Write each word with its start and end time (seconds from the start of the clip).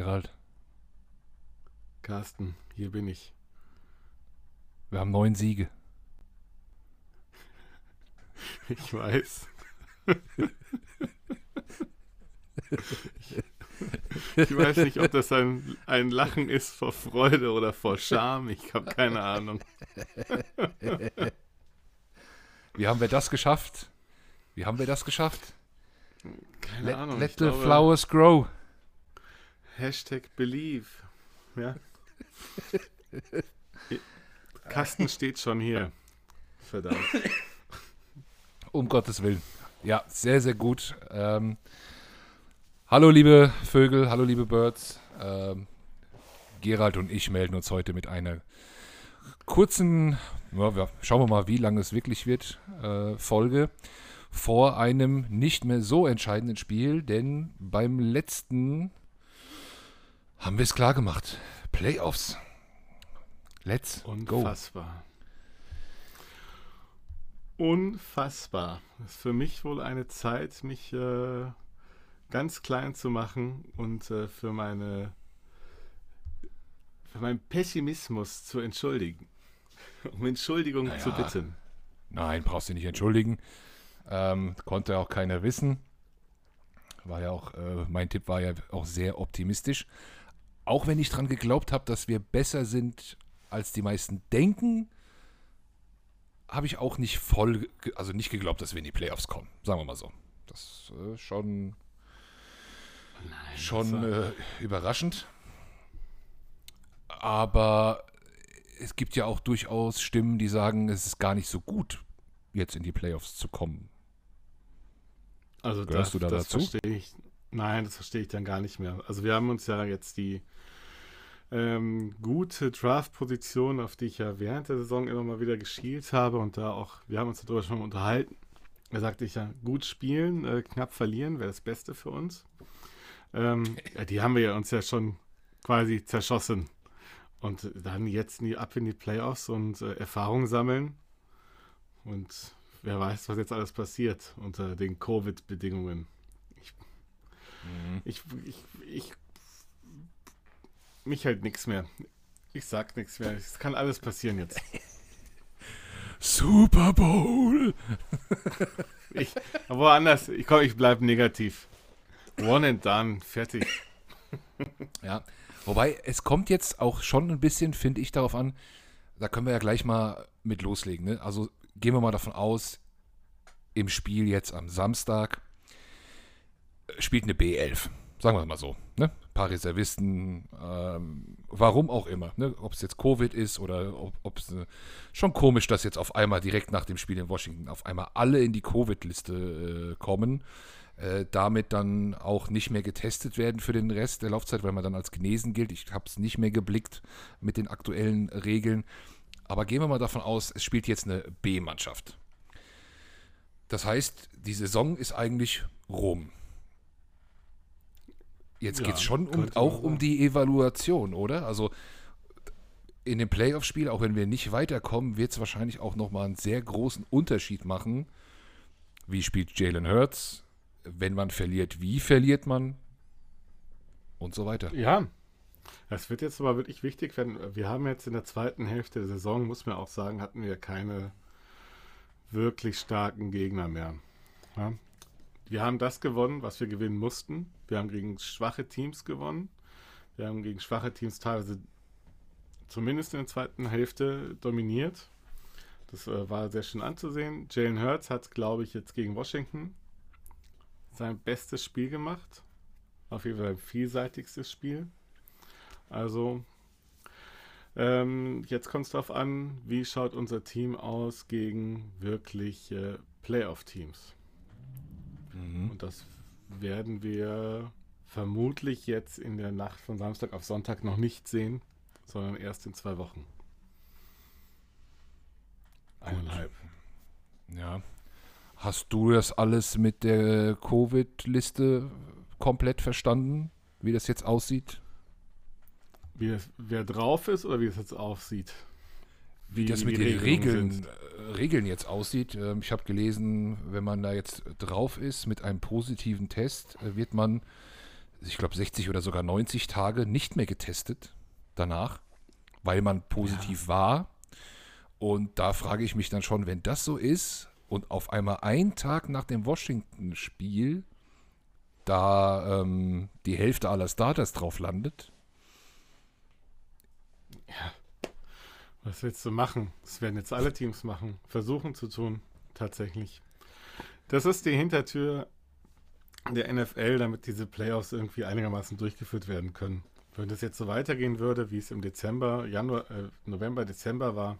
Gerald. 0.00 0.32
Carsten, 2.00 2.54
hier 2.74 2.90
bin 2.90 3.06
ich. 3.06 3.34
Wir 4.88 5.00
haben 5.00 5.10
neun 5.10 5.34
Siege. 5.34 5.68
Ich 8.70 8.94
weiß. 8.94 9.46
Ich 14.36 14.56
weiß 14.56 14.78
nicht, 14.78 14.98
ob 15.00 15.10
das 15.10 15.30
ein, 15.32 15.76
ein 15.84 16.10
Lachen 16.10 16.48
ist 16.48 16.70
vor 16.70 16.92
Freude 16.92 17.52
oder 17.52 17.74
vor 17.74 17.98
Scham. 17.98 18.48
Ich 18.48 18.72
habe 18.72 18.86
keine 18.86 19.20
Ahnung. 19.20 19.60
Wie 22.72 22.86
haben 22.86 23.00
wir 23.00 23.08
das 23.08 23.28
geschafft? 23.28 23.90
Wie 24.54 24.64
haben 24.64 24.78
wir 24.78 24.86
das 24.86 25.04
geschafft? 25.04 25.52
Keine 26.62 26.86
Let, 26.86 26.96
Ahnung. 26.96 27.18
let 27.18 27.32
the 27.32 27.36
glaube, 27.36 27.62
flowers 27.62 28.08
grow. 28.08 28.48
Hashtag 29.80 30.28
Believe. 30.36 30.86
Ja. 31.56 31.74
Carsten 34.68 35.08
steht 35.08 35.38
schon 35.38 35.58
hier. 35.58 35.90
Verdammt. 36.58 36.98
Um 38.72 38.88
Gottes 38.88 39.22
Willen. 39.22 39.40
Ja, 39.82 40.04
sehr, 40.06 40.42
sehr 40.42 40.52
gut. 40.52 40.94
Ähm, 41.10 41.56
hallo, 42.88 43.08
liebe 43.08 43.52
Vögel, 43.64 44.10
hallo, 44.10 44.24
liebe 44.24 44.44
Birds. 44.44 45.00
Ähm, 45.18 45.66
Gerald 46.60 46.98
und 46.98 47.10
ich 47.10 47.30
melden 47.30 47.54
uns 47.54 47.70
heute 47.70 47.94
mit 47.94 48.06
einer 48.06 48.42
kurzen, 49.46 50.18
ja, 50.52 50.88
schauen 51.00 51.22
wir 51.22 51.26
mal, 51.26 51.48
wie 51.48 51.56
lange 51.56 51.80
es 51.80 51.94
wirklich 51.94 52.26
wird, 52.26 52.60
äh, 52.82 53.16
Folge 53.16 53.70
vor 54.30 54.78
einem 54.78 55.26
nicht 55.28 55.64
mehr 55.64 55.80
so 55.80 56.06
entscheidenden 56.06 56.56
Spiel, 56.56 57.02
denn 57.02 57.54
beim 57.58 57.98
letzten 57.98 58.92
haben 60.40 60.58
wir 60.58 60.64
es 60.64 60.74
klar 60.74 60.94
gemacht. 60.94 61.38
Playoffs. 61.72 62.36
Let's 63.64 64.02
go. 64.24 64.38
Unfassbar. 64.38 65.04
Unfassbar. 67.58 68.80
Das 68.98 69.10
ist 69.12 69.20
für 69.20 69.32
mich 69.34 69.64
wohl 69.64 69.82
eine 69.82 70.06
Zeit, 70.08 70.64
mich 70.64 70.92
äh, 70.94 71.44
ganz 72.30 72.62
klein 72.62 72.94
zu 72.94 73.10
machen 73.10 73.66
und 73.76 74.10
äh, 74.10 74.28
für 74.28 74.52
meine 74.52 75.12
für 77.12 77.18
meinen 77.18 77.40
Pessimismus 77.40 78.44
zu 78.44 78.60
entschuldigen. 78.60 79.28
Um 80.12 80.26
Entschuldigung 80.26 80.86
Naja. 80.86 80.98
zu 80.98 81.12
bitten. 81.12 81.56
Nein, 82.08 82.42
brauchst 82.42 82.68
du 82.68 82.74
nicht 82.74 82.84
entschuldigen. 82.84 83.38
Ähm, 84.08 84.54
konnte 84.64 84.96
auch 84.98 85.08
keiner 85.08 85.42
wissen. 85.42 85.80
War 87.04 87.20
ja 87.20 87.30
auch, 87.30 87.54
äh, 87.54 87.84
mein 87.88 88.08
Tipp 88.08 88.28
war 88.28 88.40
ja 88.40 88.52
auch 88.70 88.84
sehr 88.86 89.18
optimistisch. 89.18 89.86
Auch 90.64 90.86
wenn 90.86 90.98
ich 90.98 91.08
dran 91.10 91.26
geglaubt 91.28 91.72
habe, 91.72 91.84
dass 91.84 92.06
wir 92.08 92.18
besser 92.18 92.64
sind, 92.64 93.16
als 93.48 93.72
die 93.72 93.82
meisten 93.82 94.22
denken, 94.32 94.88
habe 96.48 96.66
ich 96.66 96.78
auch 96.78 96.98
nicht 96.98 97.18
voll, 97.18 97.68
also 97.96 98.12
nicht 98.12 98.30
geglaubt, 98.30 98.60
dass 98.60 98.72
wir 98.74 98.78
in 98.78 98.84
die 98.84 98.92
Playoffs 98.92 99.26
kommen. 99.28 99.48
Sagen 99.62 99.80
wir 99.80 99.84
mal 99.84 99.96
so. 99.96 100.12
Das 100.46 100.92
äh, 100.98 101.16
schon, 101.16 101.74
schon 103.56 103.92
das 103.92 104.02
war- 104.02 104.26
äh, 104.28 104.32
überraschend. 104.60 105.26
Aber 107.08 108.04
es 108.78 108.96
gibt 108.96 109.14
ja 109.16 109.26
auch 109.26 109.40
durchaus 109.40 110.00
Stimmen, 110.00 110.38
die 110.38 110.48
sagen, 110.48 110.88
es 110.88 111.06
ist 111.06 111.18
gar 111.18 111.34
nicht 111.34 111.48
so 111.48 111.60
gut, 111.60 112.02
jetzt 112.52 112.76
in 112.76 112.82
die 112.82 112.92
Playoffs 112.92 113.36
zu 113.36 113.48
kommen. 113.48 113.88
Also 115.62 115.84
Gehörst 115.84 116.06
das, 116.06 116.12
du 116.12 116.18
da 116.18 116.28
das 116.28 116.48
dazu? 116.48 116.58
verstehe 116.66 116.96
ich. 116.96 117.14
Nein, 117.52 117.84
das 117.84 117.96
verstehe 117.96 118.22
ich 118.22 118.28
dann 118.28 118.44
gar 118.44 118.60
nicht 118.60 118.78
mehr. 118.78 119.02
Also 119.08 119.24
wir 119.24 119.34
haben 119.34 119.50
uns 119.50 119.66
ja 119.66 119.84
jetzt 119.84 120.16
die 120.16 120.42
ähm, 121.50 122.14
gute 122.22 122.70
Draft-Position, 122.70 123.80
auf 123.80 123.96
die 123.96 124.06
ich 124.06 124.18
ja 124.18 124.38
während 124.38 124.68
der 124.68 124.76
Saison 124.78 125.08
immer 125.08 125.24
mal 125.24 125.40
wieder 125.40 125.56
geschielt 125.56 126.12
habe 126.12 126.38
und 126.38 126.56
da 126.56 126.72
auch, 126.72 126.98
wir 127.08 127.18
haben 127.18 127.28
uns 127.28 127.40
darüber 127.40 127.62
schon 127.62 127.78
mal 127.78 127.84
unterhalten. 127.84 128.36
Da 128.90 129.00
sagte 129.00 129.24
ich 129.24 129.34
ja, 129.34 129.52
gut 129.64 129.84
spielen, 129.84 130.44
äh, 130.44 130.62
knapp 130.62 130.92
verlieren 130.92 131.38
wäre 131.38 131.48
das 131.48 131.60
Beste 131.60 131.94
für 131.94 132.10
uns. 132.10 132.44
Ähm, 133.32 133.76
ja, 133.96 134.04
die 134.04 134.20
haben 134.20 134.34
wir 134.34 134.42
ja 134.42 134.56
uns 134.56 134.70
ja 134.70 134.82
schon 134.82 135.16
quasi 135.64 136.04
zerschossen. 136.04 136.68
Und 137.40 137.70
dann 137.74 138.06
jetzt 138.06 138.42
nie 138.42 138.56
ab 138.56 138.76
in 138.76 138.84
die 138.84 138.92
Playoffs 138.92 139.48
und 139.48 139.80
äh, 139.80 139.94
Erfahrung 139.94 140.46
sammeln. 140.46 140.94
Und 142.04 142.54
wer 142.82 143.00
weiß, 143.00 143.28
was 143.28 143.38
jetzt 143.38 143.52
alles 143.52 143.72
passiert 143.72 144.34
unter 144.36 144.76
den 144.76 144.98
Covid-Bedingungen. 144.98 146.06
Ich, 148.04 148.22
ich, 148.44 148.64
ich, 148.86 149.12
mich 151.04 151.26
halt 151.26 151.42
nichts 151.42 151.66
mehr. 151.66 151.84
Ich 152.52 152.64
sag 152.64 152.96
nichts 152.96 153.18
mehr. 153.18 153.32
Es 153.32 153.58
kann 153.58 153.74
alles 153.74 153.98
passieren 153.98 154.38
jetzt. 154.38 154.60
Super 156.20 156.92
Bowl! 156.92 157.74
Ich, 159.12 159.34
aber 159.68 159.80
woanders, 159.80 160.28
ich 160.28 160.46
komm, 160.46 160.60
ich 160.60 160.76
bleib 160.76 161.00
negativ. 161.00 161.66
One 162.40 162.68
and 162.68 162.86
done, 162.86 163.20
fertig. 163.20 163.66
Ja, 165.02 165.24
wobei 165.64 165.98
es 166.04 166.22
kommt 166.22 166.48
jetzt 166.48 166.80
auch 166.80 167.02
schon 167.02 167.28
ein 167.28 167.40
bisschen, 167.40 167.74
finde 167.74 168.00
ich, 168.00 168.12
darauf 168.12 168.36
an, 168.36 168.54
da 169.18 169.28
können 169.28 169.46
wir 169.46 169.52
ja 169.52 169.58
gleich 169.58 169.84
mal 169.84 170.28
mit 170.44 170.62
loslegen. 170.62 171.06
Ne? 171.06 171.20
Also 171.20 171.48
gehen 171.74 171.92
wir 171.92 172.00
mal 172.00 172.12
davon 172.12 172.32
aus, 172.32 172.78
im 173.74 173.88
Spiel 173.88 174.28
jetzt 174.28 174.52
am 174.54 174.68
Samstag 174.68 175.40
spielt 176.98 177.24
eine 177.24 177.34
B11. 177.34 177.88
Sagen 178.18 178.36
wir 178.36 178.44
mal 178.44 178.58
so. 178.58 178.76
Ne? 178.98 179.06
Ein 179.06 179.34
paar 179.34 179.48
Reservisten, 179.48 180.48
ähm, 180.62 181.36
warum 181.48 181.88
auch 181.88 182.06
immer. 182.06 182.32
Ne? 182.36 182.54
Ob 182.60 182.74
es 182.74 182.82
jetzt 182.82 182.98
Covid 182.98 183.32
ist 183.32 183.58
oder 183.58 183.94
ob 184.22 184.38
es 184.38 184.52
äh, 184.52 184.66
schon 185.12 185.32
komisch, 185.32 185.66
dass 185.66 185.84
jetzt 185.84 185.96
auf 185.96 186.14
einmal 186.14 186.40
direkt 186.40 186.70
nach 186.70 186.84
dem 186.84 186.98
Spiel 186.98 187.18
in 187.18 187.30
Washington 187.30 187.68
auf 187.68 187.86
einmal 187.86 188.08
alle 188.12 188.42
in 188.42 188.52
die 188.52 188.60
Covid-Liste 188.60 189.92
äh, 189.92 189.96
kommen 189.98 190.44
äh, 191.00 191.24
damit 191.30 191.72
dann 191.72 192.14
auch 192.14 192.50
nicht 192.50 192.70
mehr 192.70 192.82
getestet 192.82 193.38
werden 193.38 193.60
für 193.60 193.72
den 193.72 193.90
Rest 193.90 194.22
der 194.22 194.30
Laufzeit, 194.30 194.62
weil 194.62 194.72
man 194.72 194.84
dann 194.84 194.94
als 194.94 195.10
genesen 195.10 195.54
gilt. 195.54 195.72
Ich 195.72 195.86
habe 195.92 196.04
es 196.06 196.18
nicht 196.18 196.36
mehr 196.36 196.50
geblickt 196.50 197.02
mit 197.40 197.56
den 197.56 197.68
aktuellen 197.68 198.28
Regeln. 198.28 198.84
Aber 199.44 199.64
gehen 199.64 199.80
wir 199.80 199.88
mal 199.88 199.98
davon 199.98 200.20
aus, 200.20 200.52
es 200.54 200.62
spielt 200.62 200.86
jetzt 200.86 201.04
eine 201.04 201.24
B-Mannschaft. 201.42 202.18
Das 203.68 203.84
heißt, 203.84 204.28
die 204.36 204.52
Saison 204.52 204.96
ist 204.96 205.12
eigentlich 205.12 205.64
rum. 205.88 206.32
Jetzt 208.60 208.80
Ja, 208.80 208.86
geht 208.86 208.94
es 208.96 209.02
schon 209.02 209.26
um, 209.26 209.46
auch 209.54 209.78
um 209.78 209.92
sagen. 209.92 209.98
die 209.98 210.24
Evaluation, 210.24 211.14
oder? 211.14 211.46
Also 211.46 211.70
in 213.04 213.18
dem 213.18 213.28
Playoff-Spiel, 213.28 213.88
auch 213.88 214.00
wenn 214.02 214.14
wir 214.14 214.26
nicht 214.26 214.52
weiterkommen, 214.52 215.16
wird 215.16 215.32
es 215.32 215.38
wahrscheinlich 215.38 215.80
auch 215.80 215.96
nochmal 215.96 216.26
einen 216.26 216.36
sehr 216.36 216.60
großen 216.60 217.04
Unterschied 217.10 217.64
machen. 217.64 218.06
Wie 219.06 219.22
spielt 219.22 219.58
Jalen 219.58 219.88
Hurts? 219.88 220.44
Wenn 220.84 221.14
man 221.14 221.30
verliert, 221.30 221.80
wie 221.80 221.98
verliert 222.00 222.46
man? 222.46 222.76
Und 224.18 224.34
so 224.34 224.44
weiter. 224.44 224.72
Ja, 224.74 225.06
das 225.88 226.10
wird 226.10 226.20
jetzt 226.22 226.40
aber 226.40 226.56
wirklich 226.56 226.82
wichtig 226.82 227.16
werden. 227.16 227.38
Wir 227.54 227.68
haben 227.68 227.86
jetzt 227.86 228.06
in 228.06 228.12
der 228.12 228.24
zweiten 228.24 228.66
Hälfte 228.66 229.00
der 229.00 229.08
Saison, 229.08 229.46
muss 229.46 229.66
man 229.66 229.76
auch 229.76 229.88
sagen, 229.88 230.20
hatten 230.20 230.42
wir 230.42 230.56
keine 230.56 231.12
wirklich 232.30 232.78
starken 232.78 233.30
Gegner 233.30 233.68
mehr. 233.68 233.94
Ja? 234.56 234.72
Wir 235.50 235.62
haben 235.62 235.78
das 235.78 236.00
gewonnen, 236.00 236.42
was 236.42 236.60
wir 236.60 236.68
gewinnen 236.68 236.96
mussten. 236.96 237.52
Wir 237.66 237.78
haben 237.78 237.88
gegen 237.88 238.20
schwache 238.20 238.68
Teams 238.68 239.04
gewonnen. 239.04 239.48
Wir 240.14 240.28
haben 240.28 240.44
gegen 240.44 240.60
schwache 240.60 240.94
Teams 240.94 241.18
teilweise 241.18 241.58
zumindest 242.68 243.14
in 243.14 243.20
der 243.20 243.26
zweiten 243.26 243.68
Hälfte 243.68 244.36
dominiert. 244.40 245.10
Das 245.88 246.06
äh, 246.06 246.30
war 246.30 246.50
sehr 246.50 246.62
schön 246.62 246.82
anzusehen. 246.82 247.48
Jalen 247.50 247.82
Hurts 247.82 248.10
hat, 248.10 248.30
glaube 248.30 248.62
ich, 248.62 248.74
jetzt 248.74 248.94
gegen 248.94 249.16
Washington 249.16 249.74
sein 250.92 251.18
bestes 251.18 251.64
Spiel 251.64 251.90
gemacht. 251.90 252.44
Auf 253.08 253.24
jeden 253.24 253.38
Fall 253.38 253.48
ein 253.48 253.58
vielseitigstes 253.58 254.48
Spiel. 254.48 254.86
Also, 255.88 256.44
ähm, 257.74 258.44
jetzt 258.46 258.68
kommt 258.68 258.86
es 258.86 258.92
darauf 258.92 259.10
an, 259.10 259.60
wie 259.66 259.84
schaut 259.84 260.14
unser 260.14 260.44
Team 260.44 260.76
aus 260.76 261.26
gegen 261.26 261.90
wirklich 261.98 262.70
äh, 262.70 262.98
Playoff-Teams. 263.22 264.14
Mhm. 265.40 265.70
Und 265.70 265.82
das 265.82 266.06
werden 266.48 267.02
wir 267.02 267.70
vermutlich 268.06 268.86
jetzt 268.86 269.18
in 269.18 269.36
der 269.36 269.52
Nacht 269.52 269.80
von 269.80 269.98
Samstag 269.98 270.32
auf 270.32 270.44
Sonntag 270.44 270.84
noch 270.84 270.96
nicht 270.96 271.28
sehen, 271.28 271.62
sondern 272.06 272.36
erst 272.36 272.66
in 272.66 272.74
zwei 272.74 272.98
Wochen. 272.98 273.24
Eineinhalb. 276.00 276.50
Ja. 277.56 277.82
Hast 278.56 278.86
du 278.92 279.12
das 279.12 279.32
alles 279.32 279.78
mit 279.78 280.02
der 280.02 280.56
Covid-Liste 280.56 281.90
komplett 282.38 282.82
verstanden, 282.82 283.50
wie 283.80 283.92
das 283.92 284.06
jetzt 284.06 284.24
aussieht? 284.24 284.80
Wie 286.14 286.28
das, 286.28 286.50
wer 286.58 286.84
drauf 286.84 287.28
ist 287.28 287.44
oder 287.44 287.60
wie 287.60 287.66
es 287.66 287.76
jetzt 287.76 287.94
aussieht? 287.94 288.52
Wie 289.52 289.66
das 289.66 289.84
mit 289.84 289.98
den 289.98 290.18
Regeln, 290.18 290.84
äh, 290.84 291.32
Regeln 291.32 291.66
jetzt 291.66 291.86
aussieht. 291.86 292.34
Ähm, 292.34 292.60
ich 292.62 292.72
habe 292.72 292.84
gelesen, 292.84 293.58
wenn 293.70 293.84
man 293.84 294.02
da 294.02 294.12
jetzt 294.12 294.42
drauf 294.58 294.98
ist 294.98 295.26
mit 295.26 295.42
einem 295.42 295.60
positiven 295.60 296.28
Test, 296.28 296.76
äh, 296.82 296.96
wird 296.96 297.14
man 297.14 297.42
ich 298.22 298.36
glaube, 298.36 298.54
60 298.54 298.88
oder 298.88 299.00
sogar 299.00 299.22
90 299.22 299.66
Tage 299.66 300.06
nicht 300.06 300.36
mehr 300.36 300.46
getestet 300.46 301.12
danach, 301.54 302.00
weil 302.62 302.82
man 302.82 303.02
positiv 303.02 303.62
ja. 303.62 303.68
war. 303.68 304.10
Und 304.98 305.38
da 305.38 305.52
frage 305.52 305.84
ich 305.84 305.94
mich 305.94 306.10
dann 306.10 306.22
schon, 306.22 306.46
wenn 306.46 306.62
das 306.62 306.84
so 306.84 306.96
ist 306.96 307.48
und 307.68 307.90
auf 307.90 308.12
einmal 308.12 308.38
einen 308.42 308.74
Tag 308.74 309.08
nach 309.08 309.24
dem 309.24 309.46
Washington-Spiel 309.46 310.84
da 311.86 312.60
ähm, 312.60 313.08
die 313.24 313.36
Hälfte 313.36 313.70
aller 313.70 313.88
Starters 313.88 314.32
drauf 314.32 314.58
landet. 314.58 315.10
Was 318.82 319.02
willst 319.02 319.24
du 319.24 319.30
machen? 319.30 319.72
Das 319.82 320.00
werden 320.00 320.16
jetzt 320.16 320.32
alle 320.32 320.52
Teams 320.52 320.84
machen. 320.84 321.18
Versuchen 321.28 321.74
zu 321.74 321.88
tun, 321.88 322.20
tatsächlich. 322.54 323.20
Das 324.08 324.24
ist 324.24 324.46
die 324.46 324.56
Hintertür 324.56 325.28
der 326.30 326.52
NFL, 326.52 326.98
damit 326.98 327.26
diese 327.26 327.46
Playoffs 327.46 327.92
irgendwie 327.92 328.24
einigermaßen 328.24 328.76
durchgeführt 328.76 329.28
werden 329.28 329.52
können. 329.52 329.82
Wenn 330.16 330.28
das 330.28 330.40
jetzt 330.40 330.58
so 330.58 330.66
weitergehen 330.66 331.18
würde, 331.18 331.50
wie 331.50 331.58
es 331.58 331.70
im 331.70 331.80
Dezember, 331.80 332.46
Januar, 332.46 332.90
äh, 332.90 333.08
November, 333.24 333.64
Dezember 333.64 334.16
war, 334.16 334.38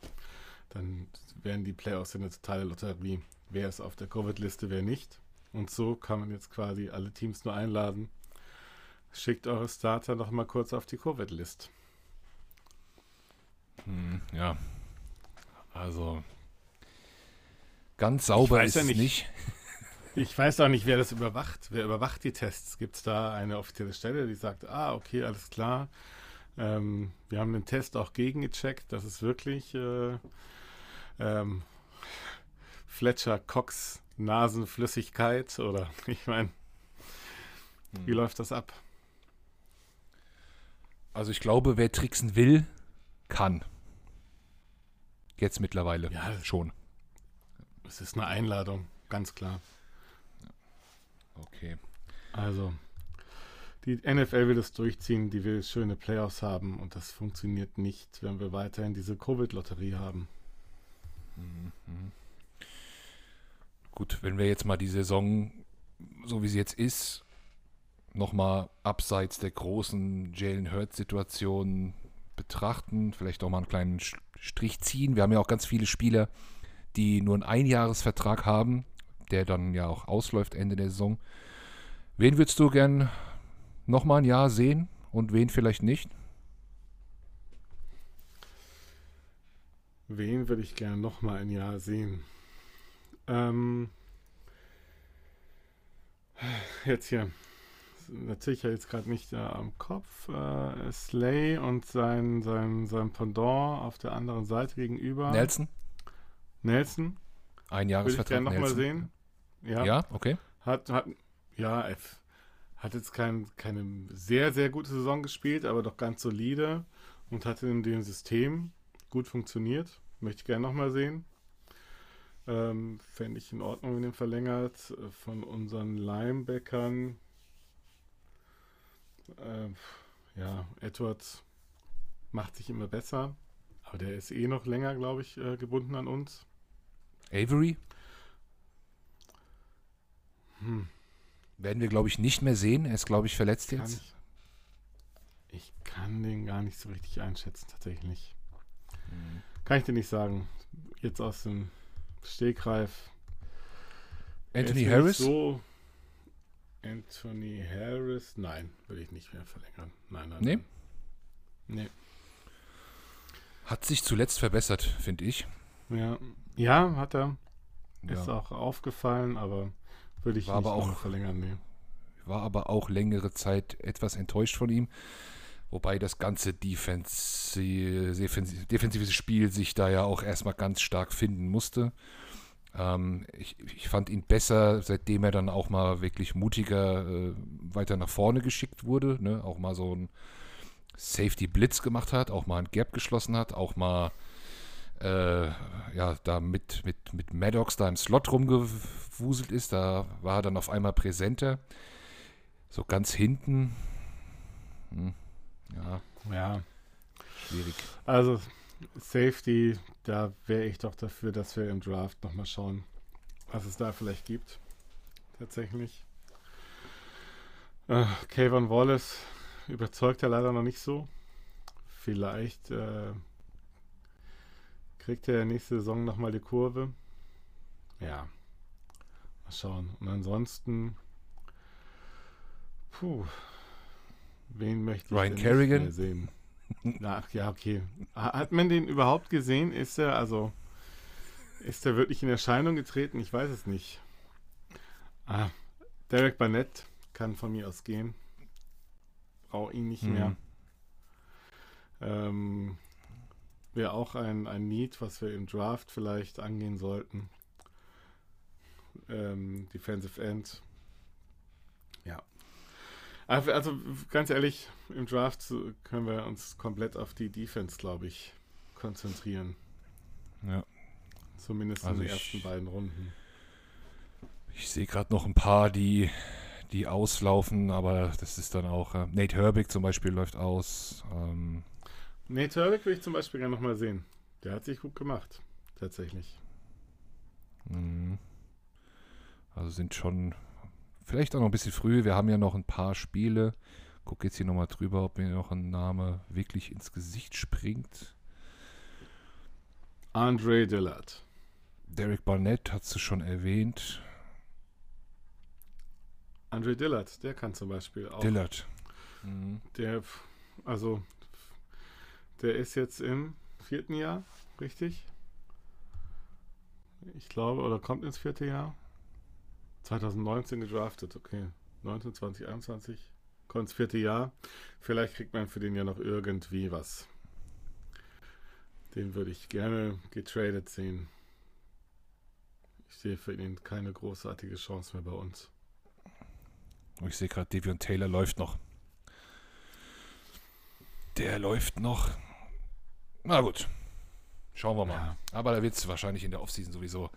dann 0.70 1.06
wären 1.42 1.64
die 1.64 1.72
Playoffs 1.72 2.14
eine 2.16 2.31
totale 2.31 2.64
Lotterie. 2.64 3.20
Wer 3.48 3.69
ist 3.69 3.81
auf 3.81 3.96
der 3.96 4.08
Covid-Liste, 4.08 4.70
wer 4.70 4.82
nicht. 4.82 5.20
Und 5.52 5.70
so 5.70 5.96
kann 5.96 6.20
man 6.20 6.31
jetzt 6.31 6.50
quasi 6.50 6.90
alle 6.90 7.12
Teams 7.12 7.44
nur 7.44 7.54
einladen. 7.54 8.08
Schickt 9.12 9.46
eure 9.46 9.69
Starter 9.69 10.14
noch 10.14 10.31
mal 10.31 10.46
kurz 10.46 10.72
auf 10.72 10.87
die 10.87 10.96
Covid-List. 10.96 11.70
Hm, 13.87 14.21
ja. 14.32 14.56
Also 15.73 16.23
ganz 17.97 18.27
sauber 18.27 18.65
ist 18.65 18.77
ja 18.77 18.82
nicht. 18.82 18.99
nicht. 18.99 19.27
Ich 20.17 20.37
weiß 20.37 20.59
auch 20.59 20.69
nicht, 20.69 20.87
wer 20.87 20.97
das 20.97 21.12
überwacht. 21.12 21.69
Wer 21.71 21.85
überwacht 21.85 22.25
die 22.25 22.32
Tests? 22.32 22.79
Gibt 22.79 22.97
es 22.97 23.05
da 23.05 23.32
eine 23.32 23.56
offizielle 23.56 23.93
Stelle, 23.93 24.27
die 24.27 24.35
sagt, 24.35 24.69
ah, 24.69 24.93
okay, 24.93 25.23
alles 25.23 25.50
klar. 25.50 25.87
Ähm, 26.59 27.12
wir 27.29 27.38
haben 27.38 27.53
den 27.53 27.65
Test 27.65 27.97
auch 27.97 28.12
gegengecheckt. 28.12 28.93
Das 28.93 29.05
ist 29.05 29.23
wirklich 29.23 29.73
äh, 29.73 30.19
ähm, 31.21 31.62
Fletcher 32.88 33.38
Cox 33.38 34.03
Nasenflüssigkeit 34.17 35.59
oder 35.59 35.88
ich 36.06 36.26
meine, 36.26 36.50
hm. 37.94 38.06
wie 38.06 38.12
läuft 38.12 38.38
das 38.41 38.53
ab? 38.53 38.73
Also 41.12 41.31
ich 41.31 41.41
glaube, 41.41 41.76
wer 41.76 41.91
tricksen 41.91 42.37
will, 42.37 42.67
kann. 43.31 43.65
Jetzt 45.38 45.61
mittlerweile 45.61 46.12
ja, 46.12 46.38
schon. 46.43 46.73
Es 47.88 48.03
ist 48.03 48.15
eine 48.15 48.27
Einladung, 48.27 48.87
ganz 49.09 49.35
klar. 49.35 49.61
Okay. 51.35 51.79
Also, 52.32 52.75
die 53.87 53.97
NFL 53.97 54.49
will 54.49 54.55
das 54.55 54.73
durchziehen, 54.73 55.31
die 55.31 55.43
will 55.43 55.62
schöne 55.62 55.97
Playoffs 55.97 56.43
haben 56.43 56.79
und 56.79 56.94
das 56.94 57.11
funktioniert 57.11 57.79
nicht, 57.79 58.23
wenn 58.23 58.38
wir 58.38 58.53
weiterhin 58.53 58.93
diese 58.93 59.17
Covid-Lotterie 59.17 59.94
haben. 59.94 60.29
Mhm. 61.37 62.12
Gut, 63.93 64.19
wenn 64.23 64.37
wir 64.38 64.47
jetzt 64.47 64.65
mal 64.65 64.76
die 64.76 64.88
Saison, 64.88 65.50
so 66.26 66.43
wie 66.43 66.49
sie 66.49 66.59
jetzt 66.59 66.75
ist, 66.75 67.25
nochmal 68.12 68.69
abseits 68.83 69.38
der 69.38 69.50
großen 69.50 70.33
Jalen 70.35 70.73
Hurts-Situation 70.73 71.94
betrachten, 72.40 73.12
vielleicht 73.12 73.44
auch 73.44 73.50
mal 73.50 73.58
einen 73.58 73.69
kleinen 73.69 74.00
Strich 74.38 74.81
ziehen. 74.81 75.14
Wir 75.14 75.22
haben 75.22 75.32
ja 75.32 75.38
auch 75.40 75.46
ganz 75.46 75.66
viele 75.66 75.84
Spieler, 75.84 76.31
die 76.96 77.20
nur 77.20 77.34
einen 77.34 77.42
Einjahresvertrag 77.42 78.46
haben, 78.46 78.87
der 79.31 79.44
dann 79.44 79.75
ja 79.75 79.87
auch 79.87 80.08
ausläuft 80.08 80.54
Ende 80.54 80.75
der 80.75 80.88
Saison. 80.88 81.19
Wen 82.16 82.38
würdest 82.38 82.58
du 82.58 82.70
gern 82.70 83.10
noch 83.87 84.04
mal 84.04 84.16
ein 84.16 84.25
Jahr 84.25 84.48
sehen 84.48 84.88
und 85.12 85.34
wen 85.34 85.50
vielleicht 85.50 85.82
nicht? 85.82 86.08
Wen 90.08 90.48
würde 90.48 90.62
ich 90.62 90.75
gerne 90.75 90.96
noch 90.96 91.20
mal 91.20 91.37
ein 91.37 91.50
Jahr 91.50 91.78
sehen? 91.78 92.22
Ähm, 93.28 93.90
jetzt 96.87 97.08
hier. 97.08 97.31
Natürlich 98.12 98.62
jetzt 98.62 98.89
gerade 98.89 99.09
nicht 99.09 99.33
äh, 99.33 99.37
am 99.37 99.77
Kopf. 99.79 100.29
Äh, 100.29 100.91
Slay 100.93 101.59
und 101.59 101.87
sein, 101.87 102.43
sein, 102.43 102.87
sein 102.87 103.12
Pendant 103.12 103.83
auf 103.83 103.99
der 103.99 104.12
anderen 104.12 104.45
Seite 104.45 104.75
gegenüber. 104.75 105.31
Nelson? 105.31 105.69
Nelson. 106.62 107.17
Ein 107.69 107.89
Jahresvertrag. 107.89 108.41
Würde 108.45 108.51
ich 108.51 108.51
gerne 108.51 108.61
nochmal 108.61 108.75
sehen. 108.75 109.12
Ja. 109.62 109.85
ja, 109.85 110.05
okay. 110.11 110.37
Hat, 110.61 110.91
hat, 110.91 111.07
ja, 111.57 111.89
F. 111.89 112.21
Hat 112.77 112.95
jetzt 112.95 113.12
kein, 113.12 113.47
keine 113.57 114.07
sehr, 114.09 114.53
sehr 114.53 114.71
gute 114.71 114.91
Saison 114.91 115.23
gespielt, 115.23 115.65
aber 115.65 115.83
doch 115.83 115.97
ganz 115.97 116.23
solide 116.23 116.85
und 117.31 117.47
hat 117.47 117.62
in 117.62 117.83
dem 117.83 118.03
System 118.03 118.73
gut 119.11 119.29
funktioniert. 119.29 120.01
Möchte 120.21 120.41
ich 120.41 120.45
gerne 120.47 120.67
nochmal 120.67 120.91
sehen. 120.91 121.25
Ähm, 122.47 122.99
Fände 123.12 123.39
ich 123.39 123.53
in 123.53 123.62
Ordnung, 123.62 123.95
wenn 123.95 124.03
den 124.03 124.12
verlängert. 124.12 124.95
Von 125.11 125.45
unseren 125.45 125.97
Linebackern. 125.97 127.19
Äh, 129.38 130.41
ja, 130.41 130.67
Edwards 130.81 131.43
macht 132.32 132.56
sich 132.56 132.71
immer 132.71 132.88
besser. 132.88 133.35
Aber 133.85 133.99
der 133.99 134.15
ist 134.15 134.31
eh 134.31 134.47
noch 134.47 134.67
länger, 134.67 134.94
glaube 134.94 135.23
ich, 135.23 135.37
äh, 135.37 135.56
gebunden 135.56 135.94
an 135.94 136.06
uns. 136.06 136.47
Avery? 137.32 137.77
Hm. 140.61 140.88
Werden 141.59 141.81
wir, 141.81 141.88
glaube 141.88 142.09
ich, 142.09 142.19
nicht 142.19 142.43
mehr 142.43 142.56
sehen. 142.56 142.85
Er 142.85 142.94
ist, 142.94 143.06
glaube 143.06 143.27
ich, 143.27 143.37
verletzt 143.37 143.73
jetzt. 143.73 144.00
Ich, 145.49 145.56
ich, 145.56 145.73
kann 145.85 146.23
den 146.23 146.47
gar 146.47 146.62
nicht 146.62 146.79
so 146.79 146.88
richtig 146.88 147.21
einschätzen, 147.21 147.67
tatsächlich. 147.69 148.37
Hm. 149.09 149.43
Kann 149.65 149.79
ich 149.79 149.85
dir 149.85 149.93
nicht 149.93 150.09
sagen. 150.09 150.49
Jetzt 151.00 151.21
aus 151.21 151.43
dem 151.43 151.71
Stegreif. 152.23 153.11
Anthony 154.53 154.85
Harris? 154.85 155.19
So 155.19 155.61
Anthony 156.82 157.62
Harris? 157.69 158.37
Nein, 158.37 158.71
würde 158.87 159.03
ich 159.03 159.12
nicht 159.12 159.32
mehr 159.32 159.44
verlängern. 159.44 159.93
Nein, 160.09 160.29
nein. 160.29 160.41
Nee? 160.41 160.59
Nee. 161.69 161.88
Hat 163.65 163.85
sich 163.85 164.03
zuletzt 164.03 164.41
verbessert, 164.41 164.82
finde 164.82 165.25
ich. 165.25 165.47
Ja. 165.88 166.19
ja, 166.56 166.97
hat 166.97 167.15
er. 167.15 167.37
Ist 168.09 168.27
ja. 168.27 168.35
auch 168.35 168.50
aufgefallen, 168.50 169.37
aber 169.37 169.71
würde 170.23 170.38
ich 170.38 170.49
war 170.49 170.56
nicht 170.56 170.67
aber 170.67 170.75
auch, 170.75 170.97
verlängern, 170.97 171.38
nee. 171.38 171.56
War 172.25 172.43
aber 172.43 172.71
auch 172.71 172.88
längere 172.88 173.31
Zeit 173.31 173.79
etwas 173.81 174.16
enttäuscht 174.16 174.57
von 174.57 174.71
ihm. 174.71 174.88
Wobei 175.71 175.99
das 176.00 176.19
ganze 176.19 176.52
defensive, 176.52 178.26
defensive 178.66 179.12
Spiel 179.12 179.50
sich 179.52 179.75
da 179.75 179.88
ja 179.88 180.02
auch 180.02 180.23
erstmal 180.23 180.54
ganz 180.54 180.81
stark 180.81 181.12
finden 181.12 181.49
musste. 181.49 181.93
Ähm, 182.77 183.27
ich, 183.37 183.57
ich, 183.75 183.89
fand 183.89 184.11
ihn 184.11 184.23
besser, 184.23 184.83
seitdem 184.83 185.25
er 185.25 185.31
dann 185.33 185.49
auch 185.49 185.71
mal 185.71 186.00
wirklich 186.00 186.35
mutiger 186.35 187.07
äh, 187.07 187.35
weiter 187.73 187.97
nach 187.97 188.09
vorne 188.09 188.41
geschickt 188.41 188.85
wurde. 188.85 189.19
Ne? 189.21 189.43
Auch 189.43 189.59
mal 189.59 189.75
so 189.75 189.95
ein 189.95 190.09
Safety 190.97 191.47
Blitz 191.47 191.83
gemacht 191.83 192.12
hat, 192.12 192.31
auch 192.31 192.47
mal 192.47 192.59
ein 192.59 192.69
Gap 192.71 192.93
geschlossen 192.93 193.37
hat, 193.37 193.55
auch 193.55 193.75
mal 193.75 194.12
äh, 195.00 195.47
ja, 195.95 196.17
da 196.25 196.41
mit, 196.41 196.85
mit, 196.85 197.12
mit 197.12 197.33
Maddox 197.33 197.77
da 197.77 197.89
im 197.89 197.97
Slot 197.97 198.31
rumgewuselt 198.31 199.50
ist. 199.50 199.73
Da 199.73 200.07
war 200.21 200.37
er 200.37 200.43
dann 200.43 200.57
auf 200.57 200.71
einmal 200.71 200.93
präsenter. 200.93 201.59
So 202.69 202.85
ganz 202.85 203.12
hinten. 203.12 203.75
Hm, 204.91 205.15
ja. 205.75 206.00
Ja. 206.33 206.62
Schwierig. 207.49 207.75
Also 208.05 208.41
Safety, 208.96 209.78
da 210.04 210.32
wäre 210.46 210.64
ich 210.64 210.78
doch 210.78 210.94
dafür, 210.94 211.32
dass 211.32 211.56
wir 211.56 211.68
im 211.68 211.80
Draft 211.80 212.22
nochmal 212.25 212.46
schauen, 212.46 212.84
was 213.52 213.64
es 213.64 213.76
da 213.76 213.92
vielleicht 213.92 214.26
gibt. 214.26 214.58
Tatsächlich. 215.38 216.04
Äh, 217.88 218.04
Kayvon 218.28 218.70
Wallace 218.70 219.18
überzeugt 219.68 220.22
er 220.22 220.28
leider 220.28 220.52
noch 220.52 220.62
nicht 220.62 220.78
so. 220.78 221.08
Vielleicht 221.88 222.70
äh, 222.70 223.12
Kriegt 225.00 225.28
er 225.28 225.46
nächste 225.46 225.76
Saison 225.76 226.04
nochmal 226.04 226.30
die 226.30 226.40
Kurve? 226.40 226.92
Ja. 228.00 228.28
Mal 229.44 229.50
schauen. 229.50 229.96
Und 229.99 230.08
ansonsten. 230.08 230.94
Puh. 232.90 233.25
Wen 234.50 234.84
möchte 234.84 235.06
ich 235.06 235.20
Ryan 235.20 235.34
Kerrigan 235.37 235.90
sehen? 235.90 236.28
Ach 237.03 237.31
ja, 237.33 237.50
okay. 237.50 237.83
Hat 238.15 238.53
man 238.53 238.69
den 238.69 238.87
überhaupt 238.87 239.31
gesehen? 239.31 239.73
Ist 239.73 239.99
er 239.99 240.17
also. 240.17 240.53
Ist 241.61 241.85
er 241.85 241.97
wirklich 241.97 242.23
in 242.23 242.31
Erscheinung 242.31 242.75
getreten? 242.75 243.21
Ich 243.21 243.33
weiß 243.33 243.50
es 243.50 243.67
nicht. 243.67 244.00
Ah, 245.27 245.50
Derek 246.11 246.39
Barnett 246.39 246.85
kann 247.12 247.37
von 247.37 247.53
mir 247.53 247.69
aus 247.69 247.85
gehen. 247.85 248.15
Brauche 249.50 249.75
ihn 249.75 249.89
nicht 249.89 250.05
mhm. 250.05 250.12
mehr. 250.12 250.37
Ähm, 252.00 252.79
wäre 253.75 253.93
auch 253.93 254.15
ein, 254.15 254.47
ein 254.47 254.69
Need, 254.69 255.00
was 255.00 255.21
wir 255.21 255.35
im 255.35 255.47
Draft 255.47 255.91
vielleicht 255.91 256.41
angehen 256.41 256.79
sollten. 256.79 257.29
Ähm, 259.09 259.69
Defensive 259.75 260.23
End. 260.23 260.62
Also 263.30 263.78
ganz 264.10 264.28
ehrlich, 264.30 264.68
im 264.88 265.06
Draft 265.06 265.54
können 265.84 266.04
wir 266.04 266.26
uns 266.26 266.58
komplett 266.58 266.96
auf 266.96 267.14
die 267.14 267.28
Defense, 267.28 267.76
glaube 267.76 268.08
ich, 268.08 268.34
konzentrieren. 268.75 269.54
Ja. 270.42 270.64
Zumindest 271.37 271.84
also 271.84 272.00
in 272.00 272.08
den 272.08 272.10
ersten 272.10 272.42
beiden 272.42 272.66
Runden. 272.66 273.12
Ich 274.56 274.68
sehe 274.68 274.84
gerade 274.84 275.12
noch 275.12 275.26
ein 275.26 275.34
paar, 275.34 275.70
die, 275.70 276.10
die 276.72 276.88
auslaufen, 276.88 277.70
aber 277.70 278.12
das 278.18 278.37
ist 278.37 278.56
dann 278.56 278.66
auch. 278.66 278.96
Äh, 278.96 279.06
Nate 279.12 279.37
Herbig 279.37 279.70
zum 279.70 279.84
Beispiel 279.84 280.10
läuft 280.10 280.34
aus. 280.34 281.04
Ähm, 281.12 281.62
Nate 282.26 282.60
Herbig 282.60 282.84
will 282.84 282.94
ich 282.94 283.02
zum 283.02 283.12
Beispiel 283.12 283.38
gerne 283.38 283.54
nochmal 283.54 283.76
sehen. 283.76 284.04
Der 284.42 284.54
hat 284.54 284.64
sich 284.64 284.80
gut 284.80 284.96
gemacht, 284.96 285.40
tatsächlich. 285.78 286.37
Mhm. 287.66 288.18
Also 289.54 289.70
sind 289.70 289.94
schon 289.94 290.34
vielleicht 291.11 291.35
auch 291.35 291.40
noch 291.40 291.47
ein 291.47 291.50
bisschen 291.50 291.73
früh. 291.73 292.05
Wir 292.05 292.14
haben 292.14 292.29
ja 292.29 292.38
noch 292.38 292.55
ein 292.55 292.64
paar 292.64 292.95
Spiele. 292.95 293.55
Guck 294.05 294.25
jetzt 294.25 294.37
hier 294.37 294.47
nochmal 294.47 294.69
drüber, 294.69 295.05
ob 295.05 295.19
mir 295.19 295.29
noch 295.29 295.50
ein 295.50 295.71
Name 295.71 296.21
wirklich 296.29 296.71
ins 296.71 296.93
Gesicht 296.93 297.35
springt. 297.35 298.14
Andre 300.12 300.67
Dillard. 300.67 301.25
Derek 301.88 302.25
Barnett 302.25 302.73
hast 302.73 302.95
du 302.95 302.99
schon 302.99 303.21
erwähnt. 303.21 304.00
Andre 306.50 306.76
Dillard, 306.76 307.23
der 307.23 307.35
kann 307.35 307.55
zum 307.55 307.69
Beispiel 307.69 308.09
auch. 308.09 308.21
Dillard. 308.21 308.67
Mhm. 309.25 309.61
Der, 309.76 310.02
also, 310.64 311.02
der 312.40 312.55
ist 312.55 312.76
jetzt 312.76 313.00
im 313.00 313.35
vierten 313.69 313.95
Jahr, 313.95 314.23
richtig? 314.61 315.05
Ich 317.17 317.29
glaube, 317.29 317.62
oder 317.62 317.79
kommt 317.79 318.05
ins 318.05 318.19
vierte 318.19 318.47
Jahr. 318.47 318.75
2019 319.82 320.60
gedraftet, 320.60 321.16
okay. 321.16 321.46
19, 321.82 322.14
20, 322.14 322.49
21. 322.49 323.10
Kommt 323.49 323.62
ins 323.62 323.72
vierte 323.72 323.99
Jahr. 323.99 324.32
Vielleicht 324.80 325.14
kriegt 325.14 325.32
man 325.32 325.49
für 325.49 325.60
den 325.60 325.75
ja 325.75 325.84
noch 325.84 325.99
irgendwie 325.99 326.70
was. 326.70 327.06
Den 328.94 329.14
würde 329.14 329.30
ich 329.30 329.49
gerne 329.49 329.99
getradet 330.10 330.68
sehen. 330.68 331.08
Ich 332.88 332.96
sehe 332.96 333.16
für 333.16 333.32
ihn 333.32 333.62
keine 333.62 333.92
großartige 333.92 334.56
Chance 334.56 334.96
mehr 334.96 335.02
bei 335.02 335.16
uns. 335.16 335.49
Oh, 337.00 337.06
ich 337.06 337.16
sehe 337.16 337.28
gerade, 337.28 337.49
Devion 337.49 337.78
Taylor 337.78 338.08
läuft 338.08 338.38
noch. 338.38 338.58
Der 341.16 341.38
läuft 341.38 341.78
noch. 341.80 342.10
Na 343.25 343.40
gut. 343.40 343.68
Schauen 344.54 344.76
wir 344.76 344.84
mal. 344.84 344.94
Ja. 344.94 345.16
Aber 345.32 345.52
da 345.52 345.62
wird 345.62 345.75
es 345.75 345.88
wahrscheinlich 345.88 346.25
in 346.25 346.30
der 346.30 346.42
Offseason 346.42 346.72
sowieso. 346.72 347.10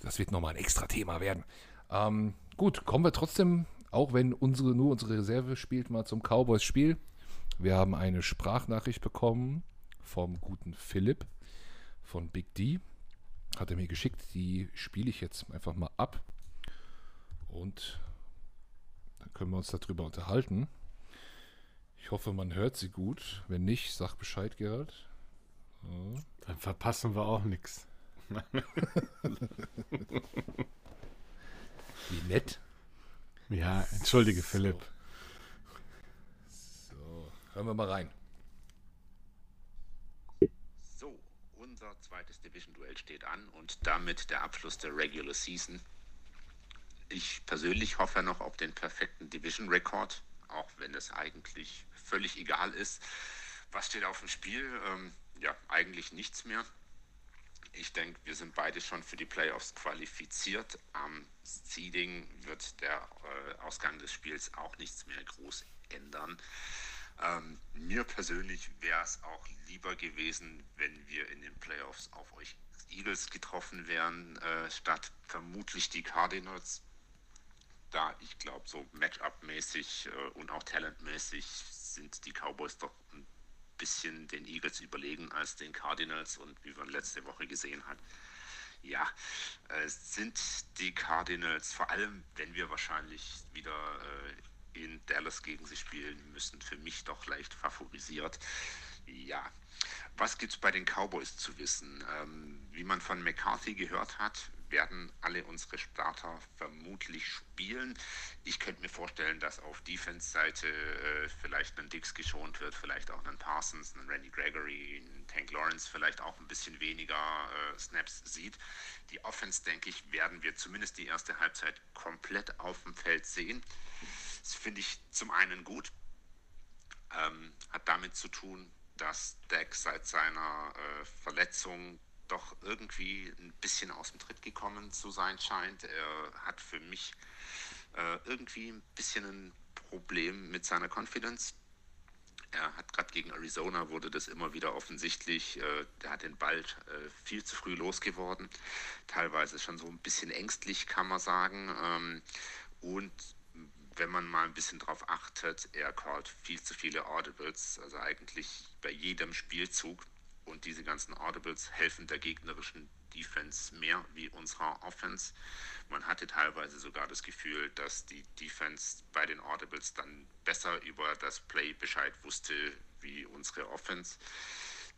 Das 0.00 0.18
wird 0.18 0.32
nochmal 0.32 0.54
ein 0.54 0.60
extra 0.60 0.86
Thema 0.86 1.20
werden. 1.20 1.44
Ähm, 1.90 2.34
gut, 2.56 2.84
kommen 2.84 3.04
wir 3.04 3.12
trotzdem, 3.12 3.66
auch 3.90 4.12
wenn 4.12 4.32
unsere, 4.32 4.74
nur 4.74 4.92
unsere 4.92 5.18
Reserve 5.18 5.56
spielt, 5.56 5.90
mal 5.90 6.04
zum 6.04 6.22
Cowboys-Spiel. 6.22 6.96
Wir 7.58 7.76
haben 7.76 7.94
eine 7.94 8.22
Sprachnachricht 8.22 9.00
bekommen 9.00 9.62
vom 10.00 10.40
guten 10.40 10.74
Philipp 10.74 11.26
von 12.02 12.28
Big 12.28 12.52
D. 12.54 12.80
Hat 13.56 13.70
er 13.70 13.76
mir 13.76 13.86
geschickt. 13.86 14.34
Die 14.34 14.68
spiele 14.74 15.10
ich 15.10 15.20
jetzt 15.20 15.50
einfach 15.52 15.74
mal 15.74 15.90
ab. 15.96 16.22
Und 17.48 18.00
dann 19.18 19.32
können 19.34 19.50
wir 19.50 19.58
uns 19.58 19.68
darüber 19.68 20.04
unterhalten. 20.04 20.68
Ich 21.98 22.10
hoffe, 22.10 22.32
man 22.32 22.54
hört 22.54 22.76
sie 22.76 22.88
gut. 22.88 23.44
Wenn 23.48 23.64
nicht, 23.64 23.94
sag 23.94 24.16
Bescheid, 24.16 24.56
Gerald. 24.56 25.06
So. 25.82 26.18
Dann 26.46 26.56
verpassen 26.56 27.14
wir 27.14 27.22
auch 27.22 27.44
nichts. 27.44 27.86
Wie 32.12 32.28
nett. 32.28 32.60
Ja, 33.48 33.88
entschuldige, 33.92 34.42
Philipp. 34.42 34.76
So, 36.50 37.32
hören 37.54 37.66
wir 37.66 37.72
mal 37.72 37.88
rein. 37.88 38.10
So, 40.98 41.18
unser 41.56 41.98
zweites 42.00 42.38
Division-Duell 42.42 42.98
steht 42.98 43.24
an 43.24 43.48
und 43.50 43.78
damit 43.86 44.28
der 44.28 44.42
Abschluss 44.42 44.76
der 44.76 44.94
Regular 44.94 45.32
Season. 45.32 45.80
Ich 47.08 47.46
persönlich 47.46 47.96
hoffe 47.96 48.22
noch 48.22 48.40
auf 48.40 48.58
den 48.58 48.74
perfekten 48.74 49.30
Division-Rekord, 49.30 50.22
auch 50.48 50.70
wenn 50.76 50.94
es 50.94 51.10
eigentlich 51.12 51.86
völlig 52.04 52.36
egal 52.36 52.74
ist. 52.74 53.02
Was 53.70 53.86
steht 53.86 54.04
auf 54.04 54.18
dem 54.18 54.28
Spiel? 54.28 54.70
Ähm, 54.86 55.14
ja, 55.40 55.56
eigentlich 55.68 56.12
nichts 56.12 56.44
mehr. 56.44 56.62
Ich 57.72 57.92
denke, 57.92 58.20
wir 58.24 58.34
sind 58.34 58.54
beide 58.54 58.80
schon 58.80 59.02
für 59.02 59.16
die 59.16 59.24
Playoffs 59.24 59.74
qualifiziert. 59.74 60.78
Am 60.92 61.26
Seeding 61.42 62.28
wird 62.44 62.80
der 62.82 63.08
äh, 63.24 63.60
Ausgang 63.62 63.98
des 63.98 64.12
Spiels 64.12 64.52
auch 64.54 64.76
nichts 64.76 65.06
mehr 65.06 65.22
groß 65.24 65.64
ändern. 65.88 66.36
Ähm, 67.20 67.58
mir 67.74 68.04
persönlich 68.04 68.70
wäre 68.80 69.02
es 69.02 69.22
auch 69.22 69.46
lieber 69.66 69.96
gewesen, 69.96 70.62
wenn 70.76 71.08
wir 71.08 71.28
in 71.30 71.40
den 71.40 71.58
Playoffs 71.60 72.10
auf 72.12 72.30
euch 72.34 72.56
Eagles 72.90 73.30
getroffen 73.30 73.86
wären, 73.86 74.36
äh, 74.38 74.70
statt 74.70 75.10
vermutlich 75.22 75.88
die 75.88 76.02
Cardinals. 76.02 76.82
Da 77.90 78.14
ich 78.20 78.38
glaube, 78.38 78.68
so 78.68 78.86
Matchup-mäßig 78.92 80.06
äh, 80.06 80.10
und 80.34 80.50
auch 80.50 80.62
talentmäßig 80.62 81.46
sind 81.46 82.24
die 82.26 82.32
Cowboys 82.32 82.76
doch 82.78 82.94
ein 83.12 83.26
bisschen 83.82 84.28
den 84.28 84.46
Eagles 84.46 84.78
überlegen 84.78 85.32
als 85.32 85.56
den 85.56 85.72
Cardinals 85.72 86.36
und 86.36 86.56
wie 86.64 86.72
man 86.74 86.88
letzte 86.88 87.24
Woche 87.24 87.48
gesehen 87.48 87.84
hat, 87.88 87.98
ja, 88.82 89.04
äh, 89.70 89.88
sind 89.88 90.38
die 90.78 90.94
Cardinals, 90.94 91.72
vor 91.72 91.90
allem 91.90 92.22
wenn 92.36 92.54
wir 92.54 92.70
wahrscheinlich 92.70 93.42
wieder 93.52 93.74
äh, 94.74 94.78
in 94.84 95.04
Dallas 95.06 95.42
gegen 95.42 95.66
sie 95.66 95.76
spielen 95.76 96.32
müssen, 96.32 96.62
für 96.62 96.76
mich 96.76 97.02
doch 97.02 97.26
leicht 97.26 97.54
favorisiert. 97.54 98.38
Ja, 99.06 99.50
was 100.16 100.38
gibt 100.38 100.52
es 100.52 100.58
bei 100.58 100.70
den 100.70 100.84
Cowboys 100.84 101.36
zu 101.36 101.58
wissen? 101.58 102.04
Ähm, 102.18 102.60
wie 102.70 102.84
man 102.84 103.00
von 103.00 103.20
McCarthy 103.20 103.74
gehört 103.74 104.16
hat, 104.20 104.48
werden 104.72 105.12
alle 105.20 105.44
unsere 105.44 105.78
Starter 105.78 106.40
vermutlich 106.56 107.26
spielen. 107.26 107.96
Ich 108.42 108.58
könnte 108.58 108.82
mir 108.82 108.88
vorstellen, 108.88 109.38
dass 109.38 109.60
auf 109.60 109.80
Defense-Seite 109.82 110.66
äh, 110.66 111.28
vielleicht 111.40 111.78
ein 111.78 111.88
Dix 111.88 112.14
geschont 112.14 112.60
wird, 112.60 112.74
vielleicht 112.74 113.10
auch 113.10 113.24
ein 113.26 113.38
Parsons, 113.38 113.94
ein 113.94 114.08
Randy 114.08 114.30
Gregory, 114.30 115.04
ein 115.06 115.26
Tank 115.28 115.52
Lawrence 115.52 115.88
vielleicht 115.88 116.20
auch 116.20 116.38
ein 116.40 116.48
bisschen 116.48 116.80
weniger 116.80 117.14
äh, 117.14 117.78
Snaps 117.78 118.22
sieht. 118.24 118.58
Die 119.10 119.24
Offense, 119.24 119.62
denke 119.62 119.90
ich, 119.90 120.10
werden 120.10 120.42
wir 120.42 120.56
zumindest 120.56 120.98
die 120.98 121.06
erste 121.06 121.38
Halbzeit 121.38 121.80
komplett 121.94 122.58
auf 122.58 122.82
dem 122.82 122.94
Feld 122.94 123.26
sehen. 123.26 123.62
Das 124.42 124.54
finde 124.54 124.80
ich 124.80 124.98
zum 125.10 125.30
einen 125.30 125.62
gut. 125.64 125.92
Ähm, 127.14 127.52
hat 127.70 127.86
damit 127.86 128.16
zu 128.16 128.28
tun, 128.28 128.72
dass 128.96 129.36
Dak 129.48 129.74
seit 129.74 130.06
seiner 130.06 130.72
äh, 130.74 131.04
Verletzung 131.04 132.00
doch 132.28 132.56
irgendwie 132.62 133.32
ein 133.38 133.52
bisschen 133.60 133.90
aus 133.90 134.10
dem 134.10 134.18
Tritt 134.18 134.42
gekommen 134.42 134.92
zu 134.92 135.10
sein 135.10 135.38
scheint. 135.38 135.84
Er 135.84 136.32
hat 136.44 136.60
für 136.60 136.80
mich 136.80 137.12
äh, 137.94 138.18
irgendwie 138.24 138.70
ein 138.70 138.82
bisschen 138.94 139.24
ein 139.24 139.52
Problem 139.74 140.50
mit 140.50 140.64
seiner 140.64 140.88
Confidence. 140.88 141.54
Er 142.50 142.76
hat 142.76 142.92
gerade 142.92 143.10
gegen 143.12 143.30
Arizona 143.30 143.88
wurde 143.88 144.10
das 144.10 144.28
immer 144.28 144.52
wieder 144.52 144.74
offensichtlich. 144.74 145.58
Äh, 145.58 145.86
der 146.02 146.10
hat 146.10 146.22
den 146.22 146.36
Ball 146.36 146.58
äh, 146.60 147.10
viel 147.24 147.42
zu 147.44 147.56
früh 147.56 147.74
losgeworden. 147.74 148.48
Teilweise 149.06 149.58
schon 149.58 149.78
so 149.78 149.86
ein 149.86 149.98
bisschen 149.98 150.30
ängstlich, 150.30 150.86
kann 150.86 151.08
man 151.08 151.18
sagen. 151.18 151.74
Ähm, 151.82 152.22
und 152.82 153.12
wenn 153.96 154.10
man 154.10 154.26
mal 154.26 154.44
ein 154.44 154.54
bisschen 154.54 154.78
drauf 154.78 155.08
achtet, 155.08 155.68
er 155.72 155.92
callt 155.92 156.28
viel 156.28 156.60
zu 156.60 156.74
viele 156.74 157.06
Audibles, 157.06 157.78
also 157.82 157.98
eigentlich 157.98 158.66
bei 158.80 158.90
jedem 158.90 159.34
Spielzug 159.34 160.04
und 160.44 160.64
diese 160.64 160.84
ganzen 160.84 161.14
Audibles 161.14 161.70
helfen 161.72 162.06
der 162.06 162.18
gegnerischen 162.18 162.88
Defense 163.14 163.74
mehr 163.76 164.04
wie 164.14 164.28
unserer 164.30 164.82
Offense. 164.82 165.34
Man 165.88 166.06
hatte 166.06 166.26
teilweise 166.26 166.78
sogar 166.78 167.06
das 167.06 167.22
Gefühl, 167.22 167.70
dass 167.70 168.06
die 168.06 168.22
Defense 168.40 169.02
bei 169.12 169.26
den 169.26 169.40
Audibles 169.40 169.94
dann 169.94 170.28
besser 170.44 170.80
über 170.82 171.14
das 171.16 171.40
Play 171.40 171.72
Bescheid 171.74 172.12
wusste 172.22 172.54
wie 173.00 173.26
unsere 173.26 173.68
Offense. 173.70 174.18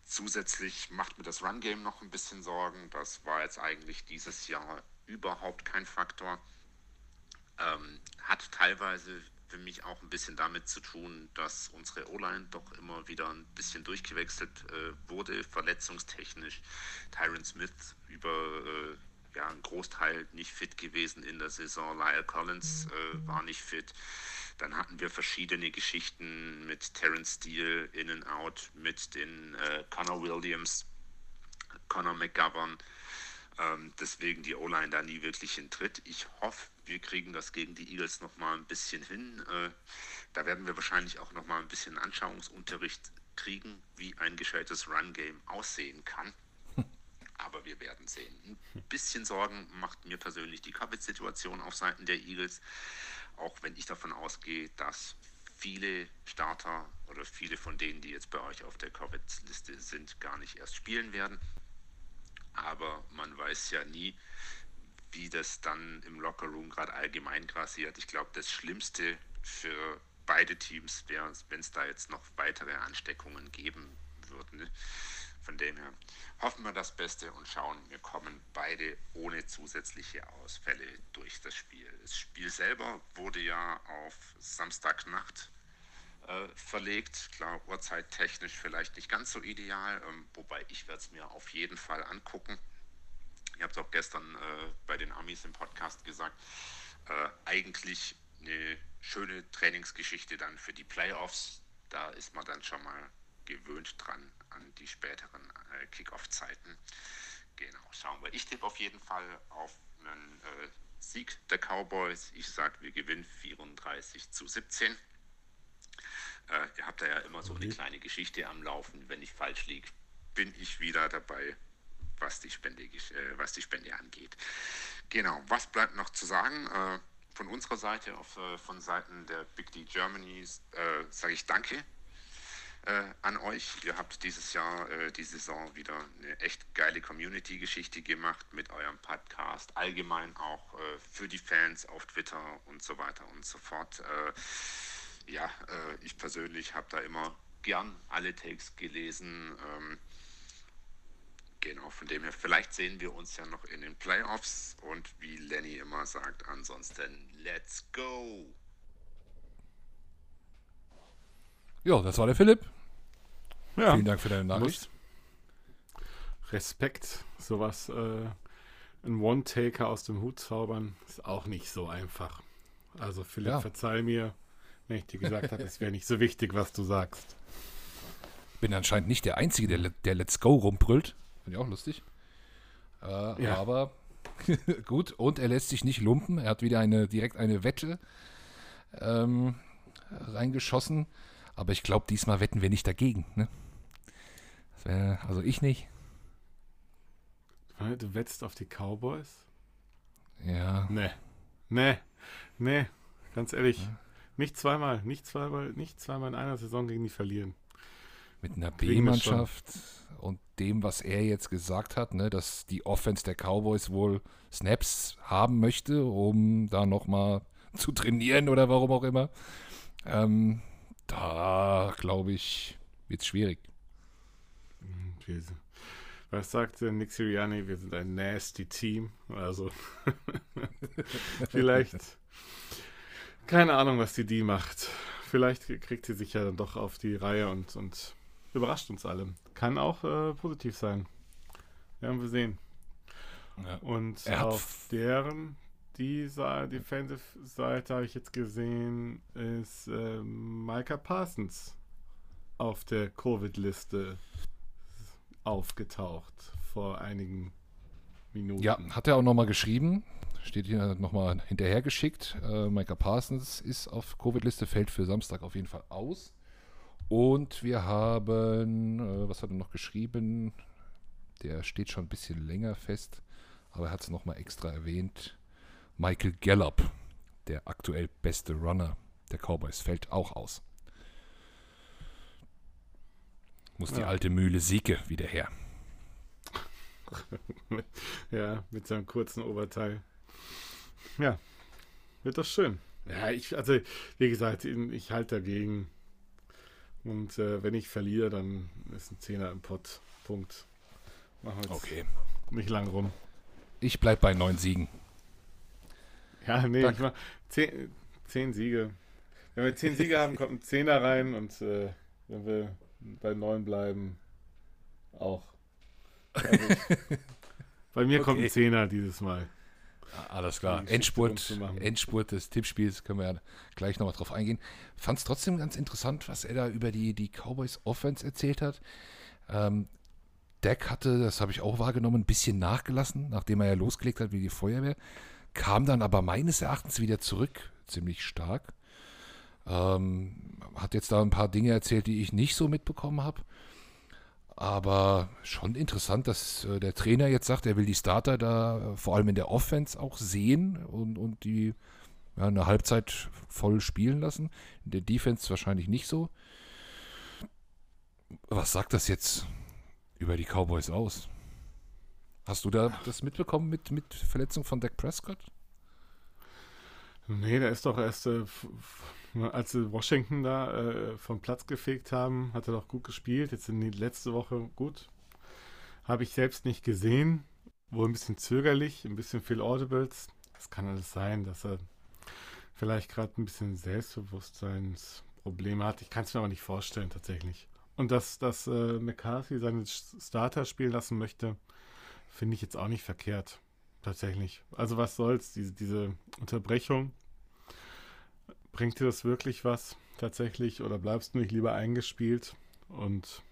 Zusätzlich 0.05 0.91
macht 0.91 1.17
mir 1.19 1.25
das 1.25 1.43
Run 1.43 1.61
Game 1.61 1.83
noch 1.83 2.03
ein 2.03 2.11
bisschen 2.11 2.43
Sorgen. 2.43 2.91
Das 2.91 3.25
war 3.25 3.43
jetzt 3.43 3.59
eigentlich 3.59 4.05
dieses 4.05 4.49
Jahr 4.49 4.83
überhaupt 5.07 5.65
kein 5.65 5.87
Faktor. 5.87 6.41
Ähm, 7.59 8.01
hat 8.23 8.51
teilweise 8.53 9.23
für 9.55 9.61
mich 9.61 9.85
auch 9.85 10.03
ein 10.03 10.11
bisschen 10.11 10.35
damit 10.35 10.69
zu 10.69 10.81
tun, 10.81 11.29
dass 11.35 11.69
unsere 11.69 12.11
O-Line 12.11 12.47
doch 12.51 12.73
immer 12.73 13.07
wieder 13.07 13.31
ein 13.31 13.45
bisschen 13.55 13.85
durchgewechselt 13.85 14.51
äh, 14.73 15.09
wurde, 15.09 15.45
verletzungstechnisch. 15.45 16.61
Tyron 17.13 17.45
Smith 17.45 17.95
über 18.09 18.29
äh, 18.29 19.37
ja, 19.37 19.47
einen 19.47 19.63
Großteil 19.63 20.27
nicht 20.33 20.51
fit 20.51 20.77
gewesen 20.77 21.23
in 21.23 21.39
der 21.39 21.51
Saison. 21.51 21.97
Lyle 21.97 22.25
Collins 22.25 22.87
äh, 22.87 23.29
war 23.29 23.45
nicht 23.45 23.61
fit. 23.61 23.95
Dann 24.59 24.77
hatten 24.77 24.99
wir 24.99 25.09
verschiedene 25.09 25.71
Geschichten 25.71 26.67
mit 26.67 26.93
Terence 26.95 27.35
Steele 27.35 27.85
in 27.93 28.11
and 28.11 28.27
out, 28.27 28.73
mit 28.75 29.15
den 29.15 29.55
äh, 29.55 29.85
Connor 29.89 30.21
Williams, 30.21 30.85
Connor 31.87 32.15
McGovern. 32.15 32.77
Ähm, 33.59 33.93
deswegen 34.01 34.43
die 34.43 34.55
O-Line 34.55 34.91
da 34.91 35.03
nie 35.03 35.23
wirklich 35.23 35.55
hintritt. 35.55 36.03
Ich 36.05 36.27
hoffe, 36.41 36.69
wir 36.87 36.99
kriegen 36.99 37.33
das 37.33 37.53
gegen 37.53 37.75
die 37.75 37.91
Eagles 37.93 38.21
nochmal 38.21 38.57
ein 38.57 38.65
bisschen 38.65 39.03
hin. 39.05 39.45
Äh, 39.49 39.71
da 40.33 40.45
werden 40.45 40.67
wir 40.67 40.77
wahrscheinlich 40.77 41.19
auch 41.21 41.33
nochmal 41.33 41.63
ein 41.63 41.69
bisschen 41.69 41.97
Anschauungsunterricht 41.99 43.13
kriegen, 43.37 43.81
wie 43.97 44.15
ein 44.19 44.37
gescheites 44.37 44.89
Run-Game 44.89 45.41
aussehen 45.47 46.05
kann. 46.05 46.33
Aber 47.39 47.65
wir 47.65 47.79
werden 47.81 48.09
sehen. 48.09 48.59
Ein 48.75 48.83
bisschen 48.89 49.25
Sorgen 49.25 49.69
macht 49.79 50.05
mir 50.05 50.17
persönlich 50.17 50.61
die 50.61 50.73
Covet-Situation 50.73 51.61
auf 51.61 51.75
Seiten 51.75 52.07
der 52.07 52.17
Eagles. 52.17 52.61
Auch 53.37 53.57
wenn 53.63 53.77
ich 53.77 53.87
davon 53.87 54.13
ausgehe, 54.13 54.69
dass 54.77 55.17
viele 55.57 56.09
Starter 56.25 56.89
oder 57.07 57.25
viele 57.25 57.57
von 57.57 57.79
denen, 57.79 58.01
die 58.01 58.11
jetzt 58.11 58.31
bei 58.31 58.41
euch 58.41 58.65
auf 58.65 58.77
der 58.79 58.91
Covet-Liste 58.91 59.79
sind, 59.81 60.21
gar 60.21 60.39
nicht 60.39 60.57
erst 60.57 60.75
spielen 60.75 61.13
werden. 61.13 61.41
Aber 62.55 63.05
man 63.13 63.37
weiß 63.37 63.71
ja 63.71 63.85
nie, 63.85 64.19
wie 65.13 65.29
das 65.29 65.61
dann 65.61 66.03
im 66.05 66.21
Lockerroom 66.21 66.71
gerade 66.71 66.93
allgemein 66.93 67.47
grassiert. 67.47 67.99
Ich 67.99 68.07
glaube, 68.07 68.31
das 68.33 68.51
Schlimmste 68.51 69.19
für 69.43 70.01
beide 70.27 70.57
Teams 70.57 71.05
wäre, 71.09 71.31
wenn 71.49 71.61
es 71.61 71.71
da 71.71 71.85
jetzt 71.85 72.11
noch 72.11 72.23
weitere 72.37 72.75
Ansteckungen 72.75 73.51
geben 73.53 73.97
würde. 74.29 74.57
Ne? 74.57 74.71
Von 75.43 75.59
dem 75.59 75.77
her 75.77 75.93
hoffen 76.41 76.65
wir 76.65 76.73
das 76.73 76.97
Beste 76.97 77.31
und 77.33 77.47
schauen, 77.47 77.79
wir 77.91 77.99
kommen 77.99 78.41
beide 78.55 78.97
ohne 79.13 79.45
zusätzliche 79.47 80.27
Ausfälle 80.33 80.87
durch 81.13 81.41
das 81.43 81.55
Spiel. 81.55 81.87
Das 82.01 82.17
Spiel 82.17 82.51
selber 82.51 83.01
wurde 83.15 83.41
ja 83.41 83.77
auf 84.07 84.17
Samstagnacht 84.39 85.51
äh, 86.29 86.49
verlegt. 86.57 87.31
Klar, 87.33 87.61
uhrzeittechnisch 87.69 88.57
vielleicht 88.57 88.97
nicht 88.97 89.09
ganz 89.09 89.33
so 89.33 89.43
ideal, 89.43 90.03
ähm, 90.09 90.27
wobei 90.35 90.65
ich 90.69 90.87
werde 90.89 91.01
es 91.01 91.11
mir 91.11 91.31
auf 91.31 91.49
jeden 91.51 91.77
Fall 91.77 92.03
angucken. 92.05 92.59
Ich 93.57 93.63
habe 93.63 93.71
es 93.71 93.79
auch 93.79 93.91
gestern 93.91 94.35
äh, 94.35 94.73
bei 94.87 94.97
den 94.97 95.13
Amis 95.13 95.45
im 95.45 95.53
Podcast 95.53 96.05
gesagt. 96.05 96.37
Äh, 97.09 97.29
eigentlich 97.45 98.17
eine 98.41 98.79
schöne 99.01 99.49
Trainingsgeschichte 99.51 100.37
dann 100.37 100.59
für 100.59 100.73
die 100.73 100.85
Playoffs. 100.85 101.63
Da 101.89 102.11
ist 102.11 102.35
man 102.35 102.45
dann 102.45 102.63
schon 102.63 102.83
mal 102.83 103.11
gewöhnt 103.45 103.95
dran 103.99 104.33
an 104.51 104.75
die 104.77 104.87
späteren 104.87 105.43
äh, 105.81 105.87
Kickoff-Zeiten. 105.87 106.79
Genau, 107.57 107.91
schauen 107.93 108.23
wir. 108.23 108.33
Ich 108.33 108.47
tippe 108.47 108.67
auf 108.67 108.79
jeden 108.79 109.01
Fall 109.01 109.41
auf 109.51 109.79
einen 110.01 110.41
äh, 110.41 110.69
Sieg 110.99 111.37
der 111.49 111.59
Cowboys. 111.59 112.33
Ich 112.35 112.49
sage, 112.49 112.81
wir 112.81 112.91
gewinnen 112.91 113.25
34 113.25 114.31
zu 114.31 114.47
17. 114.47 114.97
Äh, 116.49 116.67
ihr 116.79 116.87
habt 116.87 117.01
da 117.01 117.07
ja 117.07 117.19
immer 117.21 117.43
so 117.43 117.55
eine 117.55 117.69
kleine 117.69 117.99
Geschichte 117.99 118.47
am 118.47 118.63
Laufen. 118.63 119.09
Wenn 119.09 119.23
ich 119.23 119.33
falsch 119.33 119.67
liege, 119.67 119.89
bin 120.35 120.55
ich 120.61 120.81
wieder 120.81 121.09
dabei, 121.09 121.57
was 122.19 122.41
die 122.41 122.51
Spende, 122.51 122.83
äh, 122.83 122.91
was 123.37 123.53
die 123.53 123.63
Spende 123.63 123.95
angeht. 123.95 124.37
Genau, 125.09 125.43
was 125.49 125.67
bleibt 125.67 125.97
noch 125.97 126.11
zu 126.11 126.27
sagen? 126.27 126.67
Äh, 126.67 126.99
von 127.35 127.49
unserer 127.49 127.77
Seite, 127.77 128.17
auf, 128.17 128.37
äh, 128.37 128.59
von 128.59 128.81
Seiten 128.81 129.27
der 129.27 129.45
Big 129.57 129.73
D 129.73 129.85
Germany, 129.85 130.41
äh, 130.41 131.05
sage 131.11 131.33
ich 131.33 131.47
Danke 131.47 131.85
äh, 132.87 133.05
an 133.23 133.37
euch. 133.39 133.85
Ihr 133.85 133.97
habt 133.97 134.23
dieses 134.23 134.53
Jahr, 134.53 134.91
äh, 134.91 135.11
die 135.13 135.25
Saison 135.25 135.75
wieder 135.75 135.99
eine 136.19 136.39
echt 136.41 136.75
geile 136.75 137.01
Community-Geschichte 137.01 138.03
gemacht 138.03 138.47
mit 138.53 138.71
eurem 138.71 138.99
Podcast. 138.99 139.77
Allgemein 139.77 140.37
auch 140.37 140.75
äh, 140.75 140.99
für 141.13 141.29
die 141.29 141.39
Fans 141.39 141.87
auf 141.87 142.07
Twitter 142.07 142.61
und 142.67 142.83
so 142.83 142.99
weiter 142.99 143.27
und 143.29 143.45
so 143.45 143.59
fort. 143.59 144.01
Äh, 144.01 144.33
ja, 145.27 145.47
äh, 145.47 145.97
ich 146.05 146.17
persönlich 146.17 146.75
habe 146.75 146.87
da 146.91 146.99
immer 146.99 147.35
gern 147.63 147.95
alle 148.09 148.35
Takes 148.35 148.77
gelesen. 148.77 149.57
Ähm, 149.77 149.99
genau, 151.61 151.89
von 151.91 152.07
dem 152.09 152.23
her, 152.23 152.33
vielleicht 152.33 152.73
sehen 152.75 153.01
wir 153.01 153.15
uns 153.15 153.37
ja 153.37 153.47
noch 153.47 153.65
in 153.65 153.81
den 153.81 153.97
Playoffs 153.97 154.77
und 154.83 155.09
wie 155.21 155.37
Lenny 155.37 155.77
immer 155.77 156.07
sagt, 156.07 156.47
ansonsten 156.49 157.31
let's 157.43 157.87
go! 157.93 158.55
Ja, 161.85 162.01
das 162.01 162.17
war 162.19 162.27
der 162.27 162.35
Philipp. 162.35 162.61
Ja, 163.77 163.93
Vielen 163.93 164.05
Dank 164.07 164.21
für 164.21 164.29
deine 164.29 164.45
Nachricht. 164.45 164.89
Respekt, 166.51 167.25
sowas, 167.39 167.89
äh, 167.89 168.27
ein 169.03 169.21
One-Taker 169.21 169.89
aus 169.89 170.05
dem 170.05 170.21
Hut 170.21 170.39
zaubern, 170.39 170.97
ist 171.09 171.25
auch 171.25 171.47
nicht 171.47 171.69
so 171.71 171.89
einfach. 171.89 172.43
Also 172.99 173.25
Philipp, 173.25 173.53
Ja. 173.53 173.61
verzeih 173.61 174.03
mir, 174.03 174.35
wenn 174.89 174.99
ich 174.99 175.07
dir 175.07 175.19
gesagt 175.21 175.53
habe, 175.53 175.63
es 175.63 175.81
wäre 175.81 175.91
nicht 175.91 176.07
so 176.07 176.21
wichtig, 176.21 176.55
was 176.55 176.73
du 176.73 176.83
sagst. 176.83 177.37
Bin 178.61 178.75
anscheinend 178.75 179.09
nicht 179.09 179.25
der 179.25 179.37
Einzige, 179.39 179.69
der, 179.79 179.91
der 180.05 180.15
Let's 180.15 180.41
Go 180.41 180.55
rumbrüllt. 180.55 181.17
Finde 181.45 181.59
ich 181.59 181.63
auch 181.65 181.69
lustig. 181.69 182.03
Äh, 183.03 183.43
Ja. 183.43 183.57
Aber 183.57 183.93
gut, 184.87 185.13
und 185.13 185.39
er 185.39 185.49
lässt 185.49 185.69
sich 185.69 185.85
nicht 185.85 186.01
lumpen. 186.01 186.39
Er 186.39 186.51
hat 186.51 186.63
wieder 186.63 186.81
eine 186.81 187.09
direkt 187.09 187.37
eine 187.37 187.63
Wette 187.65 187.99
ähm, 188.99 189.55
reingeschossen. 190.11 191.07
Aber 191.57 191.73
ich 191.73 191.83
glaube, 191.83 192.07
diesmal 192.09 192.41
wetten 192.41 192.63
wir 192.63 192.71
nicht 192.71 192.87
dagegen. 192.87 193.27
Ne? 193.37 193.49
Wär, 194.85 195.19
also 195.29 195.41
ich 195.41 195.63
nicht. 195.63 195.87
Du 197.99 198.15
wettest 198.15 198.43
auf 198.45 198.55
die 198.55 198.67
Cowboys? 198.67 199.45
Ja. 200.45 200.87
Nee. 200.91 201.11
Nee. 201.69 201.99
Nee. 202.59 202.87
Ganz 203.35 203.53
ehrlich. 203.53 203.87
Nicht 204.37 204.57
zweimal, 204.57 205.01
nicht 205.05 205.27
zweimal, 205.27 205.73
nicht 205.75 206.01
zweimal 206.01 206.29
in 206.31 206.35
einer 206.35 206.57
Saison 206.57 206.89
gegen 206.89 207.05
die 207.05 207.09
verlieren. 207.11 207.55
Mit 208.43 208.57
einer. 208.57 208.71
B-Mannschaft 208.71 209.65
und 210.19 210.39
dem, 210.59 210.83
was 210.83 211.01
er 211.01 211.25
jetzt 211.25 211.51
gesagt 211.51 211.97
hat, 211.97 212.15
ne, 212.15 212.31
dass 212.31 212.67
die 212.67 212.85
Offense 212.87 213.25
der 213.25 213.35
Cowboys 213.35 213.91
wohl 213.91 214.21
Snaps 214.53 215.17
haben 215.23 215.61
möchte, 215.61 216.05
um 216.05 216.69
da 216.69 216.87
nochmal 216.87 217.43
zu 217.75 217.93
trainieren 217.93 218.49
oder 218.49 218.69
warum 218.69 218.91
auch 218.93 219.05
immer. 219.05 219.31
Ähm, 220.07 220.63
da 221.07 221.95
glaube 221.99 222.33
ich, 222.33 222.79
wird 223.09 223.21
es 223.23 223.27
schwierig. 223.27 223.59
Sind- 225.27 225.57
Was 226.31 226.51
sagt 226.51 226.81
der 226.81 226.93
Nick 226.93 227.13
Sirianni? 227.13 227.67
Wir 227.69 227.77
sind 227.77 227.95
ein 227.95 228.15
nasty 228.15 228.67
Team. 228.67 229.13
Also 229.29 229.71
vielleicht, 231.51 232.19
keine 233.47 233.75
Ahnung, 233.75 233.99
was 233.99 234.15
die 234.15 234.25
D 234.25 234.43
macht. 234.43 234.89
Vielleicht 235.31 235.67
kriegt 235.81 236.07
sie 236.07 236.15
sich 236.15 236.33
ja 236.33 236.45
dann 236.45 236.57
doch 236.57 236.77
auf 236.77 236.99
die 236.99 237.17
Reihe 237.17 237.49
und, 237.49 237.77
und 237.77 238.15
überrascht 238.53 238.91
uns 238.91 239.05
alle. 239.05 239.27
Kann 239.55 239.79
auch 239.79 240.05
äh, 240.05 240.35
positiv 240.35 240.77
sein. 240.77 241.07
Werden 242.01 242.21
wir 242.21 242.29
sehen. 242.29 242.59
Ja. 243.65 243.77
Und 243.77 244.27
Er 244.27 244.47
auf 244.47 244.89
deren 244.91 245.57
dieser 245.97 246.67
Defensive-Seite 246.67 247.95
habe 247.95 248.05
ich 248.05 248.15
jetzt 248.15 248.33
gesehen, 248.33 249.23
ist 249.35 249.87
ähm, 249.89 250.67
Micah 250.67 250.97
Parsons 250.97 251.77
auf 252.59 252.85
der 252.85 253.11
Covid-Liste 253.11 254.19
aufgetaucht 255.45 256.53
vor 256.73 257.01
einigen 257.01 257.53
Minuten. 258.35 258.63
Ja, 258.63 258.79
hat 258.91 259.07
er 259.09 259.17
auch 259.17 259.23
nochmal 259.23 259.47
geschrieben. 259.47 260.05
Steht 260.43 260.67
hier 260.67 260.95
nochmal 260.97 261.41
hinterhergeschickt. 261.47 262.37
Äh, 262.43 262.69
Micah 262.69 262.95
Parsons 262.95 263.61
ist 263.61 263.89
auf 263.89 264.19
Covid-Liste, 264.19 264.67
fällt 264.67 264.91
für 264.91 265.07
Samstag 265.07 265.43
auf 265.43 265.55
jeden 265.55 265.67
Fall 265.69 265.85
aus. 265.89 266.35
Und 267.09 267.63
wir 267.63 267.85
haben, 267.85 268.99
äh, 269.01 269.29
was 269.29 269.43
hat 269.43 269.51
er 269.51 269.57
noch 269.57 269.71
geschrieben? 269.71 270.53
Der 271.43 271.63
steht 271.63 271.91
schon 271.91 272.05
ein 272.05 272.09
bisschen 272.09 272.47
länger 272.47 272.75
fest, 272.75 273.23
aber 273.71 273.87
er 273.87 273.93
hat 273.93 274.03
es 274.03 274.11
nochmal 274.11 274.37
extra 274.39 274.71
erwähnt. 274.71 275.37
Michael 275.97 276.35
Gallup, 276.41 276.83
der 277.47 277.63
aktuell 277.67 278.09
beste 278.23 278.55
Runner 278.55 278.97
der 279.31 279.39
Cowboys, 279.39 279.81
fällt 279.81 280.13
auch 280.13 280.33
aus. 280.37 280.63
Muss 283.79 283.93
die 283.93 284.01
Ja. 284.03 284.07
alte 284.07 284.31
Mühle 284.31 284.61
Sieke 284.61 284.99
wieder 285.09 285.27
her. 285.27 285.49
Ja, 288.31 288.65
mit 288.71 288.87
seinem 288.87 289.07
kurzen 289.07 289.43
Oberteil. 289.43 290.01
Ja, 291.19 291.39
wird 292.23 292.39
doch 292.39 292.45
schön. 292.45 292.79
Ja, 293.07 293.31
ich, 293.31 293.57
also, 293.57 293.79
wie 294.19 294.29
gesagt, 294.31 294.65
ich 294.65 295.11
halte 295.11 295.37
dagegen. 295.37 295.89
Und 297.05 297.39
äh, 297.39 297.63
wenn 297.63 297.75
ich 297.75 297.89
verliere, 297.89 298.31
dann 298.31 298.71
ist 298.97 299.13
ein 299.13 299.21
Zehner 299.21 299.51
im 299.51 299.61
Pott. 299.61 300.01
Punkt. 300.25 300.65
Machen 301.43 301.63
wir 301.65 301.71
Okay. 301.71 302.05
nicht 302.51 302.71
lang 302.71 302.87
rum. 302.89 303.13
Ich 303.81 304.01
bleib 304.01 304.21
bei 304.23 304.33
neun 304.33 304.57
Siegen. 304.57 304.89
Ja, 306.47 306.67
nee, 306.67 306.81
Danke. 306.83 306.95
ich 306.97 307.03
mach 307.03 307.13
zehn, 307.51 307.91
zehn 308.27 308.53
Siege. 308.55 308.91
Wenn 309.55 309.65
wir 309.67 309.77
zehn 309.77 309.97
Siege 309.97 310.19
haben, 310.19 310.37
kommt 310.37 310.53
ein 310.53 310.63
Zehner 310.63 311.03
rein 311.03 311.35
und 311.35 311.61
äh, 311.61 311.91
wenn 312.29 312.47
wir 312.47 312.77
bei 313.21 313.35
neun 313.35 313.65
bleiben, 313.67 314.19
auch. 315.13 315.54
Bei 317.95 318.05
mir 318.05 318.21
kommt 318.21 318.39
Okay. 318.39 318.47
ein 318.47 318.51
Zehner 318.51 318.87
dieses 318.87 319.21
Mal. 319.21 319.49
Ah, 320.17 320.37
Alles 320.37 320.61
klar. 320.61 320.85
Endspurt. 320.87 321.59
Endspurt 321.81 322.33
des 322.33 322.51
Tippspiels 322.51 323.05
können 323.05 323.19
wir 323.21 323.33
ja 323.33 323.41
gleich 323.75 323.99
nochmal 323.99 324.15
drauf 324.15 324.33
eingehen. 324.33 324.59
Fand 324.97 325.19
es 325.19 325.25
trotzdem 325.25 325.57
ganz 325.59 325.77
interessant, 325.77 326.29
was 326.29 326.45
er 326.45 326.55
da 326.55 326.69
über 326.69 326.93
die, 326.93 327.15
die 327.15 327.29
Cowboys 327.29 327.81
Offense 327.85 328.25
erzählt 328.25 328.63
hat. 328.63 328.81
Ähm, 329.49 329.89
Deck 330.63 330.89
hatte, 330.89 331.19
das 331.19 331.41
habe 331.41 331.53
ich 331.53 331.61
auch 331.61 331.79
wahrgenommen, 331.79 332.23
ein 332.23 332.27
bisschen 332.27 332.59
nachgelassen, 332.59 333.29
nachdem 333.31 333.61
er 333.61 333.69
ja 333.69 333.75
losgelegt 333.75 334.21
hat 334.21 334.33
wie 334.33 334.41
die 334.41 334.49
Feuerwehr. 334.49 334.97
Kam 335.53 335.85
dann 335.85 336.01
aber 336.03 336.23
meines 336.23 336.63
Erachtens 336.63 337.01
wieder 337.01 337.19
zurück, 337.21 337.71
ziemlich 337.87 338.25
stark. 338.25 338.73
Ähm, 339.67 340.59
hat 340.77 340.95
jetzt 340.95 341.13
da 341.13 341.21
ein 341.23 341.31
paar 341.31 341.49
Dinge 341.49 341.71
erzählt, 341.71 342.07
die 342.07 342.23
ich 342.23 342.33
nicht 342.33 342.55
so 342.55 342.69
mitbekommen 342.69 343.23
habe. 343.23 343.43
Aber 344.57 345.31
schon 345.43 345.75
interessant, 345.75 346.29
dass 346.29 346.65
äh, 346.65 346.79
der 346.79 346.95
Trainer 346.95 347.27
jetzt 347.27 347.47
sagt, 347.47 347.67
er 347.67 347.77
will 347.77 347.87
die 347.87 347.95
Starter 347.95 348.39
da 348.39 348.93
äh, 348.93 348.97
vor 348.97 349.17
allem 349.17 349.29
in 349.29 349.35
der 349.35 349.51
Offense 349.51 349.99
auch 349.99 350.17
sehen 350.17 350.85
und, 350.87 351.19
und 351.19 351.43
die 351.45 351.75
ja, 352.37 352.47
eine 352.47 352.67
Halbzeit 352.67 353.29
voll 353.49 353.81
spielen 353.81 354.21
lassen. 354.21 354.51
In 354.85 354.93
der 354.93 355.01
Defense 355.01 355.51
wahrscheinlich 355.51 355.89
nicht 355.89 356.07
so. 356.07 356.29
Was 358.49 358.73
sagt 358.73 358.93
das 358.93 359.09
jetzt 359.09 359.47
über 360.19 360.37
die 360.37 360.45
Cowboys 360.45 360.91
aus? 360.91 361.29
Hast 362.47 362.65
du 362.65 362.71
da 362.71 362.97
das 363.05 363.23
mitbekommen 363.23 363.69
mit, 363.69 363.91
mit 363.91 364.13
Verletzung 364.15 364.65
von 364.65 364.79
Dak 364.79 364.97
Prescott? 364.97 365.39
Nee, 367.27 367.59
der 367.59 367.71
ist 367.71 367.87
doch 367.87 367.97
erst, 367.97 368.27
äh, 368.27 368.45
als 369.43 369.73
sie 369.73 369.93
Washington 369.93 370.43
da 370.43 370.73
äh, 370.73 371.19
vom 371.19 371.41
Platz 371.41 371.67
gefegt 371.67 372.13
haben, 372.13 372.53
hat 372.55 372.69
er 372.69 372.75
doch 372.75 372.89
gut 372.89 373.05
gespielt. 373.05 373.53
Jetzt 373.53 373.69
in 373.69 373.81
die 373.81 373.91
letzte 373.91 374.33
Woche 374.33 374.71
gut. 374.77 375.09
Habe 376.05 376.23
ich 376.23 376.31
selbst 376.31 376.65
nicht 376.65 376.85
gesehen. 376.85 377.45
Wohl 377.91 378.09
ein 378.09 378.13
bisschen 378.13 378.39
zögerlich, 378.39 379.05
ein 379.05 379.17
bisschen 379.17 379.43
viel 379.43 379.61
Audibles. 379.61 380.29
Das 380.55 380.71
kann 380.71 380.87
alles 380.87 381.13
sein, 381.13 381.45
dass 381.45 381.65
er 381.65 381.79
vielleicht 382.75 383.11
gerade 383.11 383.33
ein 383.41 383.45
bisschen 383.45 383.77
Selbstbewusstseinsprobleme 383.77 385.85
hat. 385.85 386.03
Ich 386.03 386.11
kann 386.11 386.25
es 386.25 386.35
mir 386.35 386.41
aber 386.41 386.49
nicht 386.49 386.63
vorstellen, 386.63 387.11
tatsächlich. 387.11 387.69
Und 387.97 388.11
dass, 388.11 388.39
dass 388.39 388.67
äh, 388.67 388.99
McCarthy 388.99 389.59
seine 389.59 389.85
Starter 389.87 390.65
spielen 390.65 390.93
lassen 390.93 391.19
möchte, 391.19 391.57
finde 392.29 392.55
ich 392.55 392.63
jetzt 392.63 392.77
auch 392.77 392.89
nicht 392.89 393.05
verkehrt. 393.05 393.61
Tatsächlich. 394.03 394.63
Also 394.73 394.97
was 394.97 395.17
soll's, 395.17 395.53
diese, 395.53 395.73
diese 395.73 396.15
Unterbrechung. 396.41 397.13
Bringt 398.75 398.99
dir 398.99 399.05
das 399.05 399.25
wirklich 399.25 399.65
was 399.65 399.97
tatsächlich 400.19 400.83
oder 400.83 400.99
bleibst 400.99 401.35
du 401.35 401.39
nicht 401.39 401.53
lieber 401.53 401.75
eingespielt 401.75 402.57
und 402.89 403.43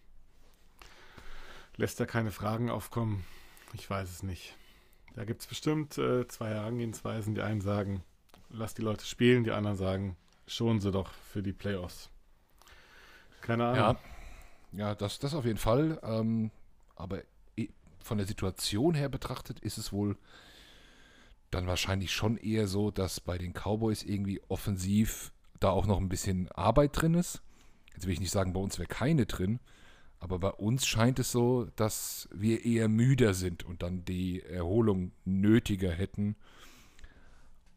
lässt 1.77 2.01
da 2.01 2.07
keine 2.07 2.33
Fragen 2.33 2.71
aufkommen? 2.71 3.25
Ich 3.73 3.89
weiß 3.89 4.11
es 4.11 4.25
nicht. 4.25 4.57
Da 5.15 5.25
gibt 5.25 5.43
es 5.43 5.47
bestimmt 5.47 5.97
äh, 5.97 6.27
zwei 6.27 6.49
Herangehensweisen. 6.49 7.37
Die 7.37 7.41
einen 7.41 7.61
sagen, 7.61 8.03
lass 8.51 8.75
die 8.75 8.83
Leute 8.83 9.07
spielen, 9.07 9.45
die 9.45 9.53
anderen 9.53 9.77
sagen, 9.77 10.17
schonen 10.49 10.81
sie 10.81 10.91
doch 10.91 11.13
für 11.13 11.41
die 11.41 11.53
Playoffs. 11.53 12.11
Keine 13.43 13.67
Ahnung. 13.67 13.97
Ja, 14.73 14.89
ja 14.89 14.95
das, 14.97 15.21
das 15.21 15.35
auf 15.35 15.45
jeden 15.45 15.59
Fall. 15.59 16.01
Ähm, 16.03 16.51
aber 16.97 17.23
von 18.01 18.19
der 18.19 18.27
Situation 18.27 18.95
her 18.95 19.09
betrachtet 19.09 19.61
ist 19.61 19.79
es 19.79 19.93
wohl 19.93 20.17
dann 21.55 21.67
wahrscheinlich 21.67 22.13
schon 22.13 22.37
eher 22.37 22.67
so, 22.67 22.91
dass 22.91 23.21
bei 23.21 23.39
den 23.39 23.53
Cowboys 23.53 24.03
irgendwie 24.03 24.41
offensiv 24.49 25.33
da 25.61 25.71
auch 25.71 25.87
noch 25.87 25.99
ein 25.99 26.09
bisschen 26.09 26.51
Arbeit 26.53 27.01
drin 27.01 27.15
ist. 27.15 27.43
Jetzt 27.95 28.07
will 28.07 28.13
ich 28.13 28.21
nicht 28.21 28.33
sagen, 28.33 28.53
bei 28.53 28.61
uns 28.61 28.79
wäre 28.79 28.89
keine 28.89 29.27
drin, 29.27 29.61
aber 30.19 30.39
bei 30.39 30.51
uns 30.51 30.87
scheint 30.87 31.19
es 31.19 31.31
so, 31.31 31.67
dass 31.77 32.29
wir 32.33 32.65
eher 32.65 32.89
müder 32.89 33.35
sind 33.35 33.65
und 33.65 33.83
dann 33.83 34.05
die 34.05 34.43
Erholung 34.43 35.13
nötiger 35.25 35.91
hätten, 35.91 36.37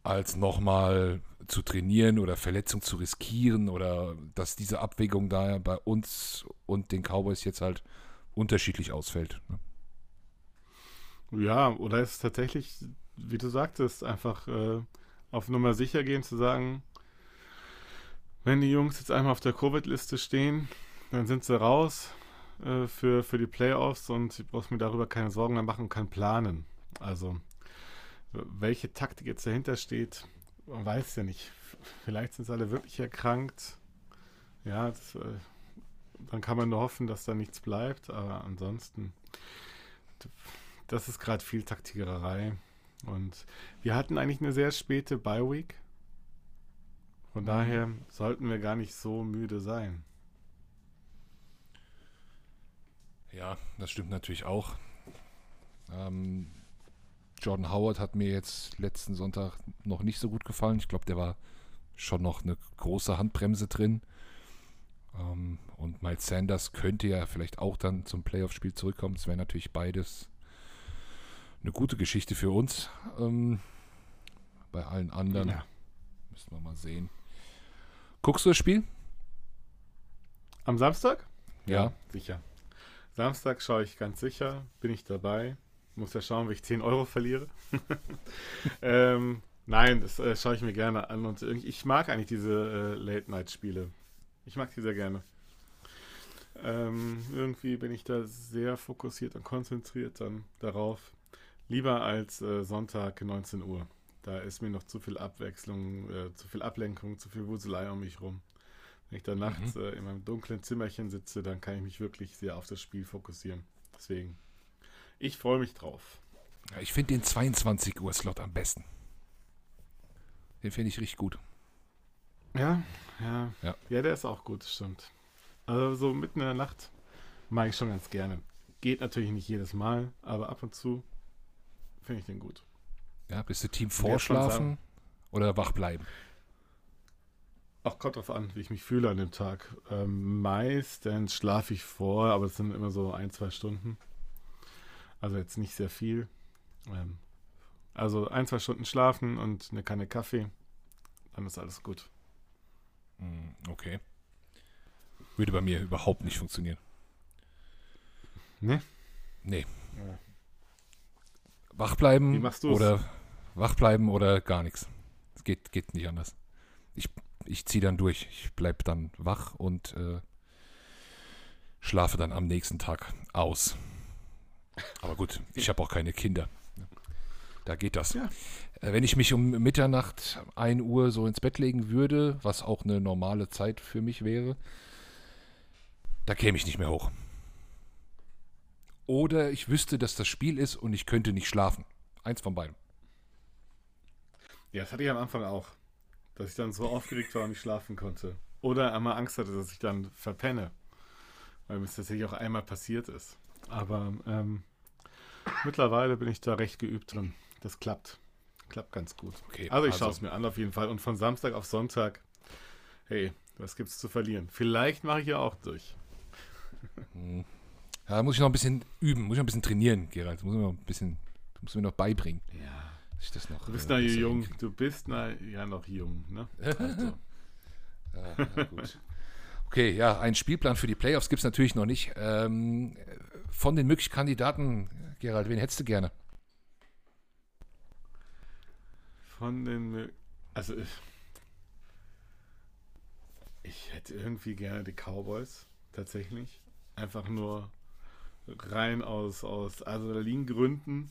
als 0.02 0.36
nochmal 0.36 1.20
zu 1.48 1.62
trainieren 1.62 2.18
oder 2.18 2.36
Verletzung 2.36 2.80
zu 2.82 2.96
riskieren 2.96 3.68
oder 3.68 4.16
dass 4.34 4.56
diese 4.56 4.80
Abwägung 4.80 5.28
da 5.28 5.58
bei 5.58 5.76
uns 5.76 6.46
und 6.64 6.92
den 6.92 7.02
Cowboys 7.02 7.44
jetzt 7.44 7.60
halt 7.60 7.82
unterschiedlich 8.34 8.92
ausfällt. 8.92 9.40
Ne? 9.48 9.58
Ja, 11.44 11.74
oder 11.74 12.00
ist 12.00 12.12
es 12.12 12.18
tatsächlich, 12.20 12.84
wie 13.16 13.38
du 13.38 13.48
sagtest, 13.48 14.04
einfach 14.04 14.46
äh, 14.48 14.80
auf 15.30 15.48
Nummer 15.48 15.74
sicher 15.74 16.04
gehen, 16.04 16.22
zu 16.22 16.36
sagen, 16.36 16.82
wenn 18.44 18.60
die 18.60 18.70
Jungs 18.70 18.98
jetzt 18.98 19.10
einmal 19.10 19.32
auf 19.32 19.40
der 19.40 19.52
Covid-Liste 19.52 20.18
stehen, 20.18 20.68
dann 21.10 21.26
sind 21.26 21.44
sie 21.44 21.58
raus 21.58 22.10
äh, 22.64 22.86
für, 22.86 23.22
für 23.22 23.38
die 23.38 23.46
Playoffs 23.46 24.08
und 24.10 24.38
ich 24.38 24.46
brauche 24.46 24.72
mir 24.72 24.78
darüber 24.78 25.06
keine 25.06 25.30
Sorgen 25.30 25.54
mehr 25.54 25.62
machen 25.62 25.82
und 25.82 25.88
kann 25.88 26.08
planen. 26.08 26.64
Also, 27.00 27.40
welche 28.32 28.92
Taktik 28.92 29.26
jetzt 29.26 29.46
dahinter 29.46 29.76
steht, 29.76 30.26
man 30.66 30.84
weiß 30.84 31.16
ja 31.16 31.22
nicht. 31.22 31.50
Vielleicht 32.04 32.34
sind 32.34 32.44
sie 32.44 32.52
alle 32.52 32.70
wirklich 32.70 32.98
erkrankt. 33.00 33.78
Ja, 34.64 34.88
das, 34.88 35.14
äh, 35.14 35.38
dann 36.30 36.40
kann 36.40 36.56
man 36.56 36.68
nur 36.68 36.80
hoffen, 36.80 37.06
dass 37.06 37.24
da 37.24 37.34
nichts 37.34 37.60
bleibt, 37.60 38.10
aber 38.10 38.44
ansonsten 38.44 39.12
das 40.86 41.08
ist 41.08 41.18
gerade 41.18 41.44
viel 41.44 41.62
Taktikiererei. 41.62 42.52
Und 43.06 43.46
wir 43.82 43.94
hatten 43.94 44.18
eigentlich 44.18 44.40
eine 44.40 44.52
sehr 44.52 44.70
späte 44.70 45.18
Bye-Week. 45.18 45.74
Von 47.32 47.42
mhm. 47.42 47.46
daher 47.46 47.90
sollten 48.08 48.48
wir 48.48 48.58
gar 48.58 48.76
nicht 48.76 48.94
so 48.94 49.24
müde 49.24 49.60
sein. 49.60 50.04
Ja, 53.32 53.58
das 53.78 53.90
stimmt 53.90 54.10
natürlich 54.10 54.44
auch. 54.44 54.74
Ähm, 55.92 56.46
Jordan 57.42 57.70
Howard 57.70 58.00
hat 58.00 58.16
mir 58.16 58.30
jetzt 58.30 58.78
letzten 58.78 59.14
Sonntag 59.14 59.58
noch 59.84 60.02
nicht 60.02 60.18
so 60.18 60.30
gut 60.30 60.44
gefallen. 60.44 60.78
Ich 60.78 60.88
glaube, 60.88 61.04
der 61.04 61.16
war 61.16 61.36
schon 61.94 62.22
noch 62.22 62.42
eine 62.42 62.56
große 62.78 63.18
Handbremse 63.18 63.68
drin. 63.68 64.00
Ähm, 65.18 65.58
und 65.76 66.02
Miles 66.02 66.26
Sanders 66.26 66.72
könnte 66.72 67.08
ja 67.08 67.26
vielleicht 67.26 67.58
auch 67.58 67.76
dann 67.76 68.06
zum 68.06 68.22
Playoff-Spiel 68.22 68.72
zurückkommen. 68.72 69.16
Es 69.16 69.26
wäre 69.26 69.36
natürlich 69.36 69.72
beides 69.72 70.28
eine 71.66 71.72
gute 71.72 71.96
Geschichte 71.96 72.36
für 72.36 72.50
uns. 72.50 72.88
Ähm, 73.18 73.58
bei 74.70 74.86
allen 74.86 75.10
anderen 75.10 75.48
ja. 75.48 75.64
müssen 76.30 76.52
wir 76.52 76.60
mal 76.60 76.76
sehen. 76.76 77.10
Guckst 78.22 78.44
du 78.44 78.50
das 78.50 78.56
Spiel? 78.56 78.84
Am 80.64 80.78
Samstag? 80.78 81.26
Ja. 81.66 81.84
ja. 81.84 81.92
Sicher. 82.12 82.40
Samstag 83.14 83.60
schaue 83.62 83.82
ich 83.82 83.98
ganz 83.98 84.20
sicher, 84.20 84.64
bin 84.80 84.92
ich 84.92 85.02
dabei. 85.02 85.56
Muss 85.96 86.12
ja 86.12 86.20
schauen, 86.20 86.48
wie 86.48 86.52
ich 86.52 86.62
10 86.62 86.82
Euro 86.82 87.04
verliere. 87.04 87.48
ähm, 88.82 89.42
nein, 89.66 90.02
das 90.02 90.20
äh, 90.20 90.36
schaue 90.36 90.54
ich 90.54 90.62
mir 90.62 90.72
gerne 90.72 91.10
an. 91.10 91.26
Und 91.26 91.42
ich 91.42 91.84
mag 91.84 92.08
eigentlich 92.08 92.28
diese 92.28 92.52
äh, 92.52 92.94
Late-Night-Spiele. 92.94 93.90
Ich 94.44 94.54
mag 94.54 94.72
die 94.72 94.82
sehr 94.82 94.94
gerne. 94.94 95.24
Ähm, 96.62 97.24
irgendwie 97.32 97.76
bin 97.76 97.90
ich 97.90 98.04
da 98.04 98.22
sehr 98.22 98.76
fokussiert 98.76 99.34
und 99.34 99.42
konzentriert 99.42 100.20
dann 100.20 100.44
darauf, 100.60 101.12
Lieber 101.68 102.02
als 102.02 102.40
äh, 102.42 102.64
Sonntag 102.64 103.20
19 103.22 103.62
Uhr. 103.62 103.86
Da 104.22 104.38
ist 104.38 104.62
mir 104.62 104.70
noch 104.70 104.84
zu 104.84 104.98
viel 105.00 105.18
Abwechslung, 105.18 106.10
äh, 106.10 106.34
zu 106.34 106.48
viel 106.48 106.62
Ablenkung, 106.62 107.18
zu 107.18 107.28
viel 107.28 107.46
Wuselei 107.46 107.90
um 107.90 108.00
mich 108.00 108.20
rum. 108.20 108.40
Wenn 109.10 109.18
ich 109.18 109.22
da 109.22 109.34
nachts 109.34 109.74
mhm. 109.74 109.82
äh, 109.82 109.90
in 109.90 110.04
meinem 110.04 110.24
dunklen 110.24 110.62
Zimmerchen 110.62 111.10
sitze, 111.10 111.42
dann 111.42 111.60
kann 111.60 111.76
ich 111.76 111.82
mich 111.82 112.00
wirklich 112.00 112.36
sehr 112.36 112.56
auf 112.56 112.66
das 112.66 112.80
Spiel 112.80 113.04
fokussieren. 113.04 113.64
Deswegen, 113.94 114.36
ich 115.18 115.36
freue 115.36 115.58
mich 115.58 115.74
drauf. 115.74 116.18
Ja, 116.72 116.80
ich 116.80 116.92
finde 116.92 117.14
den 117.14 117.22
22 117.22 118.00
Uhr 118.00 118.12
Slot 118.12 118.40
am 118.40 118.52
besten. 118.52 118.84
Den 120.62 120.70
finde 120.70 120.88
ich 120.88 121.00
richtig 121.00 121.16
gut. 121.16 121.38
Ja, 122.54 122.82
ja, 123.20 123.52
ja. 123.62 123.76
Ja, 123.88 124.02
der 124.02 124.14
ist 124.14 124.24
auch 124.24 124.44
gut, 124.44 124.64
stimmt. 124.64 125.10
Also 125.66 125.94
so 125.94 126.14
mitten 126.14 126.40
in 126.40 126.46
der 126.46 126.54
Nacht 126.54 126.90
mag 127.50 127.68
ich 127.68 127.76
schon 127.76 127.88
ganz 127.88 128.10
gerne. 128.10 128.40
Geht 128.80 129.00
natürlich 129.00 129.30
nicht 129.30 129.48
jedes 129.48 129.72
Mal, 129.72 130.12
aber 130.22 130.48
ab 130.48 130.62
und 130.62 130.74
zu 130.74 131.02
Finde 132.06 132.20
ich 132.20 132.26
den 132.26 132.38
gut. 132.38 132.62
Ja, 133.28 133.42
bist 133.42 133.64
du 133.64 133.68
Team 133.68 133.90
Vorschlafen 133.90 134.78
oder 135.32 135.56
wach 135.56 135.72
bleiben? 135.72 136.06
Ach, 137.82 137.98
kommt 137.98 138.14
drauf 138.14 138.30
an, 138.30 138.54
wie 138.54 138.60
ich 138.60 138.70
mich 138.70 138.84
fühle 138.84 139.10
an 139.10 139.16
dem 139.16 139.32
Tag. 139.32 139.76
Ähm, 139.90 140.40
meistens 140.40 141.34
schlafe 141.34 141.74
ich 141.74 141.82
vor, 141.82 142.30
aber 142.30 142.46
es 142.46 142.56
sind 142.56 142.72
immer 142.72 142.92
so 142.92 143.12
ein, 143.12 143.30
zwei 143.30 143.50
Stunden. 143.50 143.98
Also 145.20 145.36
jetzt 145.36 145.58
nicht 145.58 145.74
sehr 145.74 145.90
viel. 145.90 146.28
Ähm, 146.88 147.18
also 147.92 148.28
ein, 148.28 148.46
zwei 148.46 148.60
Stunden 148.60 148.84
schlafen 148.84 149.36
und 149.36 149.70
eine 149.72 149.82
Kanne 149.82 150.06
Kaffee, 150.06 150.48
dann 151.34 151.44
ist 151.46 151.58
alles 151.58 151.82
gut. 151.82 152.08
Hm, 153.18 153.56
okay. 153.68 153.98
Würde 155.36 155.50
bei 155.50 155.60
mir 155.60 155.80
überhaupt 155.80 156.22
nicht 156.22 156.38
funktionieren. 156.38 156.78
Ne? 158.60 158.80
Nee. 159.42 159.66
Ja 159.96 160.18
wach 161.76 161.96
bleiben 161.96 162.44
oder 162.64 163.00
wach 163.54 163.74
bleiben 163.74 164.08
oder 164.08 164.40
gar 164.40 164.62
nichts. 164.62 164.86
Es 165.34 165.44
geht, 165.44 165.72
geht 165.72 165.94
nicht 165.94 166.08
anders. 166.08 166.34
Ich, 166.94 167.08
ich 167.44 167.66
ziehe 167.66 167.82
dann 167.82 167.96
durch. 167.96 168.28
Ich 168.30 168.52
bleibe 168.54 168.82
dann 168.84 169.10
wach 169.18 169.54
und 169.54 169.94
äh, 169.96 170.20
schlafe 171.80 172.16
dann 172.16 172.32
am 172.32 172.46
nächsten 172.46 172.78
Tag 172.78 173.12
aus. 173.32 173.76
Aber 175.00 175.14
gut, 175.14 175.40
ich 175.54 175.68
habe 175.68 175.82
auch 175.82 175.88
keine 175.88 176.12
Kinder. 176.12 176.48
Da 177.64 177.76
geht 177.76 177.96
das. 177.96 178.14
Ja. 178.14 178.28
Äh, 178.80 178.92
wenn 178.92 179.04
ich 179.04 179.16
mich 179.16 179.32
um 179.32 179.50
Mitternacht, 179.50 180.40
1 180.54 180.82
Uhr 180.82 181.10
so 181.10 181.26
ins 181.26 181.40
Bett 181.40 181.58
legen 181.58 181.88
würde, 181.88 182.38
was 182.42 182.62
auch 182.62 182.84
eine 182.84 183.00
normale 183.00 183.48
Zeit 183.48 183.80
für 183.80 184.02
mich 184.02 184.24
wäre, 184.24 184.56
da 186.26 186.34
käme 186.34 186.58
ich 186.58 186.66
nicht 186.66 186.78
mehr 186.78 186.90
hoch. 186.90 187.10
Oder 189.06 189.50
ich 189.50 189.68
wüsste, 189.68 189.98
dass 189.98 190.14
das 190.16 190.28
Spiel 190.28 190.58
ist 190.58 190.76
und 190.76 190.92
ich 190.92 191.06
könnte 191.06 191.32
nicht 191.32 191.48
schlafen. 191.48 191.84
Eins 192.24 192.40
von 192.40 192.54
beiden. 192.54 192.74
Ja, 194.72 194.82
das 194.82 194.92
hatte 194.92 195.02
ich 195.04 195.10
am 195.10 195.16
Anfang 195.16 195.44
auch. 195.44 195.68
Dass 196.34 196.50
ich 196.50 196.56
dann 196.56 196.72
so 196.72 196.88
aufgeregt 196.88 197.34
war 197.34 197.44
und 197.44 197.50
nicht 197.50 197.60
schlafen 197.60 197.96
konnte. 197.96 198.36
Oder 198.60 198.92
einmal 198.94 199.16
Angst 199.16 199.38
hatte, 199.38 199.54
dass 199.54 199.72
ich 199.72 199.78
dann 199.78 200.10
verpenne. 200.14 200.70
Weil 201.66 201.78
mir 201.78 201.86
das 201.86 201.96
tatsächlich 201.96 202.26
auch 202.26 202.34
einmal 202.34 202.62
passiert 202.62 203.08
ist. 203.08 203.38
Aber 203.68 204.12
ähm, 204.26 204.62
mittlerweile 205.64 206.16
bin 206.16 206.28
ich 206.28 206.40
da 206.40 206.54
recht 206.54 206.78
geübt 206.78 207.14
drin. 207.14 207.32
Das 207.60 207.80
klappt. 207.80 208.18
Klappt 208.68 208.92
ganz 208.92 209.16
gut. 209.16 209.34
Okay, 209.48 209.70
also 209.70 209.86
ich 209.86 209.94
also- 209.94 210.04
schaue 210.04 210.12
es 210.12 210.20
mir 210.20 210.32
an 210.32 210.44
auf 210.44 210.58
jeden 210.58 210.72
Fall. 210.72 210.88
Und 210.88 211.00
von 211.00 211.16
Samstag 211.16 211.54
auf 211.54 211.64
Sonntag, 211.64 212.20
hey, 213.06 213.32
was 213.56 213.76
gibt's 213.76 213.98
zu 213.98 214.08
verlieren? 214.08 214.48
Vielleicht 214.50 215.04
mache 215.04 215.20
ich 215.20 215.28
ja 215.28 215.38
auch 215.38 215.54
durch. 215.54 215.96
Ja, 218.08 218.16
da 218.16 218.22
muss 218.22 218.36
ich 218.36 218.40
noch 218.40 218.48
ein 218.48 218.52
bisschen 218.52 218.84
üben, 219.00 219.22
muss 219.22 219.34
ich 219.34 219.38
noch 219.38 219.42
ein 219.42 219.46
bisschen 219.46 219.62
trainieren, 219.62 220.08
Gerald. 220.10 220.42
Muss 220.44 220.54
ich 220.54 220.60
noch 220.60 220.70
ein 220.70 220.76
bisschen, 220.84 221.18
muss 221.60 221.74
mir 221.74 221.82
noch 221.82 221.92
beibringen. 221.92 222.40
Ja. 222.52 222.82
Ich 223.20 223.30
das 223.30 223.48
noch, 223.48 223.64
Du 223.64 223.72
bist 223.72 223.90
äh, 223.90 223.94
noch 223.94 223.98
jung. 224.00 224.32
hinkriege. 224.42 224.58
Du 224.58 224.70
bist 224.70 225.08
na, 225.08 225.30
ja 225.40 225.64
noch 225.66 225.86
jung, 225.86 226.24
ne? 226.28 226.48
Also, 226.58 227.02
Ja, 228.14 228.48
na 228.56 228.64
gut. 228.64 228.98
Okay, 229.66 229.90
ja, 229.90 230.20
einen 230.20 230.34
Spielplan 230.34 230.76
für 230.76 230.86
die 230.86 230.94
Playoffs 230.94 231.28
gibt 231.28 231.40
es 231.40 231.44
natürlich 231.44 231.74
noch 231.74 231.86
nicht. 231.86 232.12
Ähm, 232.16 232.96
von 233.50 233.74
den 233.74 233.86
möglichen 233.86 234.12
Kandidaten, 234.12 234.88
Gerald, 235.18 235.48
wen 235.48 235.58
hättest 235.58 235.80
du 235.80 235.84
gerne? 235.84 236.12
von 239.38 239.64
den. 239.64 240.10
Also 240.54 240.74
ich, 240.76 240.88
ich 243.62 243.92
hätte 243.92 244.14
irgendwie 244.14 244.54
gerne 244.54 244.82
die 244.84 244.92
Cowboys, 244.92 245.66
tatsächlich. 245.92 246.62
Einfach 246.94 247.28
nur 247.28 247.70
rein 248.48 249.02
aus, 249.02 249.44
aus 249.44 249.82
Adrenalingründen. 249.82 251.10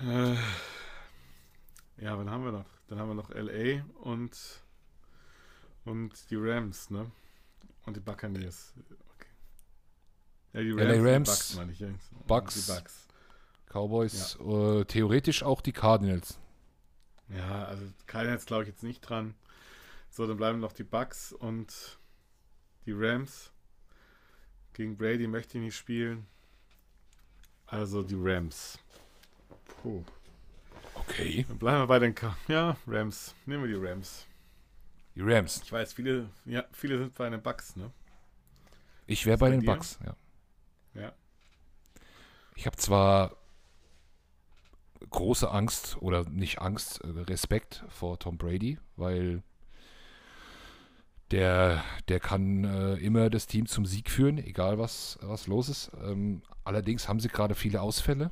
Äh, 0.00 0.34
ja, 1.98 2.18
wann 2.18 2.30
haben 2.30 2.44
wir 2.44 2.52
noch? 2.52 2.66
Dann 2.88 2.98
haben 2.98 3.08
wir 3.08 3.14
noch 3.14 3.30
LA 3.30 3.84
und, 4.02 4.36
und 5.84 6.30
die 6.30 6.36
Rams, 6.36 6.90
ne? 6.90 7.10
Und 7.86 7.96
die 7.96 8.00
Buccaneers. 8.00 8.72
Okay. 9.14 9.28
Ja, 10.52 10.60
die 10.60 10.70
LA 10.70 10.82
und 10.82 10.92
die 10.92 11.08
Rams, 11.08 11.28
Bucks, 11.28 11.56
meine 11.56 11.72
ich. 11.72 11.78
ja. 11.80 11.88
Bucks. 12.26 12.66
Die 12.66 12.72
Bucks. 12.72 13.08
Cowboys, 13.66 14.36
äh, 14.36 14.84
theoretisch 14.84 15.42
auch 15.42 15.60
die 15.60 15.72
Cardinals. 15.72 16.38
Ja, 17.28 17.64
also 17.64 17.84
Cardinals 18.06 18.46
glaube 18.46 18.62
ich 18.62 18.68
jetzt 18.68 18.82
nicht 18.84 19.00
dran. 19.00 19.34
So, 20.10 20.26
dann 20.28 20.36
bleiben 20.36 20.60
noch 20.60 20.72
die 20.72 20.84
Bucks 20.84 21.32
und 21.32 21.98
die 22.86 22.92
Rams. 22.92 23.50
Gegen 24.74 24.96
Brady 24.96 25.26
möchte 25.26 25.58
ich 25.58 25.64
nicht 25.64 25.76
spielen. 25.76 26.26
Also 27.66 28.02
die 28.02 28.16
Rams. 28.18 28.78
Puh. 29.82 30.04
Okay. 30.94 31.44
Dann 31.48 31.58
bleiben 31.58 31.80
wir 31.82 31.86
bei 31.86 31.98
den 31.98 32.14
Ka 32.14 32.36
Ja, 32.48 32.76
Rams. 32.86 33.34
Nehmen 33.46 33.64
wir 33.64 33.78
die 33.78 33.86
Rams. 33.86 34.26
Die 35.14 35.22
Rams. 35.22 35.62
Ich 35.64 35.72
weiß, 35.72 35.92
viele, 35.92 36.28
ja, 36.44 36.64
viele 36.72 36.98
sind 36.98 37.14
bei 37.14 37.30
den 37.30 37.42
Bucks, 37.42 37.76
ne? 37.76 37.90
Ich 39.06 39.26
wäre 39.26 39.38
bei 39.38 39.50
bei 39.50 39.50
den 39.50 39.60
dir? 39.60 39.66
Bucks, 39.66 39.98
ja. 40.04 40.16
Ja. 40.94 41.12
Ich 42.56 42.66
habe 42.66 42.76
zwar 42.76 43.36
große 45.10 45.50
Angst 45.50 45.96
oder 46.00 46.24
nicht 46.28 46.60
Angst, 46.60 47.00
äh, 47.02 47.08
Respekt 47.08 47.84
vor 47.88 48.18
Tom 48.18 48.38
Brady, 48.38 48.78
weil 48.96 49.42
der, 51.34 51.82
der 52.08 52.20
kann 52.20 52.64
äh, 52.64 52.94
immer 52.94 53.28
das 53.28 53.46
Team 53.46 53.66
zum 53.66 53.86
Sieg 53.86 54.08
führen, 54.08 54.38
egal 54.38 54.78
was, 54.78 55.18
was 55.20 55.46
los 55.46 55.68
ist. 55.68 55.90
Ähm, 56.04 56.42
allerdings 56.62 57.08
haben 57.08 57.18
sie 57.18 57.28
gerade 57.28 57.54
viele 57.54 57.82
Ausfälle. 57.82 58.30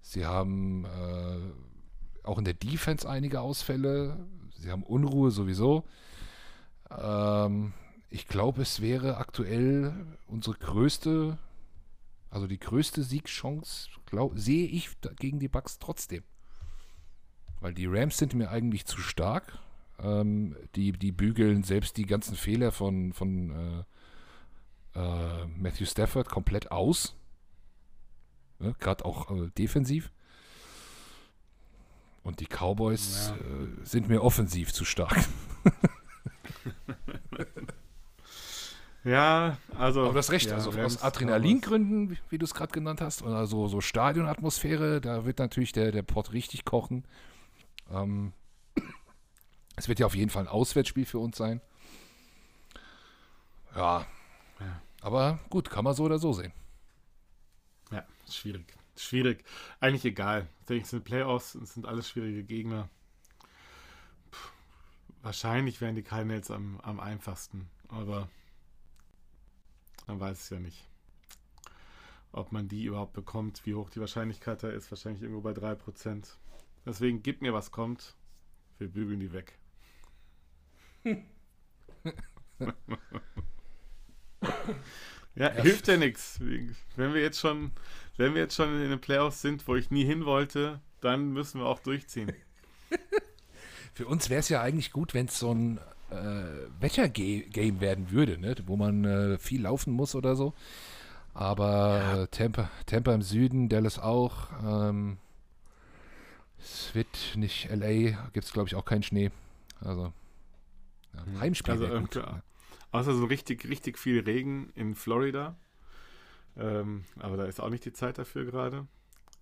Sie 0.00 0.26
haben 0.26 0.84
äh, 0.84 2.26
auch 2.26 2.38
in 2.38 2.44
der 2.44 2.54
Defense 2.54 3.08
einige 3.08 3.40
Ausfälle. 3.40 4.18
Sie 4.58 4.70
haben 4.70 4.82
Unruhe 4.82 5.30
sowieso. 5.30 5.84
Ähm, 6.90 7.72
ich 8.10 8.26
glaube, 8.26 8.62
es 8.62 8.80
wäre 8.80 9.18
aktuell 9.18 9.94
unsere 10.26 10.56
größte 10.56 11.38
also 12.30 12.46
die 12.46 12.58
größte 12.58 13.02
Siegchance 13.02 13.88
glaub, 14.06 14.38
sehe 14.38 14.66
ich 14.66 14.90
gegen 15.18 15.38
die 15.38 15.48
Bucks 15.48 15.78
trotzdem. 15.78 16.22
Weil 17.60 17.72
die 17.72 17.86
Rams 17.86 18.18
sind 18.18 18.34
mir 18.34 18.50
eigentlich 18.50 18.84
zu 18.84 18.98
stark. 18.98 19.58
Ähm, 20.02 20.56
die, 20.74 20.92
die 20.92 21.12
bügeln 21.12 21.62
selbst 21.62 21.96
die 21.96 22.06
ganzen 22.06 22.36
Fehler 22.36 22.70
von, 22.72 23.12
von 23.12 23.84
äh, 24.94 24.98
äh, 24.98 25.46
Matthew 25.58 25.86
Stafford 25.86 26.28
komplett 26.28 26.70
aus. 26.70 27.14
Ne, 28.58 28.74
Gerade 28.78 29.04
auch 29.04 29.30
äh, 29.30 29.50
defensiv. 29.56 30.10
Und 32.22 32.40
die 32.40 32.46
Cowboys 32.46 33.28
Ja. 33.28 33.36
äh, 33.36 33.84
sind 33.84 34.08
mir 34.08 34.22
offensiv 34.22 34.72
zu 34.72 34.84
stark. 34.84 35.16
Ja, 39.04 39.58
also. 39.78 40.00
Aber 40.02 40.12
du 40.12 40.18
hast 40.18 40.32
recht, 40.32 40.50
ja, 40.50 40.56
also 40.56 40.72
aus 40.72 41.00
Adrenalingründen, 41.00 42.10
wie, 42.10 42.18
wie 42.28 42.38
du 42.38 42.44
es 42.44 42.54
gerade 42.54 42.72
genannt 42.72 43.00
hast, 43.00 43.22
oder 43.22 43.46
so, 43.46 43.68
so 43.68 43.80
Stadionatmosphäre, 43.80 45.00
da 45.00 45.24
wird 45.24 45.38
natürlich 45.38 45.70
der, 45.70 45.92
der 45.92 46.02
Pott 46.02 46.32
richtig 46.32 46.64
kochen. 46.64 47.04
Ähm, 47.92 48.32
es 49.76 49.88
wird 49.88 49.98
ja 49.98 50.06
auf 50.06 50.14
jeden 50.14 50.30
Fall 50.30 50.44
ein 50.44 50.48
Auswärtsspiel 50.48 51.04
für 51.04 51.18
uns 51.18 51.36
sein. 51.36 51.60
Ja. 53.74 54.06
Ja. 54.58 54.82
Aber 55.02 55.38
gut, 55.50 55.70
kann 55.70 55.84
man 55.84 55.94
so 55.94 56.04
oder 56.04 56.18
so 56.18 56.32
sehen. 56.32 56.52
Ja, 57.92 58.04
schwierig. 58.28 58.74
Schwierig. 58.96 59.44
Eigentlich 59.78 60.06
egal. 60.06 60.48
Ich 60.60 60.66
denke, 60.66 60.84
es 60.84 60.90
sind 60.90 61.04
Playoffs, 61.04 61.54
es 61.54 61.74
sind 61.74 61.86
alles 61.86 62.08
schwierige 62.08 62.42
Gegner. 62.42 62.88
Puh, 64.30 64.48
wahrscheinlich 65.22 65.82
wären 65.82 65.94
die 65.94 66.02
Cardinals 66.02 66.50
am, 66.50 66.80
am 66.80 66.98
einfachsten, 66.98 67.68
aber 67.88 68.28
man 70.06 70.18
weiß 70.18 70.40
es 70.40 70.50
ja 70.50 70.58
nicht. 70.58 70.88
Ob 72.32 72.52
man 72.52 72.68
die 72.68 72.84
überhaupt 72.84 73.12
bekommt, 73.12 73.64
wie 73.66 73.74
hoch 73.74 73.90
die 73.90 74.00
Wahrscheinlichkeit 74.00 74.62
da 74.62 74.70
ist, 74.70 74.90
wahrscheinlich 74.90 75.22
irgendwo 75.22 75.42
bei 75.42 75.52
3%. 75.52 76.24
Deswegen 76.86 77.22
gib 77.22 77.42
mir, 77.42 77.52
was 77.52 77.70
kommt. 77.70 78.14
Wir 78.78 78.88
bügeln 78.88 79.20
die 79.20 79.32
weg. 79.32 79.58
ja, 85.34 85.50
hilft 85.50 85.88
ja 85.88 85.96
nichts. 85.96 86.40
Wenn 86.96 87.14
wir 87.14 87.22
jetzt 87.22 87.40
schon, 87.40 87.72
wenn 88.16 88.34
wir 88.34 88.42
jetzt 88.42 88.56
schon 88.56 88.82
in 88.82 88.90
den 88.90 89.00
Playoffs 89.00 89.40
sind, 89.42 89.66
wo 89.68 89.76
ich 89.76 89.90
nie 89.90 90.04
hin 90.04 90.24
wollte, 90.24 90.80
dann 91.00 91.32
müssen 91.32 91.60
wir 91.60 91.66
auch 91.66 91.80
durchziehen. 91.80 92.32
Für 93.94 94.06
uns 94.06 94.28
wäre 94.28 94.40
es 94.40 94.48
ja 94.48 94.60
eigentlich 94.60 94.92
gut, 94.92 95.14
wenn 95.14 95.26
es 95.26 95.38
so 95.38 95.54
ein 95.54 95.78
äh, 96.10 96.44
Wetter-Game 96.80 97.80
werden 97.80 98.10
würde, 98.10 98.38
ne? 98.38 98.54
wo 98.66 98.76
man 98.76 99.04
äh, 99.04 99.38
viel 99.38 99.62
laufen 99.62 99.92
muss 99.92 100.14
oder 100.14 100.36
so. 100.36 100.52
Aber 101.32 102.22
äh, 102.22 102.26
Tampa, 102.28 102.70
Tampa 102.86 103.14
im 103.14 103.22
Süden, 103.22 103.68
Dallas 103.68 103.98
auch. 103.98 104.48
Ähm, 104.64 105.18
es 106.58 106.94
wird 106.94 107.34
nicht 107.36 107.68
LA, 107.70 108.28
gibt 108.32 108.46
es 108.46 108.52
glaube 108.52 108.68
ich 108.68 108.74
auch 108.74 108.84
keinen 108.84 109.02
Schnee. 109.02 109.30
Also 109.80 110.12
ja, 111.16 111.24
Hm. 111.26 111.40
Heimspiel. 111.40 111.72
Also, 111.72 111.86
gut. 111.86 112.16
irgendwie- 112.16 112.40
Außer 112.92 113.14
so 113.14 113.24
richtig, 113.26 113.68
richtig 113.68 113.98
viel 113.98 114.20
Regen 114.20 114.70
in 114.74 114.94
Florida. 114.94 115.56
Ähm, 116.56 117.04
aber 117.18 117.36
da 117.36 117.44
ist 117.44 117.60
auch 117.60 117.68
nicht 117.68 117.84
die 117.84 117.92
Zeit 117.92 118.16
dafür 118.18 118.44
gerade. 118.46 118.86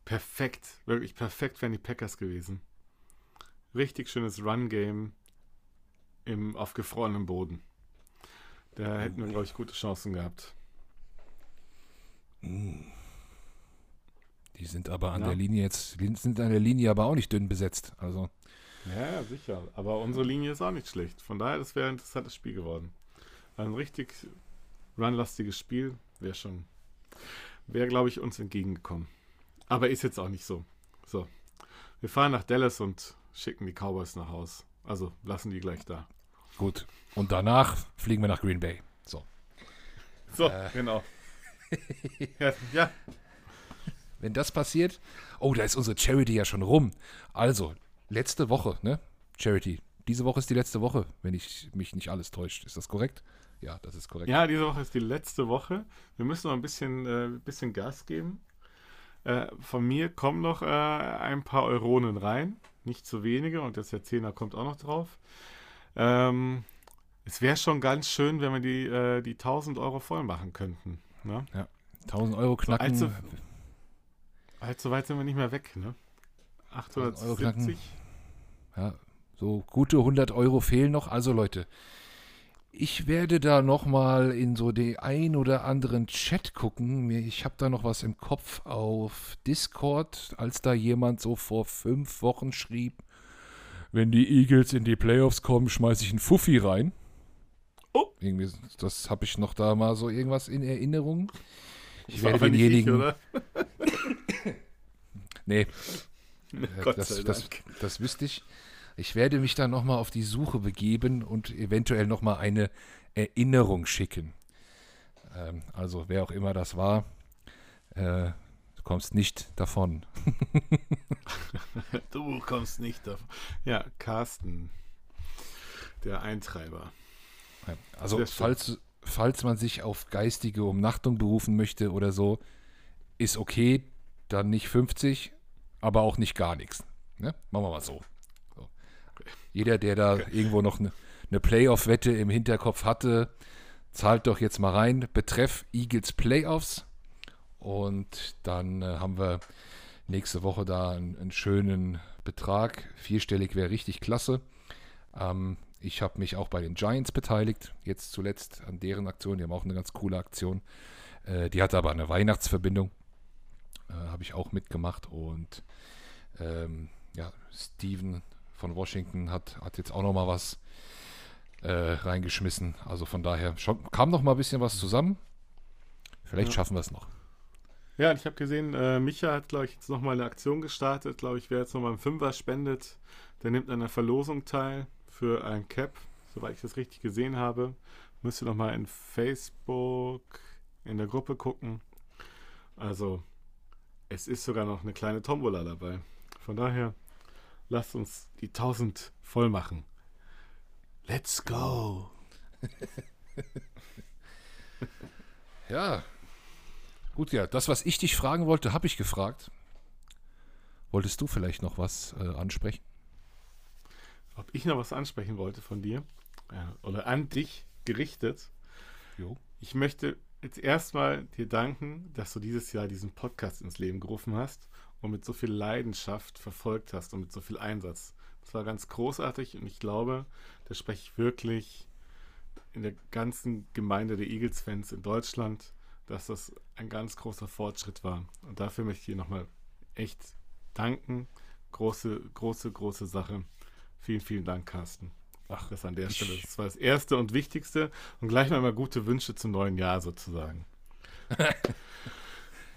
Perfekt, 0.04 0.66
wirklich 0.86 1.14
perfekt 1.14 1.62
wären 1.62 1.72
die 1.72 1.78
Packers 1.78 2.16
gewesen. 2.18 2.60
Richtig 3.74 4.08
schönes 4.08 4.42
Run-Game 4.42 5.12
auf 6.54 6.74
gefrorenem 6.74 7.26
Boden. 7.26 7.62
Da 8.76 8.98
hätten 9.00 9.18
wir, 9.18 9.26
glaube 9.26 9.44
ich, 9.44 9.54
gute 9.54 9.72
Chancen 9.74 10.14
gehabt. 10.14 10.54
Die 12.42 12.92
sind 14.66 14.88
aber 14.88 15.12
an 15.12 15.20
Ja. 15.22 15.28
der 15.28 15.36
Linie 15.36 15.62
jetzt, 15.62 15.98
sind 15.98 16.40
an 16.40 16.50
der 16.50 16.60
Linie 16.60 16.90
aber 16.90 17.04
auch 17.04 17.14
nicht 17.14 17.32
dünn 17.32 17.48
besetzt. 17.48 17.92
Also 17.98 18.30
Ja, 18.86 19.22
sicher. 19.24 19.66
Aber 19.74 19.98
unsere 20.00 20.24
Linie 20.24 20.52
ist 20.52 20.60
auch 20.62 20.70
nicht 20.70 20.88
schlecht. 20.88 21.20
Von 21.22 21.38
daher, 21.38 21.58
das 21.58 21.74
wäre 21.74 21.88
ein 21.88 21.94
interessantes 21.94 22.34
Spiel 22.34 22.54
geworden. 22.54 22.92
Ein 23.56 23.74
richtig 23.74 24.12
runlastiges 24.98 25.58
Spiel 25.58 25.96
wäre 26.20 26.34
schon, 26.34 26.64
wäre, 27.66 27.88
glaube 27.88 28.08
ich, 28.08 28.20
uns 28.20 28.38
entgegengekommen. 28.38 29.08
Aber 29.68 29.88
ist 29.88 30.02
jetzt 30.02 30.18
auch 30.18 30.28
nicht 30.28 30.44
so. 30.44 30.64
So. 31.06 31.26
Wir 32.00 32.08
fahren 32.08 32.32
nach 32.32 32.44
Dallas 32.44 32.80
und 32.80 33.14
schicken 33.32 33.66
die 33.66 33.72
Cowboys 33.72 34.16
nach 34.16 34.28
Haus. 34.28 34.64
Also 34.84 35.12
lassen 35.24 35.50
die 35.50 35.60
gleich 35.60 35.84
da. 35.86 36.06
gut. 36.58 36.86
Und 37.14 37.32
danach 37.32 37.76
fliegen 37.96 38.22
wir 38.22 38.28
nach 38.28 38.40
Green 38.42 38.60
Bay. 38.60 38.82
So. 39.06 39.24
So, 40.34 40.48
Äh. 40.48 40.68
genau. 40.74 41.02
ja, 42.38 42.52
ja, 42.72 42.90
Wenn 44.18 44.32
das 44.34 44.52
passiert, 44.52 45.00
oh, 45.40 45.54
da 45.54 45.62
ist 45.64 45.76
unsere 45.76 45.96
Charity 45.98 46.34
ja 46.34 46.44
schon 46.44 46.62
rum. 46.62 46.90
Also, 47.32 47.74
letzte 48.08 48.48
Woche, 48.48 48.78
ne? 48.82 49.00
Charity. 49.38 49.80
Diese 50.06 50.24
Woche 50.24 50.40
ist 50.40 50.50
die 50.50 50.54
letzte 50.54 50.80
Woche, 50.80 51.06
wenn 51.22 51.34
ich 51.34 51.70
mich 51.74 51.94
nicht 51.94 52.08
alles 52.10 52.30
täuscht. 52.30 52.64
Ist 52.64 52.76
das 52.76 52.88
korrekt? 52.88 53.22
Ja, 53.60 53.78
das 53.82 53.94
ist 53.94 54.08
korrekt. 54.08 54.28
Ja, 54.28 54.46
diese 54.46 54.66
Woche 54.66 54.82
ist 54.82 54.92
die 54.92 55.00
letzte 55.00 55.48
Woche. 55.48 55.84
Wir 56.16 56.26
müssen 56.26 56.48
noch 56.48 56.54
ein 56.54 56.62
bisschen, 56.62 57.06
äh, 57.06 57.38
bisschen 57.42 57.72
Gas 57.72 58.04
geben. 58.04 58.40
Äh, 59.24 59.46
von 59.58 59.86
mir 59.86 60.10
kommen 60.10 60.42
noch 60.42 60.60
äh, 60.60 60.66
ein 60.66 61.42
paar 61.42 61.64
Euronen 61.64 62.18
rein. 62.18 62.56
Nicht 62.84 63.06
zu 63.06 63.22
wenige 63.22 63.62
und 63.62 63.78
das 63.78 63.88
der 63.88 64.02
Zehner 64.02 64.32
kommt 64.32 64.54
auch 64.54 64.64
noch 64.64 64.76
drauf. 64.76 65.18
Ähm, 65.96 66.64
es 67.24 67.40
wäre 67.40 67.56
schon 67.56 67.80
ganz 67.80 68.08
schön, 68.08 68.40
wenn 68.42 68.52
wir 68.52 68.60
die, 68.60 68.84
äh, 68.84 69.22
die 69.22 69.32
1000 69.32 69.78
Euro 69.78 69.98
voll 70.00 70.22
machen 70.22 70.52
könnten. 70.52 71.00
Ne? 71.22 71.46
Ja, 71.54 71.66
1000 72.02 72.36
Euro 72.36 72.56
knacken. 72.56 72.84
allzu, 72.84 73.10
allzu 74.60 74.90
weit 74.90 75.06
sind 75.06 75.16
wir 75.16 75.24
nicht 75.24 75.36
mehr 75.36 75.52
weg. 75.52 75.74
Ne? 75.74 75.94
870. 76.74 77.78
Ja, 78.76 78.94
so 79.38 79.64
gute 79.66 79.98
100 79.98 80.32
Euro 80.32 80.60
fehlen 80.60 80.92
noch. 80.92 81.08
Also 81.08 81.32
Leute, 81.32 81.66
ich 82.72 83.06
werde 83.06 83.38
da 83.38 83.62
noch 83.62 83.86
mal 83.86 84.32
in 84.32 84.56
so 84.56 84.72
den 84.72 84.98
ein 84.98 85.36
oder 85.36 85.64
anderen 85.64 86.08
Chat 86.08 86.54
gucken. 86.54 87.08
Ich 87.10 87.44
habe 87.44 87.54
da 87.56 87.68
noch 87.68 87.84
was 87.84 88.02
im 88.02 88.16
Kopf 88.16 88.62
auf 88.64 89.38
Discord, 89.46 90.34
als 90.38 90.60
da 90.60 90.72
jemand 90.72 91.20
so 91.20 91.36
vor 91.36 91.64
fünf 91.64 92.22
Wochen 92.22 92.52
schrieb, 92.52 92.94
wenn 93.92 94.10
die 94.10 94.28
Eagles 94.28 94.72
in 94.72 94.82
die 94.82 94.96
Playoffs 94.96 95.42
kommen, 95.42 95.68
schmeiße 95.68 96.02
ich 96.02 96.10
einen 96.10 96.18
Fuffi 96.18 96.58
rein. 96.58 96.90
Oh. 97.92 98.06
Irgendwie, 98.18 98.50
das 98.78 99.08
habe 99.08 99.24
ich 99.24 99.38
noch 99.38 99.54
da 99.54 99.76
mal 99.76 99.94
so 99.94 100.08
irgendwas 100.08 100.48
in 100.48 100.64
Erinnerung. 100.64 101.30
Ich 102.08 102.24
werde 102.24 102.40
denjenigen. 102.40 102.92
ich, 102.92 103.00
oder? 103.00 103.16
nee, 105.46 105.68
Gott 106.82 106.98
das, 106.98 107.08
sei 107.08 107.22
das, 107.22 107.40
Dank. 107.48 107.62
das 107.80 108.00
wüsste 108.00 108.24
ich. 108.24 108.42
Ich 108.96 109.14
werde 109.16 109.40
mich 109.40 109.54
dann 109.54 109.70
nochmal 109.70 109.98
auf 109.98 110.10
die 110.10 110.22
Suche 110.22 110.60
begeben 110.60 111.22
und 111.22 111.50
eventuell 111.50 112.06
nochmal 112.06 112.38
eine 112.38 112.70
Erinnerung 113.14 113.86
schicken. 113.86 114.32
Ähm, 115.34 115.62
also 115.72 116.08
wer 116.08 116.22
auch 116.22 116.30
immer 116.30 116.52
das 116.52 116.76
war, 116.76 117.04
äh, 117.90 118.30
du 118.76 118.82
kommst 118.84 119.14
nicht 119.14 119.48
davon. 119.56 120.06
Du 122.10 122.38
kommst 122.40 122.80
nicht 122.80 123.06
davon. 123.06 123.26
Ja, 123.64 123.84
Carsten, 123.98 124.70
der 126.04 126.22
Eintreiber. 126.22 126.92
Also 127.98 128.18
Das 128.18 128.32
falls, 128.32 128.78
falls 129.02 129.42
man 129.44 129.56
sich 129.56 129.82
auf 129.82 130.06
geistige 130.06 130.64
Umnachtung 130.64 131.18
berufen 131.18 131.56
möchte 131.56 131.92
oder 131.92 132.12
so, 132.12 132.38
ist 133.18 133.36
okay, 133.36 133.84
dann 134.28 134.50
nicht 134.50 134.68
50, 134.68 135.32
aber 135.84 136.02
auch 136.02 136.18
nicht 136.18 136.34
gar 136.34 136.56
nichts. 136.56 136.84
Ne? 137.18 137.34
Machen 137.50 137.64
wir 137.64 137.70
mal 137.70 137.80
so. 137.80 138.02
so. 138.56 138.68
Jeder, 139.52 139.78
der 139.78 139.94
da 139.94 140.18
irgendwo 140.32 140.62
noch 140.62 140.80
eine 140.80 140.92
eine 141.34 141.40
Playoff-Wette 141.40 142.12
im 142.12 142.30
Hinterkopf 142.30 142.84
hatte, 142.84 143.28
zahlt 143.92 144.26
doch 144.26 144.40
jetzt 144.40 144.58
mal 144.58 144.70
rein. 144.70 145.08
Betreff 145.12 145.64
Eagles 145.72 146.12
Playoffs. 146.12 146.86
Und 147.58 148.36
dann 148.42 148.82
äh, 148.82 148.98
haben 148.98 149.18
wir 149.18 149.40
nächste 150.06 150.42
Woche 150.42 150.64
da 150.64 150.90
einen, 150.90 151.18
einen 151.18 151.32
schönen 151.32 152.00
Betrag. 152.22 152.88
Vierstellig 152.94 153.56
wäre 153.56 153.70
richtig 153.70 154.00
klasse. 154.00 154.42
Ähm, 155.18 155.56
ich 155.80 156.02
habe 156.02 156.18
mich 156.18 156.36
auch 156.36 156.48
bei 156.48 156.60
den 156.60 156.74
Giants 156.74 157.10
beteiligt, 157.10 157.74
jetzt 157.84 158.12
zuletzt 158.12 158.62
an 158.66 158.80
deren 158.80 159.08
Aktion. 159.08 159.38
Die 159.38 159.44
haben 159.44 159.52
auch 159.52 159.64
eine 159.64 159.74
ganz 159.74 159.92
coole 159.92 160.18
Aktion. 160.18 160.62
Äh, 161.24 161.50
die 161.50 161.62
hatte 161.62 161.78
aber 161.78 161.90
eine 161.90 162.08
Weihnachtsverbindung. 162.08 162.90
Äh, 163.88 163.92
habe 163.94 164.22
ich 164.22 164.34
auch 164.34 164.52
mitgemacht. 164.52 165.06
Und 165.10 165.62
ähm, 166.40 166.88
ja, 167.14 167.32
Steven 167.52 168.22
von 168.52 168.74
Washington 168.74 169.30
hat, 169.30 169.60
hat 169.60 169.78
jetzt 169.78 169.92
auch 169.92 170.02
noch 170.02 170.12
mal 170.12 170.26
was 170.26 170.58
äh, 171.62 171.70
reingeschmissen. 171.72 172.74
Also 172.84 173.06
von 173.06 173.22
daher 173.22 173.56
schon, 173.58 173.82
kam 173.90 174.10
noch 174.10 174.22
mal 174.22 174.32
ein 174.32 174.36
bisschen 174.36 174.60
was 174.60 174.78
zusammen. 174.78 175.16
Vielleicht 176.24 176.48
Ja. 176.48 176.54
schaffen 176.54 176.74
wir 176.74 176.80
es 176.80 176.90
noch. 176.90 177.06
Ja, 177.96 178.12
ich 178.12 178.26
habe 178.26 178.34
gesehen, 178.34 178.74
äh, 178.74 178.98
Micha 178.98 179.32
hat, 179.32 179.48
glaube 179.48 179.66
ich, 179.66 179.74
jetzt 179.74 179.88
nochmal 179.88 180.14
eine 180.14 180.24
Aktion 180.24 180.60
gestartet. 180.60 181.18
Glaube 181.18 181.38
ich, 181.38 181.50
wer 181.50 181.60
jetzt 181.60 181.74
nochmal 181.74 181.90
einen 181.92 182.00
Fünfer 182.00 182.32
spendet, 182.32 182.98
der 183.42 183.52
nimmt 183.52 183.70
an 183.70 183.80
der 183.80 183.88
Verlosung 183.88 184.44
teil 184.44 184.88
für 185.08 185.44
ein 185.44 185.68
Cap, 185.68 185.92
soweit 186.34 186.54
ich 186.54 186.60
das 186.60 186.76
richtig 186.76 187.00
gesehen 187.00 187.36
habe. 187.36 187.74
Müsst 188.22 188.42
ihr 188.42 188.46
nochmal 188.46 188.74
in 188.74 188.86
Facebook 188.86 190.22
in 190.84 190.98
der 190.98 191.06
Gruppe 191.06 191.36
gucken. 191.36 191.80
Also, 192.76 193.22
es 194.14 194.28
ist 194.28 194.44
sogar 194.44 194.64
noch 194.64 194.82
eine 194.82 194.92
kleine 194.92 195.22
Tombola 195.22 195.64
dabei. 195.64 195.98
Von 196.40 196.56
daher, 196.56 196.94
lasst 197.68 197.94
uns 197.94 198.28
die 198.40 198.48
1000 198.48 199.12
voll 199.22 199.48
machen. 199.48 199.84
Let's 201.06 201.44
go! 201.44 202.10
Ja. 205.68 206.04
Gut, 207.14 207.32
ja, 207.32 207.46
das, 207.46 207.68
was 207.68 207.86
ich 207.86 207.98
dich 207.98 208.16
fragen 208.16 208.46
wollte, 208.46 208.72
habe 208.72 208.86
ich 208.86 208.96
gefragt. 208.96 209.50
Wolltest 210.90 211.20
du 211.20 211.26
vielleicht 211.26 211.62
noch 211.62 211.78
was 211.78 212.14
äh, 212.18 212.28
ansprechen? 212.28 212.82
Ob 214.36 214.48
ich 214.52 214.64
noch 214.64 214.76
was 214.76 214.92
ansprechen 214.92 215.38
wollte 215.38 215.62
von 215.62 215.80
dir 215.80 216.02
äh, 216.52 216.86
oder 216.86 217.06
an 217.06 217.28
dich 217.28 217.64
gerichtet. 217.84 218.50
Jo. 219.16 219.36
Ich 219.60 219.74
möchte 219.74 220.16
jetzt 220.44 220.58
erstmal 220.58 221.24
dir 221.36 221.48
danken, 221.48 222.10
dass 222.14 222.32
du 222.34 222.38
dieses 222.38 222.72
Jahr 222.72 222.86
diesen 222.86 223.12
Podcast 223.12 223.62
ins 223.62 223.78
Leben 223.78 223.98
gerufen 223.98 224.36
hast 224.36 224.68
und 225.00 225.10
mit 225.10 225.24
so 225.24 225.32
viel 225.32 225.50
Leidenschaft 225.50 226.38
verfolgt 226.38 226.92
hast 226.92 227.14
und 227.14 227.20
mit 227.20 227.32
so 227.32 227.40
viel 227.40 227.58
Einsatz. 227.58 228.14
Das 228.42 228.52
war 228.52 228.62
ganz 228.62 228.88
großartig 228.88 229.56
und 229.56 229.66
ich 229.66 229.80
glaube, 229.80 230.26
da 230.66 230.74
spreche 230.74 231.00
ich 231.02 231.18
wirklich 231.18 231.88
in 232.74 232.82
der 232.82 232.94
ganzen 233.10 233.66
Gemeinde 233.72 234.16
der 234.16 234.26
Eagles-Fans 234.26 234.92
in 234.92 235.02
Deutschland, 235.02 235.72
dass 236.06 236.26
das 236.26 236.54
ein 236.76 236.90
ganz 236.90 237.16
großer 237.16 237.48
Fortschritt 237.48 238.04
war. 238.04 238.26
Und 238.42 238.60
dafür 238.60 238.84
möchte 238.84 239.00
ich 239.00 239.06
dir 239.06 239.16
nochmal 239.16 239.46
echt 239.94 240.20
danken. 240.74 241.26
Große, 241.72 242.20
große, 242.34 242.70
große 242.70 243.06
Sache. 243.06 243.44
Vielen, 244.00 244.20
vielen 244.20 244.44
Dank, 244.44 244.66
Carsten. 244.66 245.10
Ach, 245.56 245.68
das 245.70 245.84
an 245.84 245.94
der 245.94 246.10
Stelle. 246.10 246.36
Das 246.42 246.58
war 246.58 246.64
das 246.64 246.76
Erste 246.76 247.16
und 247.16 247.32
Wichtigste. 247.32 247.90
Und 248.20 248.28
gleich 248.28 248.50
mal, 248.50 248.60
mal 248.60 248.72
gute 248.72 249.06
Wünsche 249.06 249.34
zum 249.34 249.50
neuen 249.52 249.78
Jahr 249.78 250.00
sozusagen. 250.00 250.64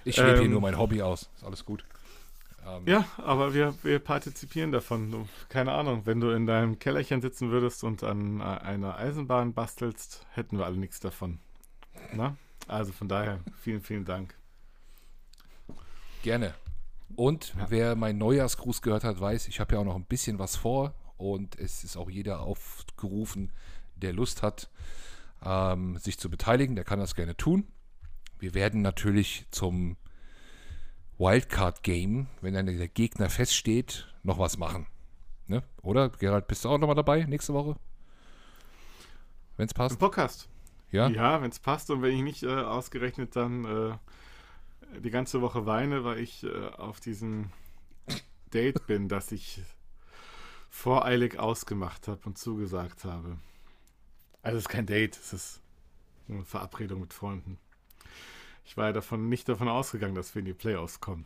Ich 0.06 0.16
lebe 0.16 0.36
hier 0.36 0.42
Ähm, 0.44 0.52
nur 0.52 0.62
mein 0.62 0.78
Hobby 0.78 1.02
aus. 1.02 1.30
Ist 1.36 1.44
alles 1.44 1.66
gut. 1.66 1.84
Ähm, 2.66 2.84
Ja, 2.86 3.06
aber 3.18 3.54
wir, 3.54 3.76
wir 3.84 4.00
partizipieren 4.00 4.72
davon. 4.72 5.28
Keine 5.50 5.74
Ahnung, 5.74 6.04
wenn 6.06 6.22
du 6.22 6.30
in 6.30 6.46
deinem 6.48 6.80
Kellerchen 6.80 7.20
sitzen 7.22 7.52
würdest 7.52 7.84
und 7.84 8.04
an 8.04 8.42
einer 8.42 8.96
Eisenbahn 8.98 9.54
bastelst, 9.54 10.26
hätten 10.32 10.58
wir 10.60 10.66
alle 10.66 10.78
nichts 10.78 11.02
davon. 11.02 11.40
Na? 12.14 12.38
Also 12.70 12.94
von 12.94 13.10
daher, 13.10 13.40
vielen, 13.60 13.82
vielen 13.82 14.06
Dank. 14.06 14.34
Gerne. 16.24 16.54
Und 17.16 17.54
Ja. 17.58 17.66
wer 17.70 17.96
meinen 17.96 18.18
Neujahrsgruß 18.20 18.82
gehört 18.82 19.04
hat, 19.04 19.20
weiß, 19.20 19.48
ich 19.50 19.60
habe 19.60 19.76
ja 19.76 19.82
auch 19.82 19.86
noch 19.86 19.96
ein 19.96 20.06
bisschen 20.06 20.40
was 20.40 20.56
vor 20.56 20.94
und 21.18 21.58
es 21.60 21.84
ist 21.84 21.98
auch 21.98 22.10
jeder 22.10 22.42
aufgerufen, 22.42 23.52
der 23.96 24.14
Lust 24.14 24.44
hat, 24.44 24.70
ähm, 25.44 25.98
sich 25.98 26.18
zu 26.18 26.30
beteiligen, 26.30 26.76
der 26.76 26.86
kann 26.86 27.00
das 27.00 27.16
gerne 27.16 27.36
tun. 27.36 27.68
Wir 28.40 28.54
werden 28.54 28.82
natürlich 28.82 29.46
zum 29.52 29.98
Wildcard-Game, 31.18 32.28
wenn 32.42 32.54
dann 32.54 32.68
der 32.68 32.88
Gegner 32.88 33.30
feststeht, 33.30 34.14
noch 34.24 34.38
was 34.38 34.58
machen. 34.58 34.88
Ne? 35.48 35.64
Oder, 35.82 36.10
Gerald, 36.10 36.48
bist 36.48 36.66
du 36.66 36.70
auch 36.70 36.78
noch 36.78 36.88
mal 36.88 36.94
dabei 36.94 37.24
nächste 37.24 37.54
Woche? 37.54 37.76
Wenn 39.56 39.66
es 39.66 39.72
Im 39.72 39.78
passt? 39.78 40.00
Podcast. 40.00 40.50
Ja? 40.92 41.08
Ja, 41.10 41.42
wenn 41.42 41.50
es 41.50 41.60
passt 41.60 41.90
und 41.90 42.02
wenn 42.02 42.16
ich 42.16 42.22
nicht 42.22 42.44
äh, 42.44 42.48
ausgerechnet 42.48 43.36
dann 43.36 43.66
äh, 43.66 45.00
die 45.00 45.10
ganze 45.10 45.42
Woche 45.42 45.66
weine, 45.66 46.04
weil 46.04 46.20
ich 46.20 46.44
äh, 46.44 46.68
auf 46.78 47.00
diesem 47.00 47.50
Date 48.54 48.86
bin, 48.88 49.10
das 49.10 49.32
ich 49.32 49.62
voreilig 50.70 51.40
ausgemacht 51.40 52.08
habe 52.08 52.22
und 52.26 52.38
zugesagt 52.38 53.04
habe. 53.06 53.38
Also 54.42 54.58
es 54.58 54.64
ist 54.64 54.70
kein 54.70 54.86
Date, 54.86 55.18
es 55.18 55.34
ist 55.34 55.62
eine 56.30 56.44
Verabredung 56.44 57.02
mit 57.02 57.14
Freunden. 57.14 57.58
Ich 58.66 58.78
war 58.78 58.88
ja 58.88 58.94
davon 58.94 59.30
nicht 59.30 59.48
davon 59.50 59.70
ausgegangen, 59.70 60.16
dass 60.16 60.36
wir 60.36 60.40
in 60.40 60.46
die 60.46 60.54
Playoffs 60.54 61.00
kommen. 61.00 61.26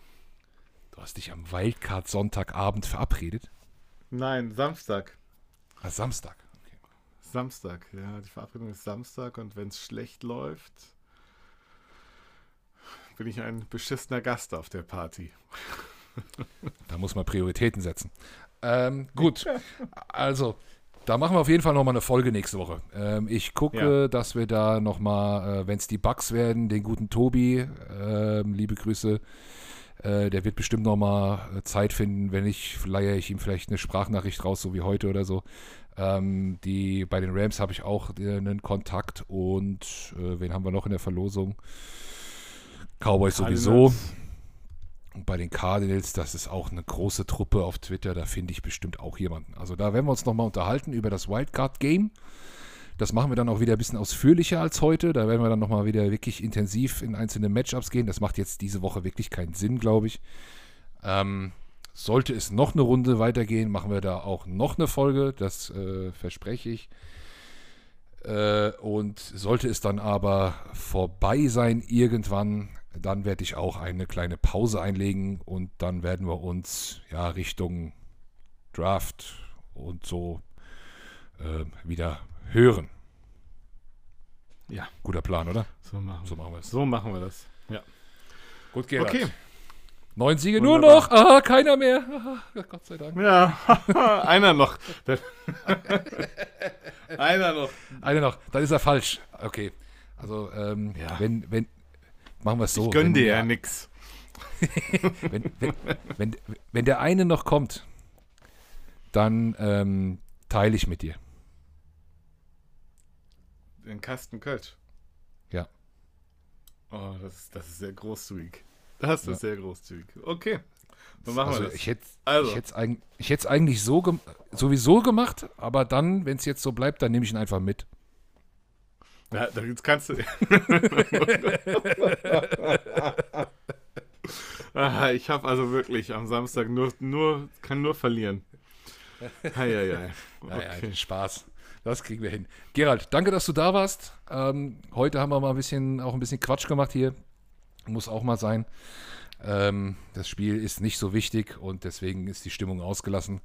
Du 0.91 1.01
hast 1.01 1.17
dich 1.17 1.31
am 1.31 1.51
Wildcard 1.51 2.07
Sonntagabend 2.07 2.85
verabredet? 2.85 3.49
Nein, 4.09 4.53
Samstag. 4.53 5.17
Ah, 5.81 5.89
Samstag. 5.89 6.35
Okay. 6.61 6.77
Samstag, 7.21 7.87
ja, 7.93 8.21
die 8.21 8.29
Verabredung 8.29 8.69
ist 8.69 8.83
Samstag 8.83 9.37
und 9.37 9.55
wenn 9.55 9.69
es 9.69 9.81
schlecht 9.83 10.23
läuft, 10.23 10.73
bin 13.17 13.27
ich 13.27 13.41
ein 13.41 13.67
beschissener 13.69 14.19
Gast 14.19 14.53
auf 14.53 14.69
der 14.69 14.83
Party. 14.83 15.31
Da 16.89 16.97
muss 16.97 17.15
man 17.15 17.23
Prioritäten 17.23 17.81
setzen. 17.81 18.11
Ähm, 18.63 19.07
gut, 19.15 19.45
also 20.09 20.55
da 21.05 21.17
machen 21.17 21.35
wir 21.35 21.39
auf 21.41 21.49
jeden 21.49 21.63
Fall 21.63 21.73
nochmal 21.73 21.93
eine 21.93 22.01
Folge 22.01 22.31
nächste 22.31 22.59
Woche. 22.59 22.81
Ähm, 22.93 23.27
ich 23.27 23.53
gucke, 23.55 24.01
Ja. 24.01 24.07
dass 24.07 24.35
wir 24.35 24.45
da 24.45 24.79
nochmal, 24.79 25.61
äh, 25.61 25.67
wenn 25.67 25.77
es 25.77 25.87
die 25.87 25.97
Bugs 25.97 26.31
werden, 26.31 26.69
den 26.69 26.83
guten 26.83 27.09
Tobi, 27.09 27.65
ähm, 27.99 28.53
liebe 28.53 28.75
Grüße, 28.75 29.19
äh, 30.03 30.29
der 30.29 30.43
wird 30.45 30.55
bestimmt 30.55 30.83
nochmal 30.83 31.39
Zeit 31.63 31.91
finden. 31.93 32.31
Wenn 32.31 32.43
nicht, 32.43 32.85
leihe 32.85 33.15
ich 33.15 33.31
ihm 33.31 33.39
vielleicht 33.39 33.69
eine 33.69 33.77
Sprachnachricht 33.79 34.43
raus, 34.45 34.61
so 34.61 34.73
wie 34.73 34.81
heute 34.81 35.09
oder 35.09 35.25
so. 35.25 35.43
Ähm, 35.97 36.59
die, 36.63 37.05
bei 37.05 37.19
den 37.19 37.31
Rams 37.37 37.59
habe 37.59 37.71
ich 37.71 37.83
auch 37.83 38.11
äh, 38.19 38.37
einen 38.37 38.61
Kontakt 38.61 39.25
und 39.27 40.13
äh, 40.17 40.39
wen 40.39 40.53
haben 40.53 40.63
wir 40.63 40.71
noch 40.71 40.85
in 40.85 40.91
der 40.91 40.99
Verlosung? 40.99 41.55
Cowboys 42.99 43.37
sowieso. 43.37 43.91
Und 45.13 45.25
bei 45.25 45.37
den 45.37 45.49
Cardinals, 45.49 46.13
das 46.13 46.35
ist 46.35 46.47
auch 46.47 46.71
eine 46.71 46.83
große 46.83 47.25
Truppe 47.25 47.63
auf 47.63 47.79
Twitter, 47.79 48.13
da 48.13 48.25
finde 48.25 48.53
ich 48.53 48.61
bestimmt 48.61 48.99
auch 48.99 49.17
jemanden. 49.17 49.53
Also 49.55 49.75
da 49.75 49.93
werden 49.93 50.05
wir 50.05 50.11
uns 50.11 50.25
nochmal 50.25 50.45
unterhalten 50.45 50.93
über 50.93 51.09
das 51.09 51.27
Wildcard-Game. 51.27 52.11
Das 52.97 53.13
machen 53.13 53.31
wir 53.31 53.35
dann 53.35 53.49
auch 53.49 53.59
wieder 53.59 53.73
ein 53.73 53.77
bisschen 53.77 53.97
ausführlicher 53.97 54.61
als 54.61 54.81
heute. 54.81 55.11
Da 55.11 55.27
werden 55.27 55.41
wir 55.41 55.49
dann 55.49 55.59
nochmal 55.59 55.85
wieder 55.85 56.11
wirklich 56.11 56.43
intensiv 56.43 57.01
in 57.01 57.15
einzelne 57.15 57.49
Matchups 57.49 57.89
gehen. 57.89 58.05
Das 58.05 58.21
macht 58.21 58.37
jetzt 58.37 58.61
diese 58.61 58.81
Woche 58.81 59.03
wirklich 59.03 59.29
keinen 59.29 59.53
Sinn, 59.53 59.79
glaube 59.79 60.07
ich. 60.07 60.21
Ähm, 61.03 61.51
sollte 61.93 62.33
es 62.33 62.51
noch 62.51 62.73
eine 62.73 62.83
Runde 62.83 63.19
weitergehen, 63.19 63.71
machen 63.71 63.91
wir 63.91 64.01
da 64.01 64.17
auch 64.17 64.45
noch 64.45 64.77
eine 64.77 64.87
Folge. 64.87 65.33
Das 65.33 65.71
äh, 65.71 66.11
verspreche 66.11 66.69
ich. 66.69 66.89
Äh, 68.23 68.71
und 68.77 69.19
sollte 69.19 69.67
es 69.67 69.81
dann 69.81 69.99
aber 69.99 70.53
vorbei 70.73 71.47
sein 71.47 71.81
irgendwann, 71.81 72.69
dann 72.99 73.25
werde 73.25 73.43
ich 73.43 73.55
auch 73.55 73.77
eine 73.77 74.05
kleine 74.05 74.37
Pause 74.37 74.81
einlegen 74.81 75.41
und 75.45 75.71
dann 75.77 76.03
werden 76.03 76.27
wir 76.27 76.41
uns 76.41 77.01
ja 77.09 77.29
Richtung 77.29 77.93
Draft 78.73 79.35
und 79.73 80.05
so 80.05 80.41
äh, 81.39 81.65
wieder 81.83 82.19
hören. 82.51 82.89
Ja. 84.69 84.87
Guter 85.03 85.21
Plan, 85.21 85.47
oder? 85.49 85.65
So 85.81 85.99
machen, 85.99 86.25
So 86.25 86.35
machen 86.35 86.53
wir 86.53 86.59
es. 86.59 86.69
so 86.69 86.85
machen 86.85 87.13
wir 87.13 87.19
das. 87.21 87.45
Ja. 87.69 87.81
Gut, 88.73 88.87
Gerhard. 88.87 89.09
Okay. 89.09 89.27
Neun 90.15 90.37
Siege 90.37 90.61
nur 90.61 90.75
Wunderbar. 90.75 90.95
noch. 91.01 91.11
Ah, 91.11 91.41
keiner 91.41 91.77
mehr. 91.77 92.03
Ah, 92.55 92.61
Gott 92.67 92.85
sei 92.85 92.97
Dank. 92.97 93.17
Ja, 93.17 93.57
einer 94.27 94.53
noch. 94.53 94.77
einer 97.17 97.53
noch. 97.53 97.69
Einer 98.01 98.21
noch. 98.21 98.37
Dann 98.51 98.63
ist 98.63 98.71
er 98.71 98.79
falsch. 98.79 99.19
Okay. 99.41 99.71
Also, 100.17 100.51
ähm, 100.51 100.93
Ja. 100.97 101.19
wenn, 101.19 101.49
wenn, 101.51 101.67
machen 102.43 102.59
wir 102.59 102.65
es 102.65 102.73
so. 102.73 102.85
Ich 102.85 102.91
gönn 102.91 103.07
wenn 103.07 103.13
dir 103.13 103.25
ja 103.25 103.43
nix. 103.43 103.89
Wenn, 105.21 105.51
wenn, 105.59 105.73
wenn, 106.17 106.35
wenn 106.71 106.85
der 106.85 106.99
eine 106.99 107.25
noch 107.25 107.45
kommt, 107.45 107.85
dann 109.11 109.55
ähm, 109.57 110.19
teile 110.49 110.75
ich 110.75 110.85
mit 110.87 111.01
dir. 111.01 111.15
Den 113.85 114.01
Kasten 114.01 114.39
Kölsch. 114.39 114.75
Ja. 115.49 115.67
Oh, 116.91 117.15
das, 117.21 117.35
ist- 117.35 117.55
das 117.55 117.67
ist 117.67 117.79
sehr 117.79 117.93
großzügig. 117.93 118.63
Das 118.99 119.21
ist 119.21 119.27
Ja. 119.27 119.35
sehr 119.35 119.55
großzügig. 119.57 120.05
Okay. 120.23 120.59
Dann 121.25 121.33
machen 121.35 121.49
also 121.49 121.61
wir 121.61 121.65
das. 121.69 121.75
ich 121.75 121.87
hätte 121.87 122.05
Also. 122.25 122.55
es 122.55 123.45
eigentlich 123.47 123.83
so 123.83 124.01
gem 124.03 124.19
sowieso 124.51 125.01
gemacht, 125.01 125.49
aber 125.57 125.85
dann, 125.85 126.25
wenn 126.25 126.37
es 126.37 126.45
jetzt 126.45 126.61
so 126.61 126.71
bleibt, 126.71 127.01
dann 127.01 127.11
nehme 127.11 127.25
ich 127.25 127.31
ihn 127.31 127.37
einfach 127.37 127.59
mit. 127.59 127.87
Ja, 129.31 129.47
jetzt 129.65 129.83
kannst 129.83 130.09
du. 130.09 130.15
ah, 134.73 135.11
ich 135.11 135.29
habe 135.29 135.47
also 135.47 135.71
wirklich 135.71 136.13
am 136.13 136.27
Samstag 136.27 136.69
nur, 136.69 136.91
nur, 136.99 137.49
kann 137.61 137.81
nur 137.81 137.95
verlieren. 137.95 138.43
Heieiei. 139.55 140.11
Naja, 140.47 140.71
Okay. 140.77 140.93
Spaß. 140.93 141.45
Das 141.83 142.03
kriegen 142.03 142.21
wir 142.21 142.29
hin. 142.29 142.47
Gerald, 142.73 143.07
danke, 143.11 143.31
dass 143.31 143.45
du 143.45 143.53
da 143.53 143.73
warst. 143.73 144.13
Ähm, 144.29 144.77
heute 144.93 145.19
haben 145.19 145.31
wir 145.31 145.39
mal 145.39 145.49
ein 145.51 145.55
bisschen, 145.55 145.99
auch 145.99 146.13
ein 146.13 146.19
bisschen 146.19 146.39
Quatsch 146.39 146.67
gemacht 146.67 146.91
hier. 146.91 147.15
Muss 147.87 148.07
auch 148.07 148.21
mal 148.21 148.37
sein. 148.37 148.65
Ähm, 149.43 149.95
das 150.13 150.27
Spiel 150.27 150.63
ist 150.63 150.81
nicht 150.81 150.99
so 150.99 151.13
wichtig 151.13 151.57
und 151.59 151.83
deswegen 151.83 152.27
ist 152.27 152.45
die 152.45 152.51
Stimmung 152.51 152.81
ausgelassen. 152.81 153.41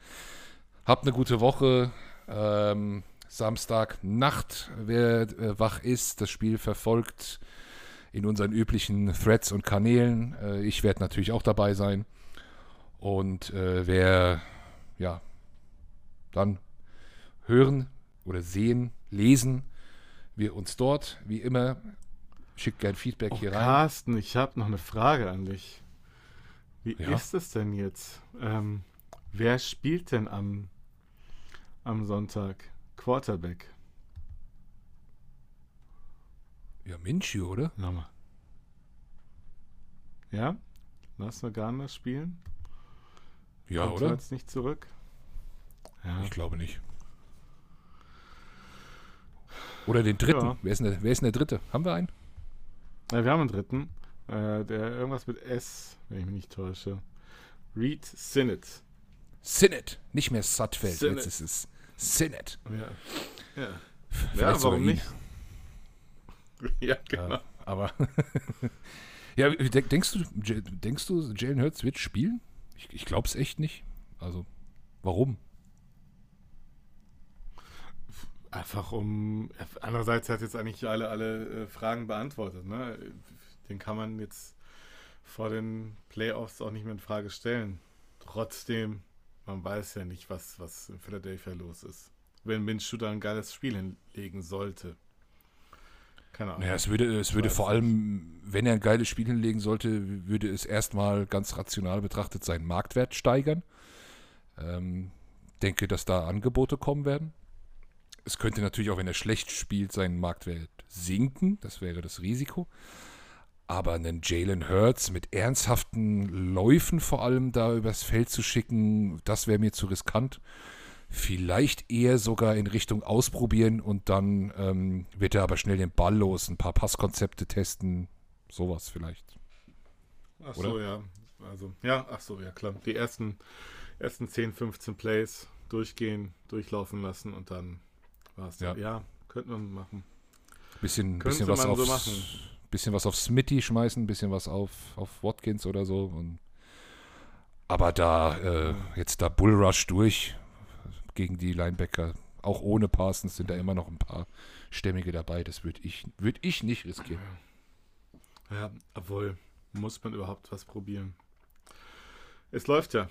Habt 0.85 1.05
eine 1.05 1.13
gute 1.13 1.41
Woche. 1.41 1.91
Ähm, 2.29 3.03
Samstag 3.37 3.99
Nacht, 4.03 4.71
wer 4.79 5.23
äh, 5.23 5.59
wach 5.59 5.83
ist, 5.83 6.23
das 6.23 6.31
Spiel 6.31 6.57
verfolgt 6.57 7.39
in 8.13 8.25
unseren 8.25 8.51
üblichen 8.51 9.13
Threads 9.13 9.53
und 9.53 9.63
Kanälen. 9.63 10.35
Äh, 10.41 10.63
ich 10.63 10.83
werde 10.83 11.01
natürlich 11.01 11.33
auch 11.33 11.43
dabei 11.43 11.75
sein. 11.75 12.07
Und 12.99 13.53
äh, 13.53 13.87
wer 13.87 14.41
ja 14.99 15.21
dann 16.33 16.59
hören 17.45 17.89
oder 18.25 18.41
sehen, 18.41 18.91
lesen 19.11 19.65
wir 20.35 20.57
uns 20.57 20.77
dort, 20.77 21.19
wie 21.27 21.43
immer. 21.43 21.77
Schickt 22.57 22.79
gern 22.79 22.95
Feedback 22.95 23.33
Oh, 23.35 23.39
hier 23.39 23.53
rein. 23.53 23.61
Carsten, 23.61 24.17
ich 24.17 24.35
habe 24.37 24.59
noch 24.59 24.67
eine 24.67 24.79
Frage 24.79 25.31
an 25.31 25.45
dich. 25.45 25.83
Wie 26.85 26.97
Ja? 26.99 27.15
ist 27.15 27.35
es 27.35 27.51
denn 27.51 27.75
jetzt? 27.75 28.23
Ähm, 28.41 28.83
wer 29.33 29.59
spielt 29.59 30.11
denn 30.13 30.27
am, 30.27 30.69
am 31.85 32.07
Sonntag 32.07 32.65
Quarterback? 32.97 33.73
Ja, 36.85 36.99
Minshew, 36.99 37.47
oder? 37.47 37.73
Nochmal. 37.77 38.09
Ja? 40.31 40.57
Lass 41.19 41.43
wir 41.43 41.51
Garner 41.51 41.89
spielen? 41.89 42.39
Ja, 43.69 43.87
Kommt 43.87 44.03
oder? 44.03 44.11
jetzt 44.11 44.31
nicht 44.31 44.51
zurück? 44.51 44.87
Ja. 46.05 46.23
Ich 46.23 46.31
glaube 46.31 46.57
nicht. 46.57 46.81
Oder 49.87 50.03
den 50.03 50.19
dritten. 50.19 50.47
Ja. 50.47 50.57
Wer, 50.63 50.73
ist 50.73 50.79
denn 50.79 50.91
der, 50.91 51.03
wer 51.03 51.13
ist 51.13 51.23
denn 51.23 51.33
der 51.33 51.39
dritte? 51.41 51.61
Haben 51.73 51.85
wir 51.85 51.95
einen? 51.95 52.11
Ja, 53.13 53.25
wir 53.25 53.31
haben 53.31 53.41
einen 53.41 53.51
dritten. 53.51 53.89
Äh, 54.29 54.65
der 54.65 54.91
irgendwas 54.93 55.27
mit 55.27 55.41
S, 55.43 55.97
wenn 56.09 56.21
ich 56.21 56.27
mich 56.27 56.35
nicht 56.35 56.53
täusche. 56.53 57.01
Reed 57.77 58.05
Sinnett. 58.05 58.83
Sinnett. 59.43 60.01
Nicht 60.13 60.31
mehr 60.31 60.43
Sutfeld. 60.43 60.95
Sinnett. 60.95 61.25
Jetzt 61.25 61.27
ist 61.27 61.41
es 61.41 61.69
Sinnett. 61.97 62.59
Ja. 62.71 62.91
Ja, 63.63 63.81
Vielleicht 64.09 64.37
ja 64.41 64.63
warum 64.63 64.85
nicht? 64.87 65.03
Ja, 66.81 66.97
genau. 67.09 67.29
Ja, 67.35 67.43
aber. 67.67 67.93
ja, 69.37 69.51
denk- 69.51 69.91
denkst 69.91 70.13
du, 70.13 70.25
denkst 70.35 71.07
du, 71.07 71.33
Jalen 71.37 71.61
Hurts 71.61 71.85
wird 71.85 71.99
spielen? 71.99 72.41
Ich, 72.79 72.89
ich 72.93 73.05
glaube 73.05 73.29
es 73.29 73.35
echt 73.35 73.59
nicht. 73.61 73.85
Also, 74.19 74.47
warum? 75.03 75.37
Einfach 78.51 78.93
um. 78.93 79.51
Andererseits 79.83 80.29
hat 80.31 80.41
jetzt 80.41 80.57
eigentlich 80.57 80.89
alle, 80.89 81.09
alle 81.09 81.65
äh, 81.65 81.67
Fragen 81.67 82.07
beantwortet. 82.07 82.65
Ne? 82.65 82.99
Den 83.69 83.79
kann 83.79 83.97
man 83.97 84.19
jetzt 84.19 84.57
vor 85.25 85.51
den 85.51 85.97
Playoffs 86.09 86.61
auch 86.63 86.71
nicht 86.71 86.85
mehr 86.85 86.93
in 86.95 87.01
Frage 87.01 87.29
stellen. 87.29 87.81
Trotzdem, 88.21 89.03
man 89.47 89.63
weiß 89.65 89.95
ja 89.95 90.05
nicht, 90.05 90.29
was, 90.29 90.59
was 90.59 90.89
in 90.89 90.99
Philadelphia 90.99 91.53
los 91.53 91.83
ist. 91.83 92.11
Wenn 92.45 92.65
Minshew 92.65 92.97
da 92.97 93.11
ein 93.11 93.21
geiles 93.21 93.53
Spiel 93.53 93.75
hinlegen 93.75 94.43
sollte. 94.43 94.97
Keine 96.33 96.51
Ahnung. 96.51 96.63
Naja, 96.63 96.75
es 96.75 96.89
würde, 96.89 97.19
es 97.19 97.35
würde 97.35 97.51
vor 97.51 97.69
allem, 97.69 98.41
wenn 98.45 98.67
er 98.67 98.75
ein 98.75 98.81
geiles 98.81 99.09
Spiel 99.09 99.27
hinlegen 99.27 99.61
sollte, 99.61 100.27
würde 100.27 100.49
es 100.49 100.65
erstmal 100.65 101.27
ganz 101.27 101.57
rational 101.57 102.03
betrachtet 102.03 102.45
seinen 102.45 102.67
Marktwert 102.67 103.15
steigern. 103.15 103.63
Ähm, 104.59 105.11
denke, 105.63 105.89
dass 105.89 106.05
da 106.05 106.27
Angebote 106.27 106.77
kommen 106.77 107.05
werden. 107.05 107.33
Es 108.25 108.39
könnte 108.39 108.61
natürlich 108.61 108.91
auch, 108.91 108.99
wenn 108.99 109.07
er 109.07 109.15
schlecht 109.15 109.51
spielt, 109.51 109.93
seinen 109.93 110.19
Marktwert 110.19 110.69
sinken. 110.89 111.59
Das 111.61 111.81
wäre 111.81 112.03
das 112.03 112.21
Risiko. 112.21 112.67
Aber 113.69 113.95
einen 113.95 114.21
Jalen 114.23 114.69
Hurts 114.69 115.11
mit 115.11 115.33
ernsthaften 115.33 116.55
Läufen 116.55 117.01
vor 117.01 117.23
allem 117.23 117.53
da 117.53 117.75
übers 117.75 118.03
Feld 118.03 118.29
zu 118.29 118.43
schicken, 118.43 119.21
das 119.25 119.47
wäre 119.47 119.59
mir 119.59 119.73
zu 119.73 119.87
riskant. 119.87 120.41
Vielleicht 121.09 121.91
eher 121.91 122.19
sogar 122.19 122.57
in 122.57 122.67
Richtung 122.67 123.03
ausprobieren 123.03 123.81
und 123.81 124.09
dann 124.09 124.53
ähm, 124.57 125.07
wird 125.17 125.35
er 125.35 125.43
aber 125.43 125.57
schnell 125.57 125.77
den 125.77 125.91
Ball 125.91 126.15
los, 126.15 126.49
ein 126.49 126.57
paar 126.57 126.73
Passkonzepte 126.73 127.47
testen, 127.47 128.09
sowas 128.51 128.89
vielleicht. 128.89 129.39
Ach 130.45 130.55
so, 130.55 130.79
ja. 130.79 131.03
Also, 131.51 131.73
ja, 131.83 132.07
ach 132.11 132.21
so, 132.21 132.41
ja, 132.41 132.51
klar. 132.51 132.75
Die 132.85 132.95
ersten, 132.95 133.39
ersten 133.99 134.29
10, 134.29 134.53
15 134.53 134.95
Plays 134.97 135.49
durchgehen, 135.69 136.35
durchlaufen 136.49 137.03
lassen 137.03 137.35
und 137.35 137.51
dann 137.51 137.81
war's. 138.37 138.61
Ja. 138.61 138.75
Ja, 138.75 138.79
ja 138.79 139.05
könnte 139.37 139.51
man 139.51 139.71
machen. 139.71 140.05
Bisschen, 140.81 141.19
Könnte 141.19 141.45
bisschen 141.45 141.49
was 141.49 141.59
man 141.59 141.69
auf 141.69 141.79
so 141.79 141.87
machen. 141.87 142.25
Bisschen 142.77 142.93
was 142.93 143.07
auf 143.07 143.17
Smitty 143.17 143.63
schmeißen, 143.63 144.07
bisschen 144.07 144.31
was 144.31 144.49
auf, 144.49 144.71
auf 144.97 145.23
Watkins 145.23 145.65
oder 145.65 145.87
so. 145.87 146.13
Und, 146.15 146.39
aber 147.69 147.91
da 147.91 148.37
äh, 148.37 148.75
jetzt 148.97 149.23
da 149.23 149.31
Bullrush 149.31 149.87
durch 149.87 150.37
gegen 151.15 151.39
die 151.39 151.55
Linebacker, 151.55 152.13
auch 152.43 152.61
ohne 152.61 152.87
Parsons 152.87 153.35
sind 153.35 153.49
da 153.49 153.57
immer 153.57 153.73
noch 153.73 153.89
ein 153.89 153.97
paar 153.97 154.27
Stämmige 154.69 155.11
dabei. 155.11 155.43
Das 155.43 155.65
würde 155.65 155.81
ich, 155.85 156.07
würd 156.19 156.39
ich 156.43 156.63
nicht 156.63 156.85
riskieren. 156.85 157.23
Ja, 158.51 158.71
obwohl, 158.93 159.39
muss 159.73 160.05
man 160.05 160.13
überhaupt 160.13 160.53
was 160.53 160.67
probieren. 160.67 161.15
Es 162.53 162.67
läuft 162.67 162.93
ja 162.93 163.09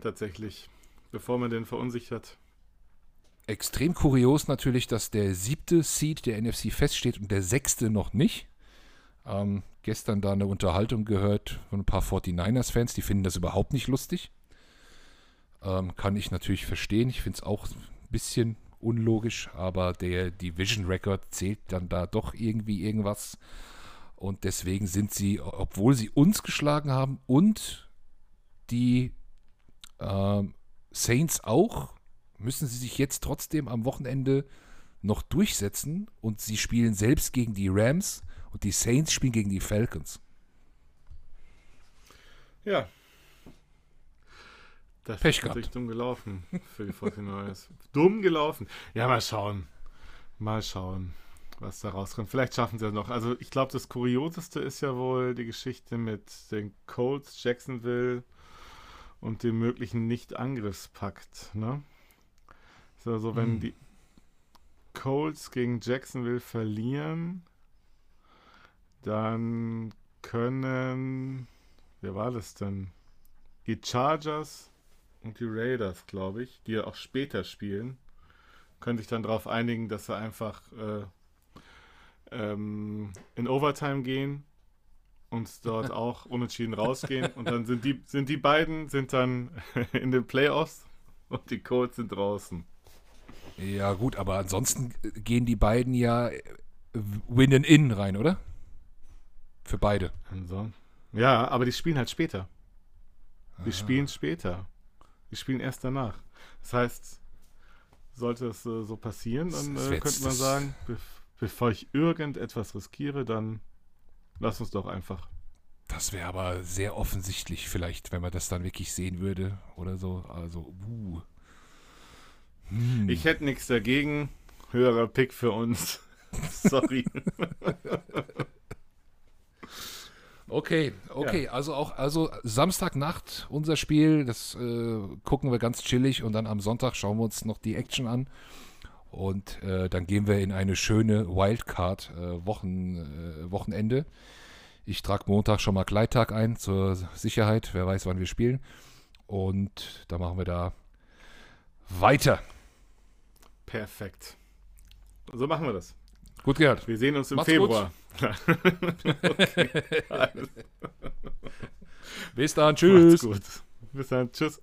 tatsächlich, 0.00 0.70
bevor 1.12 1.38
man 1.38 1.50
den 1.50 1.66
verunsichert. 1.66 2.38
Extrem 3.46 3.92
kurios 3.92 4.48
natürlich, 4.48 4.86
dass 4.86 5.10
der 5.10 5.34
siebte 5.34 5.82
Seed 5.82 6.24
der 6.24 6.40
NFC 6.40 6.72
feststeht 6.72 7.18
und 7.18 7.30
der 7.30 7.42
sechste 7.42 7.90
noch 7.90 8.14
nicht. 8.14 8.48
Ähm, 9.26 9.62
gestern 9.82 10.20
da 10.20 10.32
eine 10.32 10.46
Unterhaltung 10.46 11.04
gehört 11.04 11.60
von 11.70 11.80
ein 11.80 11.84
paar 11.84 12.02
49ers-Fans, 12.02 12.94
die 12.94 13.02
finden 13.02 13.24
das 13.24 13.36
überhaupt 13.36 13.72
nicht 13.72 13.88
lustig. 13.88 14.30
Ähm, 15.62 15.96
kann 15.96 16.16
ich 16.16 16.30
natürlich 16.30 16.66
verstehen. 16.66 17.08
Ich 17.08 17.22
finde 17.22 17.38
es 17.38 17.42
auch 17.42 17.66
ein 17.66 18.10
bisschen 18.10 18.56
unlogisch, 18.80 19.48
aber 19.54 19.94
der 19.94 20.30
Division 20.30 20.86
Record 20.86 21.22
zählt 21.30 21.60
dann 21.68 21.88
da 21.88 22.06
doch 22.06 22.34
irgendwie 22.34 22.84
irgendwas. 22.84 23.38
Und 24.16 24.44
deswegen 24.44 24.86
sind 24.86 25.12
sie, 25.12 25.40
obwohl 25.40 25.94
sie 25.94 26.10
uns 26.10 26.42
geschlagen 26.42 26.90
haben 26.90 27.18
und 27.26 27.88
die 28.70 29.12
äh, 29.98 30.42
Saints 30.90 31.42
auch, 31.42 31.94
müssen 32.38 32.68
sie 32.68 32.78
sich 32.78 32.98
jetzt 32.98 33.22
trotzdem 33.22 33.68
am 33.68 33.84
Wochenende 33.84 34.44
noch 35.02 35.22
durchsetzen 35.22 36.08
und 36.20 36.40
sie 36.40 36.56
spielen 36.56 36.94
selbst 36.94 37.32
gegen 37.32 37.54
die 37.54 37.68
Rams 37.68 38.22
und 38.54 38.62
die 38.62 38.70
Saints 38.70 39.12
spielen 39.12 39.32
gegen 39.32 39.50
die 39.50 39.60
Falcons. 39.60 40.20
Ja. 42.64 42.88
Das 45.02 45.20
Pech 45.20 45.38
ist 45.38 45.44
natürlich 45.44 45.70
dumm 45.70 45.88
gelaufen 45.88 46.44
für 46.76 46.86
die 46.86 46.92
49ers. 46.92 47.68
dumm 47.92 48.22
gelaufen. 48.22 48.68
Ja, 48.94 49.08
mal 49.08 49.20
schauen. 49.20 49.66
Mal 50.38 50.62
schauen, 50.62 51.12
was 51.58 51.80
da 51.80 51.90
rauskommt. 51.90 52.30
Vielleicht 52.30 52.54
schaffen 52.54 52.78
sie 52.78 52.86
es 52.86 52.92
noch. 52.92 53.10
Also 53.10 53.36
ich 53.40 53.50
glaube, 53.50 53.72
das 53.72 53.88
Kurioseste 53.88 54.60
ist 54.60 54.80
ja 54.80 54.94
wohl 54.94 55.34
die 55.34 55.44
Geschichte 55.44 55.98
mit 55.98 56.32
den 56.52 56.72
Colts, 56.86 57.42
Jacksonville 57.42 58.22
und 59.20 59.42
dem 59.42 59.58
möglichen 59.58 60.06
Nicht-Angriffspakt. 60.06 61.50
Ne? 61.54 61.82
So, 62.98 63.12
also 63.14 63.34
wenn 63.34 63.54
hm. 63.54 63.60
die 63.60 63.74
Colts 64.94 65.50
gegen 65.50 65.80
Jacksonville 65.82 66.40
verlieren, 66.40 67.42
dann 69.04 69.92
können, 70.22 71.46
wer 72.00 72.14
war 72.14 72.30
das 72.30 72.54
denn? 72.54 72.88
Die 73.66 73.78
Chargers 73.82 74.70
und 75.22 75.38
die 75.40 75.46
Raiders, 75.46 76.06
glaube 76.06 76.42
ich, 76.42 76.60
die 76.66 76.72
ja 76.72 76.84
auch 76.84 76.94
später 76.94 77.44
spielen, 77.44 77.96
können 78.80 78.98
sich 78.98 79.06
dann 79.06 79.22
darauf 79.22 79.46
einigen, 79.46 79.88
dass 79.88 80.06
sie 80.06 80.16
einfach 80.16 80.60
äh, 80.72 81.04
ähm, 82.30 83.12
in 83.34 83.48
Overtime 83.48 84.02
gehen 84.02 84.44
und 85.30 85.50
dort 85.64 85.90
auch 85.90 86.26
unentschieden 86.26 86.74
rausgehen. 86.74 87.30
Und 87.34 87.48
dann 87.48 87.66
sind 87.66 87.84
die, 87.84 88.00
sind 88.06 88.28
die 88.28 88.36
beiden 88.36 88.88
sind 88.88 89.12
dann 89.12 89.50
in 89.92 90.10
den 90.10 90.26
Playoffs 90.26 90.84
und 91.28 91.50
die 91.50 91.60
Colts 91.60 91.96
sind 91.96 92.08
draußen. 92.08 92.64
Ja, 93.56 93.92
gut, 93.92 94.16
aber 94.16 94.38
ansonsten 94.38 94.92
gehen 95.22 95.46
die 95.46 95.56
beiden 95.56 95.94
ja 95.94 96.30
Winnen 97.28 97.64
in 97.64 97.90
rein, 97.90 98.16
oder? 98.16 98.38
Für 99.64 99.78
beide. 99.78 100.12
Also, 100.30 100.70
ja, 101.12 101.48
aber 101.48 101.64
die 101.64 101.72
spielen 101.72 101.96
halt 101.96 102.10
später. 102.10 102.48
Die 103.64 103.70
ah. 103.70 103.72
spielen 103.72 104.08
später. 104.08 104.66
Die 105.30 105.36
spielen 105.36 105.60
erst 105.60 105.84
danach. 105.84 106.18
Das 106.60 106.72
heißt, 106.72 107.20
sollte 108.14 108.48
es 108.48 108.66
äh, 108.66 108.82
so 108.82 108.96
passieren, 108.96 109.50
dann 109.50 109.76
äh, 109.76 109.98
könnte 109.98 110.22
man 110.22 110.32
sagen, 110.32 110.74
be 110.86 110.96
bevor 111.38 111.70
ich 111.70 111.92
irgendetwas 111.92 112.74
riskiere, 112.74 113.24
dann 113.24 113.60
lass 114.38 114.60
uns 114.60 114.70
doch 114.70 114.86
einfach. 114.86 115.28
Das 115.88 116.12
wäre 116.12 116.26
aber 116.26 116.62
sehr 116.62 116.96
offensichtlich, 116.96 117.68
vielleicht, 117.68 118.12
wenn 118.12 118.22
man 118.22 118.30
das 118.30 118.48
dann 118.48 118.64
wirklich 118.64 118.92
sehen 118.92 119.20
würde 119.20 119.58
oder 119.76 119.98
so. 119.98 120.24
Also, 120.28 120.74
uh. 120.88 121.20
Hm. 122.68 123.08
Ich 123.08 123.24
hätte 123.24 123.44
nichts 123.44 123.66
dagegen. 123.66 124.30
Höherer 124.70 125.06
Pick 125.06 125.34
für 125.34 125.50
uns. 125.50 126.00
Sorry. 126.50 127.04
Okay, 130.46 130.92
okay, 131.08 131.44
ja. 131.44 131.52
also 131.52 131.74
auch 131.74 131.96
also 131.96 132.30
Samstagnacht 132.42 133.46
unser 133.48 133.76
Spiel, 133.76 134.26
das 134.26 134.54
äh, 134.54 135.00
gucken 135.24 135.50
wir 135.50 135.58
ganz 135.58 135.82
chillig 135.82 136.22
und 136.22 136.32
dann 136.32 136.46
am 136.46 136.60
Sonntag 136.60 136.96
schauen 136.96 137.16
wir 137.16 137.24
uns 137.24 137.46
noch 137.46 137.56
die 137.56 137.76
Action 137.76 138.06
an 138.06 138.28
und 139.10 139.62
äh, 139.62 139.88
dann 139.88 140.06
gehen 140.06 140.26
wir 140.26 140.38
in 140.40 140.52
eine 140.52 140.76
schöne 140.76 141.28
Wildcard 141.28 142.12
äh, 142.16 142.46
Wochen, 142.46 142.96
äh, 142.96 143.50
Wochenende. 143.50 144.04
Ich 144.84 145.00
trage 145.00 145.24
Montag 145.28 145.62
schon 145.62 145.74
mal 145.74 145.84
Gleittag 145.84 146.30
ein 146.30 146.56
zur 146.56 146.94
Sicherheit, 147.14 147.70
wer 147.72 147.86
weiß, 147.86 148.04
wann 148.04 148.18
wir 148.18 148.26
spielen 148.26 148.60
und 149.26 150.04
da 150.08 150.18
machen 150.18 150.36
wir 150.36 150.44
da 150.44 150.72
weiter. 151.88 152.38
Perfekt. 153.64 154.36
So 155.32 155.46
machen 155.46 155.64
wir 155.64 155.72
das. 155.72 155.94
Gut 156.44 156.58
gehört. 156.58 156.86
Wir 156.86 156.98
sehen 156.98 157.16
uns 157.16 157.30
im 157.30 157.36
Macht's 157.36 157.50
Februar. 157.50 157.90
Bis 162.36 162.54
dann. 162.54 162.76
Tschüss. 162.76 163.22
Macht's 163.22 163.22
gut. 163.22 163.42
Bis 163.92 164.08
dann. 164.08 164.30
Tschüss. 164.30 164.60